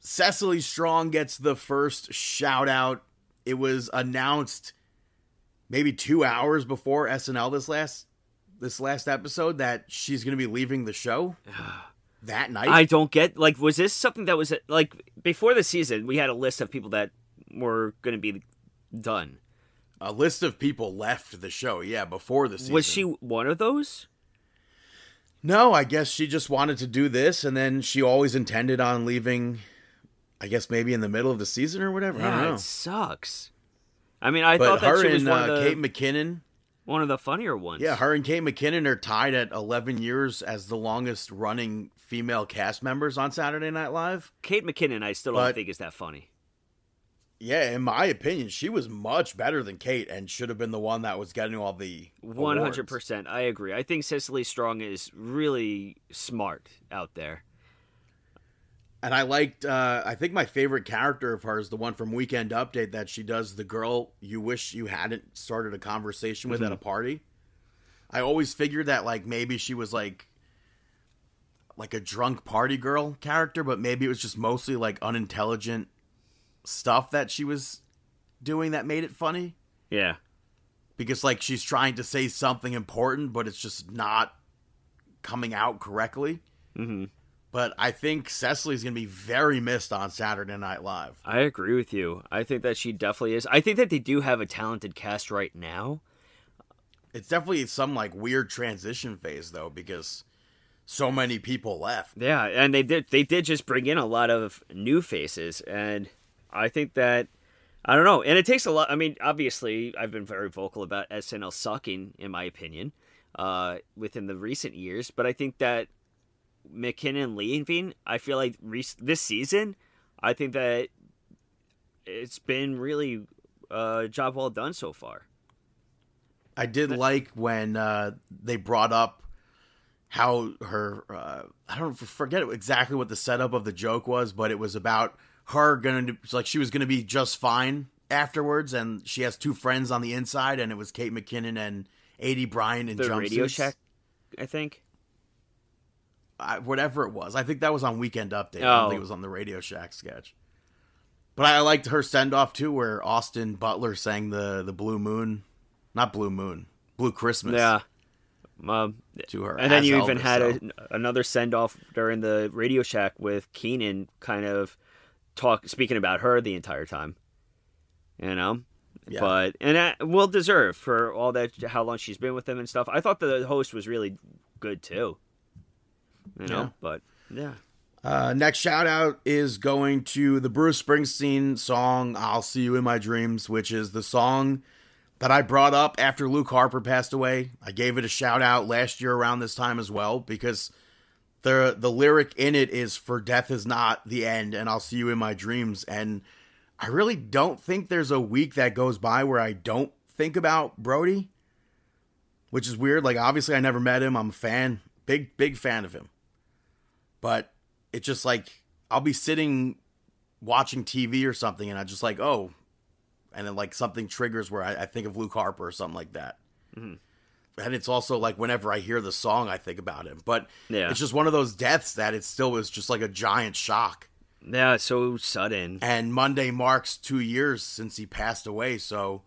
Cecily 0.00 0.60
Strong 0.60 1.12
gets 1.12 1.38
the 1.38 1.56
first 1.56 2.12
shout 2.12 2.68
out. 2.68 3.04
It 3.46 3.54
was 3.54 3.88
announced 3.90 4.74
maybe 5.70 5.94
two 5.94 6.24
hours 6.24 6.66
before 6.66 7.08
SNL 7.08 7.52
this 7.52 7.70
last 7.70 8.06
this 8.60 8.78
last 8.80 9.08
episode 9.08 9.56
that 9.56 9.84
she's 9.88 10.24
going 10.24 10.36
to 10.36 10.36
be 10.36 10.46
leaving 10.46 10.84
the 10.84 10.92
show 10.92 11.36
that 12.22 12.52
night. 12.52 12.68
I 12.68 12.84
don't 12.84 13.10
get 13.10 13.38
like 13.38 13.58
was 13.58 13.76
this 13.76 13.94
something 13.94 14.26
that 14.26 14.36
was 14.36 14.52
like 14.68 14.92
before 15.22 15.54
the 15.54 15.64
season 15.64 16.06
we 16.06 16.18
had 16.18 16.28
a 16.28 16.34
list 16.34 16.60
of 16.60 16.70
people 16.70 16.90
that 16.90 17.12
were 17.50 17.94
going 18.02 18.12
to 18.12 18.20
be 18.20 18.42
done. 18.94 19.38
A 20.02 20.12
list 20.12 20.42
of 20.42 20.58
people 20.58 20.94
left 20.94 21.40
the 21.40 21.50
show. 21.50 21.80
Yeah, 21.80 22.04
before 22.04 22.48
the 22.48 22.58
season. 22.58 22.74
Was 22.74 22.86
she 22.86 23.02
one 23.02 23.46
of 23.46 23.58
those? 23.58 24.06
No, 25.42 25.72
I 25.72 25.84
guess 25.84 26.08
she 26.08 26.26
just 26.26 26.48
wanted 26.50 26.78
to 26.78 26.86
do 26.86 27.08
this, 27.08 27.44
and 27.44 27.56
then 27.56 27.80
she 27.80 28.00
always 28.02 28.34
intended 28.34 28.80
on 28.80 29.04
leaving. 29.04 29.58
I 30.40 30.48
guess 30.48 30.68
maybe 30.70 30.92
in 30.92 31.00
the 31.00 31.08
middle 31.08 31.30
of 31.30 31.38
the 31.38 31.46
season 31.46 31.82
or 31.82 31.92
whatever. 31.92 32.18
I 32.20 32.22
don't 32.30 32.38
Yeah, 32.38 32.44
know. 32.48 32.54
it 32.54 32.60
sucks. 32.60 33.50
I 34.20 34.30
mean, 34.32 34.42
I 34.44 34.58
But 34.58 34.64
thought 34.66 34.80
that 34.80 34.88
her 34.88 35.02
she 35.02 35.12
was 35.12 35.22
and 35.22 35.30
one, 35.30 35.50
uh, 35.50 35.54
the, 35.60 35.68
Kate 35.68 35.78
McKinnon, 35.78 36.40
one 36.84 37.00
of 37.00 37.06
the 37.08 37.16
funnier 37.18 37.56
ones. 37.56 37.80
yeah, 37.80 37.94
her 37.96 38.12
and 38.12 38.24
Kate 38.24 38.42
McKinnon 38.42 38.86
are 38.88 38.96
tied 38.96 39.34
at 39.34 39.52
11 39.52 39.98
years 40.02 40.42
as 40.42 40.66
the 40.66 40.76
longest 40.76 41.30
running 41.30 41.90
female 41.96 42.44
cast 42.44 42.82
members 42.82 43.16
on 43.18 43.30
Saturday 43.30 43.70
Night 43.70 43.92
Live. 43.92 44.32
Kate 44.42 44.64
McKinnon, 44.66 45.02
I 45.04 45.12
still 45.12 45.34
don't 45.34 45.54
think 45.54 45.68
is 45.68 45.78
that 45.78 45.94
funny. 45.94 46.28
Yeah, 47.44 47.72
in 47.72 47.82
my 47.82 48.04
opinion, 48.04 48.50
she 48.50 48.68
was 48.68 48.88
much 48.88 49.36
better 49.36 49.64
than 49.64 49.76
Kate 49.76 50.08
and 50.08 50.30
should 50.30 50.48
have 50.48 50.58
been 50.58 50.70
the 50.70 50.78
one 50.78 51.02
that 51.02 51.18
was 51.18 51.32
getting 51.32 51.56
all 51.56 51.72
the 51.72 52.08
one 52.20 52.56
hundred 52.56 52.86
percent. 52.86 53.26
I 53.26 53.40
agree. 53.40 53.74
I 53.74 53.82
think 53.82 54.04
Cecily 54.04 54.44
Strong 54.44 54.80
is 54.80 55.10
really 55.12 55.96
smart 56.12 56.68
out 56.92 57.16
there. 57.16 57.42
And 59.02 59.12
I 59.12 59.22
liked, 59.22 59.64
uh, 59.64 60.04
I 60.06 60.14
think 60.14 60.32
my 60.32 60.44
favorite 60.44 60.84
character 60.84 61.32
of 61.32 61.42
hers, 61.42 61.68
the 61.68 61.76
one 61.76 61.94
from 61.94 62.12
Weekend 62.12 62.52
Update, 62.52 62.92
that 62.92 63.08
she 63.08 63.24
does 63.24 63.56
the 63.56 63.64
girl 63.64 64.12
you 64.20 64.40
wish 64.40 64.72
you 64.72 64.86
hadn't 64.86 65.36
started 65.36 65.74
a 65.74 65.78
conversation 65.78 66.48
with 66.48 66.62
at 66.62 66.70
a 66.70 66.76
party. 66.76 67.22
I 68.08 68.20
always 68.20 68.54
figured 68.54 68.86
that, 68.86 69.04
like, 69.04 69.26
maybe 69.26 69.58
she 69.58 69.74
was 69.74 69.92
like, 69.92 70.28
like 71.76 71.92
a 71.92 71.98
drunk 71.98 72.44
party 72.44 72.76
girl 72.76 73.16
character, 73.20 73.64
but 73.64 73.80
maybe 73.80 74.04
it 74.04 74.08
was 74.10 74.22
just 74.22 74.38
mostly 74.38 74.76
like 74.76 75.00
unintelligent 75.02 75.88
stuff 76.64 77.10
that 77.10 77.30
she 77.30 77.44
was 77.44 77.80
doing 78.42 78.72
that 78.72 78.86
made 78.86 79.04
it 79.04 79.10
funny. 79.12 79.54
Yeah, 79.90 80.16
Because, 80.96 81.22
like, 81.22 81.42
she's 81.42 81.62
trying 81.62 81.94
to 81.96 82.04
say 82.04 82.28
something 82.28 82.72
important, 82.72 83.32
but 83.32 83.46
it's 83.46 83.58
just 83.60 83.90
not 83.90 84.34
coming 85.22 85.52
out 85.54 85.80
correctly. 85.80 86.40
hmm 86.74 87.04
But 87.50 87.74
I 87.76 87.90
think 87.90 88.30
Cecily's 88.30 88.82
going 88.82 88.94
to 88.94 89.00
be 89.00 89.06
very 89.06 89.60
missed 89.60 89.92
on 89.92 90.10
Saturday 90.10 90.56
Night 90.56 90.82
Live. 90.82 91.20
I 91.26 91.40
agree 91.40 91.74
with 91.74 91.92
you. 91.92 92.22
I 92.32 92.42
think 92.42 92.62
that 92.62 92.76
she 92.78 92.90
definitely 92.92 93.34
is. 93.34 93.46
I 93.50 93.60
think 93.60 93.76
that 93.76 93.90
they 93.90 93.98
do 93.98 94.22
have 94.22 94.40
a 94.40 94.46
talented 94.46 94.94
cast 94.94 95.30
right 95.30 95.54
now. 95.54 96.00
It's 97.12 97.28
definitely 97.28 97.66
some 97.66 97.94
like 97.94 98.14
weird 98.14 98.48
transition 98.48 99.18
phase 99.18 99.52
though 99.52 99.68
because 99.68 100.24
so 100.86 101.12
many 101.12 101.38
people 101.38 101.78
left. 101.78 102.14
Yeah, 102.16 102.44
and 102.46 102.72
they 102.72 102.82
did 102.82 103.06
they 103.10 103.22
did 103.22 103.44
just 103.44 103.66
bring 103.66 103.84
in 103.84 103.98
a 103.98 104.06
lot 104.06 104.30
of 104.30 104.62
new 104.72 105.02
faces 105.02 105.60
and 105.62 106.08
I 106.52 106.68
think 106.68 106.94
that 106.94 107.28
I 107.84 107.96
don't 107.96 108.04
know, 108.04 108.22
and 108.22 108.38
it 108.38 108.46
takes 108.46 108.66
a 108.66 108.70
lot 108.70 108.90
I 108.90 108.94
mean, 108.94 109.16
obviously 109.20 109.94
I've 109.96 110.10
been 110.10 110.26
very 110.26 110.48
vocal 110.48 110.82
about 110.82 111.08
SNL 111.10 111.52
sucking 111.52 112.14
in 112.18 112.30
my 112.30 112.44
opinion 112.44 112.92
uh 113.36 113.78
within 113.96 114.26
the 114.26 114.36
recent 114.36 114.74
years, 114.74 115.10
but 115.10 115.26
I 115.26 115.32
think 115.32 115.58
that 115.58 115.88
McKinnon 116.72 117.34
leaving, 117.34 117.94
I 118.06 118.18
feel 118.18 118.36
like 118.36 118.56
re- 118.62 118.84
this 119.00 119.20
season, 119.20 119.74
I 120.22 120.32
think 120.32 120.52
that 120.52 120.88
it's 122.06 122.38
been 122.38 122.78
really 122.78 123.26
uh 123.70 124.06
job 124.06 124.36
well 124.36 124.50
done 124.50 124.74
so 124.74 124.92
far. 124.92 125.26
I 126.56 126.66
did 126.66 126.90
like 126.90 127.30
when 127.34 127.76
uh, 127.76 128.12
they 128.30 128.56
brought 128.56 128.92
up 128.92 129.22
how 130.08 130.52
her 130.60 131.04
uh, 131.08 131.42
I 131.68 131.78
don't 131.78 131.94
forget 131.94 132.42
exactly 132.42 132.96
what 132.96 133.08
the 133.08 133.16
setup 133.16 133.54
of 133.54 133.64
the 133.64 133.72
joke 133.72 134.06
was, 134.06 134.32
but 134.32 134.50
it 134.50 134.58
was 134.58 134.74
about 134.74 135.16
her 135.46 135.76
going 135.76 136.06
to 136.06 136.16
like 136.36 136.46
she 136.46 136.58
was 136.58 136.70
going 136.70 136.80
to 136.80 136.86
be 136.86 137.02
just 137.02 137.38
fine 137.38 137.88
afterwards, 138.10 138.72
and 138.74 139.06
she 139.06 139.22
has 139.22 139.36
two 139.36 139.54
friends 139.54 139.90
on 139.90 140.00
the 140.02 140.12
inside, 140.14 140.60
and 140.60 140.70
it 140.72 140.76
was 140.76 140.90
Kate 140.90 141.12
McKinnon 141.12 141.58
and 141.58 141.88
Aidy 142.22 142.48
Bryant 142.50 142.88
in 142.90 142.96
The 142.96 143.04
jumpsuits. 143.04 143.18
Radio 143.20 143.46
Shack, 143.46 143.76
I 144.38 144.46
think. 144.46 144.82
I, 146.38 146.58
whatever 146.58 147.04
it 147.06 147.12
was. 147.12 147.36
I 147.36 147.42
think 147.44 147.60
that 147.60 147.72
was 147.72 147.84
on 147.84 147.98
Weekend 147.98 148.32
Update. 148.32 148.56
I 148.56 148.60
don't 148.60 148.86
Oh. 148.86 148.88
think 148.88 148.98
it 148.98 149.02
was 149.02 149.10
on 149.10 149.22
the 149.22 149.28
Radio 149.28 149.60
Shack 149.60 149.92
sketch. 149.92 150.34
But 151.36 151.46
I 151.46 151.60
liked 151.60 151.86
her 151.86 152.02
send 152.02 152.34
off 152.34 152.52
too, 152.52 152.72
where 152.72 153.04
Austin 153.06 153.54
Butler 153.54 153.94
sang 153.94 154.30
the 154.30 154.62
the 154.62 154.72
Blue 154.72 154.98
Moon, 154.98 155.44
not 155.94 156.12
Blue 156.12 156.30
Moon, 156.30 156.66
Blue 156.96 157.12
Christmas. 157.12 157.54
Yeah. 157.54 157.80
Um, 158.68 158.96
to 159.28 159.42
her, 159.42 159.58
and 159.58 159.72
then 159.72 159.82
you 159.82 160.00
even 160.00 160.18
had 160.18 160.40
so. 160.40 160.68
a, 160.78 160.94
another 160.94 161.24
send 161.24 161.52
off 161.52 161.76
during 161.94 162.20
the 162.20 162.48
Radio 162.52 162.82
Shack 162.84 163.14
with 163.18 163.52
Kenan, 163.52 164.08
kind 164.20 164.44
of 164.44 164.76
talk 165.36 165.68
speaking 165.68 165.96
about 165.96 166.20
her 166.20 166.40
the 166.40 166.54
entire 166.54 166.86
time. 166.86 167.16
You 168.18 168.34
know, 168.34 168.60
Yeah. 169.08 169.20
but 169.20 169.56
and 169.60 169.76
that 169.76 170.06
well 170.06 170.26
deserved 170.28 170.78
for 170.78 171.12
all 171.12 171.32
that 171.32 171.50
how 171.66 171.82
long 171.82 171.98
she's 171.98 172.18
been 172.18 172.34
with 172.34 172.44
them 172.44 172.58
and 172.58 172.68
stuff. 172.68 172.88
I 172.90 173.00
thought 173.00 173.20
the 173.20 173.46
host 173.46 173.74
was 173.74 173.88
really 173.88 174.16
good 174.60 174.82
too. 174.82 175.16
You 176.38 176.46
know, 176.46 176.60
Yeah. 176.62 176.68
but 176.80 177.02
yeah, 177.30 177.52
Uh, 178.04 178.34
next 178.34 178.58
shout 178.58 178.86
out 178.86 179.20
is 179.24 179.58
going 179.58 180.02
to 180.04 180.40
the 180.40 180.48
Bruce 180.50 180.80
Springsteen 180.82 181.56
song 181.58 182.16
"I'll 182.16 182.42
See 182.42 182.62
You 182.62 182.76
in 182.76 182.84
My 182.84 182.98
Dreams," 182.98 183.48
which 183.48 183.70
is 183.72 183.92
the 183.92 184.02
song 184.02 184.62
that 185.20 185.30
I 185.30 185.40
brought 185.42 185.72
up 185.72 185.94
after 185.98 186.28
Luke 186.28 186.50
Harper 186.50 186.80
passed 186.80 187.12
away. 187.12 187.52
I 187.64 187.70
gave 187.72 187.96
it 187.98 188.04
a 188.04 188.08
shout 188.08 188.42
out 188.42 188.66
last 188.66 189.00
year 189.00 189.12
around 189.14 189.38
this 189.38 189.54
time 189.54 189.78
as 189.78 189.88
well 189.90 190.18
because 190.20 190.70
the 191.42 191.74
the 191.78 191.90
lyric 191.90 192.34
in 192.36 192.54
it 192.54 192.70
is 192.70 192.96
"For 192.96 193.20
death 193.20 193.50
is 193.50 193.66
not 193.66 194.06
the 194.08 194.26
end, 194.26 194.54
and 194.54 194.68
I'll 194.68 194.80
see 194.80 194.96
you 194.96 195.08
in 195.10 195.18
my 195.18 195.34
dreams." 195.34 195.84
And 195.84 196.22
I 196.78 196.86
really 196.86 197.16
don't 197.16 197.60
think 197.60 197.88
there's 197.88 198.10
a 198.10 198.20
week 198.20 198.54
that 198.54 198.74
goes 198.74 198.98
by 198.98 199.24
where 199.24 199.40
I 199.40 199.52
don't 199.52 199.92
think 200.08 200.36
about 200.36 200.78
Brodie, 200.78 201.30
which 202.50 202.66
is 202.66 202.76
weird. 202.76 203.04
Like 203.04 203.16
obviously 203.16 203.54
I 203.54 203.60
never 203.60 203.80
met 203.80 204.02
him. 204.02 204.16
I'm 204.16 204.30
a 204.30 204.32
fan, 204.32 204.80
big 205.06 205.36
big 205.36 205.56
fan 205.56 205.84
of 205.84 205.92
him, 205.92 206.08
but 207.20 207.52
it's 207.92 208.06
just 208.06 208.24
like 208.24 208.62
I'll 208.90 209.00
be 209.00 209.12
sitting 209.12 209.76
watching 210.40 210.84
TV 210.84 211.24
or 211.26 211.32
something, 211.32 211.70
and 211.70 211.78
I 211.78 211.84
just 211.84 212.02
like, 212.02 212.18
oh, 212.20 212.52
and 213.32 213.46
then 213.46 213.54
like 213.56 213.74
something 213.74 214.08
triggers 214.08 214.50
where 214.50 214.62
I, 214.62 214.74
I 214.74 214.86
think 214.86 215.06
of 215.06 215.16
Luke 215.16 215.32
Harper 215.32 215.66
or 215.66 215.72
something 215.72 215.94
like 215.94 216.12
that. 216.12 216.38
Mhm. 216.76 216.98
And 217.58 217.74
it's 217.74 217.88
also 217.88 218.18
like 218.18 218.38
whenever 218.38 218.72
I 218.72 218.78
hear 218.78 219.00
the 219.00 219.12
song, 219.12 219.48
I 219.48 219.58
think 219.58 219.78
about 219.78 220.06
him. 220.06 220.18
But 220.24 220.46
Yeah. 220.68 220.90
it's 220.90 221.00
just 221.00 221.12
one 221.12 221.26
of 221.26 221.32
those 221.32 221.54
deaths 221.54 221.94
that 221.94 222.14
it 222.14 222.24
still 222.24 222.50
was 222.50 222.70
just 222.70 222.88
like 222.90 223.02
a 223.02 223.08
giant 223.08 223.56
shock. 223.56 224.08
yeah, 224.44 224.76
so 224.76 225.16
sudden. 225.16 225.78
And 225.82 226.12
Monday 226.14 226.50
marks 226.50 226.96
two 226.96 227.20
years 227.20 227.62
since 227.62 227.96
he 227.96 228.06
passed 228.06 228.46
away, 228.46 228.78
so 228.78 229.22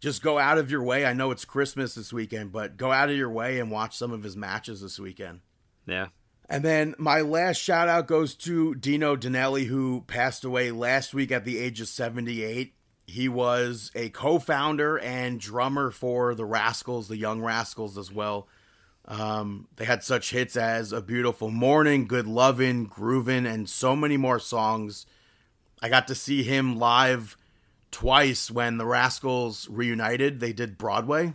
just 0.00 0.22
go 0.22 0.38
out 0.38 0.58
of 0.58 0.70
your 0.70 0.82
way. 0.82 1.04
I 1.06 1.12
know 1.12 1.30
it's 1.32 1.44
Christmas 1.44 1.94
this 1.94 2.12
weekend, 2.12 2.52
but 2.52 2.76
go 2.76 2.92
out 2.92 3.10
of 3.10 3.16
your 3.16 3.30
way 3.30 3.58
and 3.58 3.70
watch 3.70 3.96
some 3.96 4.12
of 4.12 4.22
his 4.22 4.36
matches 4.36 4.80
this 4.80 5.00
weekend. 5.00 5.40
Yeah, 5.86 6.08
And 6.48 6.62
then 6.64 6.94
my 6.98 7.20
last 7.22 7.56
shout 7.56 7.88
out 7.88 8.06
goes 8.06 8.34
to 8.36 8.74
Dino 8.76 9.16
Danelli, 9.16 9.64
who 9.66 10.04
passed 10.06 10.44
away 10.44 10.70
last 10.70 11.14
week 11.14 11.32
at 11.32 11.44
the 11.44 11.58
age 11.58 11.80
of 11.80 11.88
78. 11.88 12.74
He 13.08 13.26
was 13.26 13.90
a 13.94 14.10
co 14.10 14.38
founder 14.38 14.98
and 14.98 15.40
drummer 15.40 15.90
for 15.90 16.34
the 16.34 16.44
Rascals, 16.44 17.08
the 17.08 17.16
Young 17.16 17.40
Rascals, 17.40 17.96
as 17.96 18.12
well. 18.12 18.48
Um, 19.06 19.66
they 19.76 19.86
had 19.86 20.04
such 20.04 20.30
hits 20.30 20.56
as 20.56 20.92
A 20.92 21.00
Beautiful 21.00 21.50
Morning, 21.50 22.06
Good 22.06 22.26
Lovin', 22.26 22.86
Groovin', 22.86 23.50
and 23.50 23.66
so 23.66 23.96
many 23.96 24.18
more 24.18 24.38
songs. 24.38 25.06
I 25.80 25.88
got 25.88 26.06
to 26.08 26.14
see 26.14 26.42
him 26.42 26.78
live 26.78 27.38
twice 27.90 28.50
when 28.50 28.76
the 28.76 28.84
Rascals 28.84 29.66
reunited. 29.70 30.40
They 30.40 30.52
did 30.52 30.76
Broadway. 30.76 31.32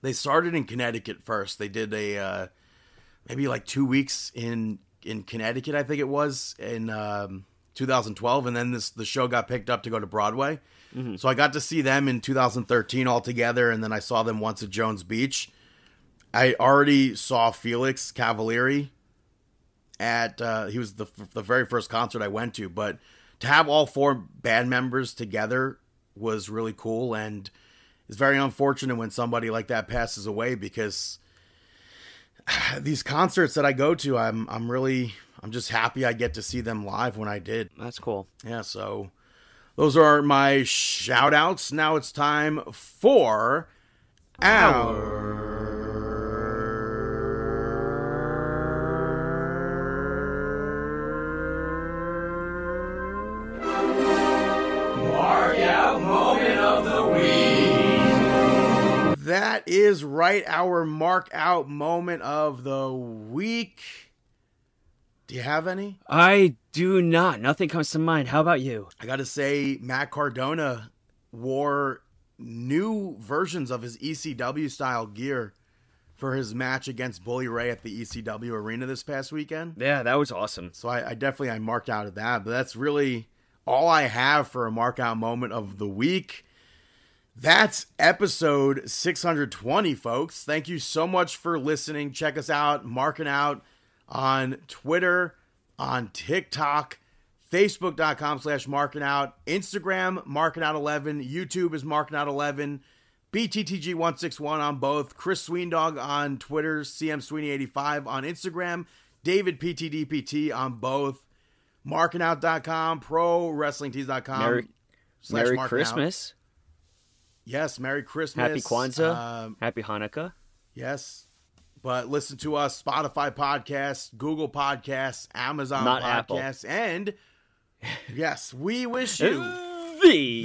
They 0.00 0.14
started 0.14 0.54
in 0.54 0.64
Connecticut 0.64 1.22
first. 1.22 1.58
They 1.58 1.68
did 1.68 1.92
a. 1.92 2.16
Uh, 2.16 2.46
maybe 3.28 3.46
like 3.46 3.66
two 3.66 3.84
weeks 3.84 4.32
in 4.34 4.78
in 5.02 5.22
Connecticut, 5.22 5.74
I 5.74 5.82
think 5.82 6.00
it 6.00 6.08
was 6.08 6.54
in 6.58 6.88
um, 6.88 7.44
2012, 7.76 8.46
and 8.46 8.56
then 8.56 8.72
this 8.72 8.90
the 8.90 9.04
show 9.04 9.28
got 9.28 9.46
picked 9.48 9.70
up 9.70 9.82
to 9.84 9.90
go 9.90 10.00
to 10.00 10.06
Broadway. 10.06 10.58
So 11.16 11.28
I 11.28 11.34
got 11.34 11.52
to 11.52 11.60
see 11.60 11.82
them 11.82 12.08
in 12.08 12.20
2013 12.20 13.06
all 13.06 13.20
together, 13.20 13.70
and 13.70 13.84
then 13.84 13.92
I 13.92 13.98
saw 13.98 14.22
them 14.22 14.40
once 14.40 14.62
at 14.62 14.70
Jones 14.70 15.02
Beach. 15.02 15.50
I 16.32 16.54
already 16.58 17.14
saw 17.14 17.50
Felix 17.50 18.12
Cavaliere 18.12 18.88
at 20.00 20.40
uh, 20.40 20.66
he 20.66 20.78
was 20.78 20.94
the 20.94 21.06
the 21.34 21.42
very 21.42 21.66
first 21.66 21.90
concert 21.90 22.22
I 22.22 22.28
went 22.28 22.54
to, 22.54 22.68
but 22.68 22.98
to 23.40 23.46
have 23.46 23.68
all 23.68 23.86
four 23.86 24.14
band 24.14 24.70
members 24.70 25.14
together 25.14 25.78
was 26.16 26.48
really 26.48 26.74
cool, 26.76 27.14
and 27.14 27.50
it's 28.08 28.18
very 28.18 28.38
unfortunate 28.38 28.96
when 28.96 29.10
somebody 29.10 29.50
like 29.50 29.68
that 29.68 29.88
passes 29.88 30.26
away 30.26 30.54
because 30.54 31.18
these 32.78 33.02
concerts 33.02 33.54
that 33.54 33.66
I 33.66 33.72
go 33.72 33.94
to, 33.96 34.16
I'm 34.16 34.48
I'm 34.48 34.70
really 34.70 35.14
I'm 35.46 35.52
just 35.52 35.70
happy 35.70 36.04
I 36.04 36.12
get 36.12 36.34
to 36.34 36.42
see 36.42 36.60
them 36.60 36.84
live 36.84 37.16
when 37.16 37.28
I 37.28 37.38
did. 37.38 37.70
that's 37.78 38.00
cool. 38.00 38.26
Yeah, 38.44 38.62
so 38.62 39.12
Those 39.76 39.96
are 39.96 40.20
my 40.20 40.64
shout 40.64 41.32
outs. 41.32 41.70
Now 41.70 41.94
it's 41.94 42.10
time 42.10 42.62
for 42.72 43.68
our. 44.42 44.92
Mark 54.98 55.58
out 55.60 56.02
moment 56.02 56.58
of 56.58 56.84
the 56.86 57.06
week. 59.14 59.18
That 59.18 59.62
is 59.68 60.02
right, 60.02 60.42
our 60.48 60.84
mark 60.84 61.28
out 61.32 61.68
moment 61.68 62.22
of 62.22 62.64
the 62.64 62.92
week. 62.92 63.80
Do 65.26 65.34
you 65.34 65.42
have 65.42 65.66
any? 65.66 65.98
I 66.08 66.54
do 66.72 67.02
not. 67.02 67.40
Nothing 67.40 67.68
comes 67.68 67.90
to 67.90 67.98
mind. 67.98 68.28
How 68.28 68.40
about 68.40 68.60
you? 68.60 68.88
I 69.00 69.06
got 69.06 69.16
to 69.16 69.24
say, 69.24 69.78
Matt 69.80 70.10
Cardona 70.10 70.90
wore 71.32 72.02
new 72.38 73.16
versions 73.18 73.70
of 73.70 73.82
his 73.82 73.98
ECW 73.98 74.70
style 74.70 75.06
gear 75.06 75.54
for 76.14 76.34
his 76.34 76.54
match 76.54 76.88
against 76.88 77.24
Bully 77.24 77.48
Ray 77.48 77.70
at 77.70 77.82
the 77.82 78.02
ECW 78.02 78.52
arena 78.52 78.86
this 78.86 79.02
past 79.02 79.32
weekend. 79.32 79.74
Yeah, 79.78 80.02
that 80.02 80.14
was 80.14 80.30
awesome. 80.30 80.70
So 80.72 80.88
I, 80.88 81.10
I 81.10 81.14
definitely 81.14 81.50
I 81.50 81.58
marked 81.58 81.90
out 81.90 82.06
of 82.06 82.14
that, 82.14 82.44
but 82.44 82.50
that's 82.50 82.76
really 82.76 83.28
all 83.66 83.88
I 83.88 84.02
have 84.02 84.48
for 84.48 84.66
a 84.66 84.72
mark 84.72 84.98
out 84.98 85.18
moment 85.18 85.52
of 85.52 85.78
the 85.78 85.88
week. 85.88 86.44
That's 87.34 87.86
episode 87.98 88.88
620, 88.88 89.94
folks. 89.94 90.44
Thank 90.44 90.68
you 90.68 90.78
so 90.78 91.06
much 91.06 91.36
for 91.36 91.58
listening. 91.58 92.12
Check 92.12 92.38
us 92.38 92.48
out, 92.48 92.86
marking 92.86 93.28
out 93.28 93.62
on 94.08 94.56
Twitter, 94.68 95.34
on 95.78 96.10
TikTok, 96.12 96.98
Facebook.com 97.52 98.38
slash 98.40 98.66
marking 98.68 99.02
out, 99.02 99.44
Instagram, 99.46 100.24
marking 100.26 100.62
out 100.62 100.74
11, 100.74 101.22
YouTube 101.24 101.74
is 101.74 101.84
marking 101.84 102.16
out 102.16 102.28
11, 102.28 102.82
BTTG161 103.32 104.58
on 104.60 104.78
both, 104.78 105.16
Chris 105.16 105.48
Sweendog 105.48 106.02
on 106.02 106.38
Twitter, 106.38 106.80
CM 106.80 107.18
Sweeney85 107.18 108.06
on 108.06 108.24
Instagram, 108.24 108.86
David 109.22 109.60
PTDPT 109.60 110.54
on 110.54 110.74
both, 110.74 111.24
markingout.com, 111.86 113.00
pro 113.00 113.50
wrestlingtees.com. 113.50 114.40
Merry, 114.40 114.68
Merry 115.30 115.56
marking 115.56 115.60
out. 115.62 115.68
Christmas. 115.68 116.34
Yes, 117.44 117.78
Merry 117.78 118.02
Christmas. 118.02 118.48
Happy 118.48 118.60
Kwanzaa. 118.60 119.44
Um, 119.44 119.56
Happy 119.60 119.82
Hanukkah. 119.82 120.32
yes. 120.74 121.25
But 121.86 122.08
listen 122.08 122.36
to 122.38 122.56
us 122.56 122.82
Spotify 122.82 123.32
podcasts, 123.32 124.10
Google 124.18 124.48
podcasts, 124.48 125.28
Amazon 125.36 125.84
Not 125.84 126.02
Apple. 126.02 126.36
podcasts, 126.36 126.68
and 126.68 127.14
yes, 128.12 128.52
we 128.52 128.86
wish 128.86 129.20
you 129.20 129.34
The, 130.02 130.42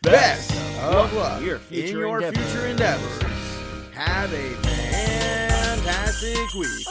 the 0.00 0.10
best 0.10 0.50
of 0.80 1.12
luck 1.12 1.42
your 1.42 1.60
in 1.70 1.86
your 1.88 2.22
endeavors. 2.22 2.50
future 2.50 2.66
endeavors. 2.66 3.22
Have 3.92 4.32
a 4.32 4.54
fantastic 4.62 6.54
week. 6.54 6.86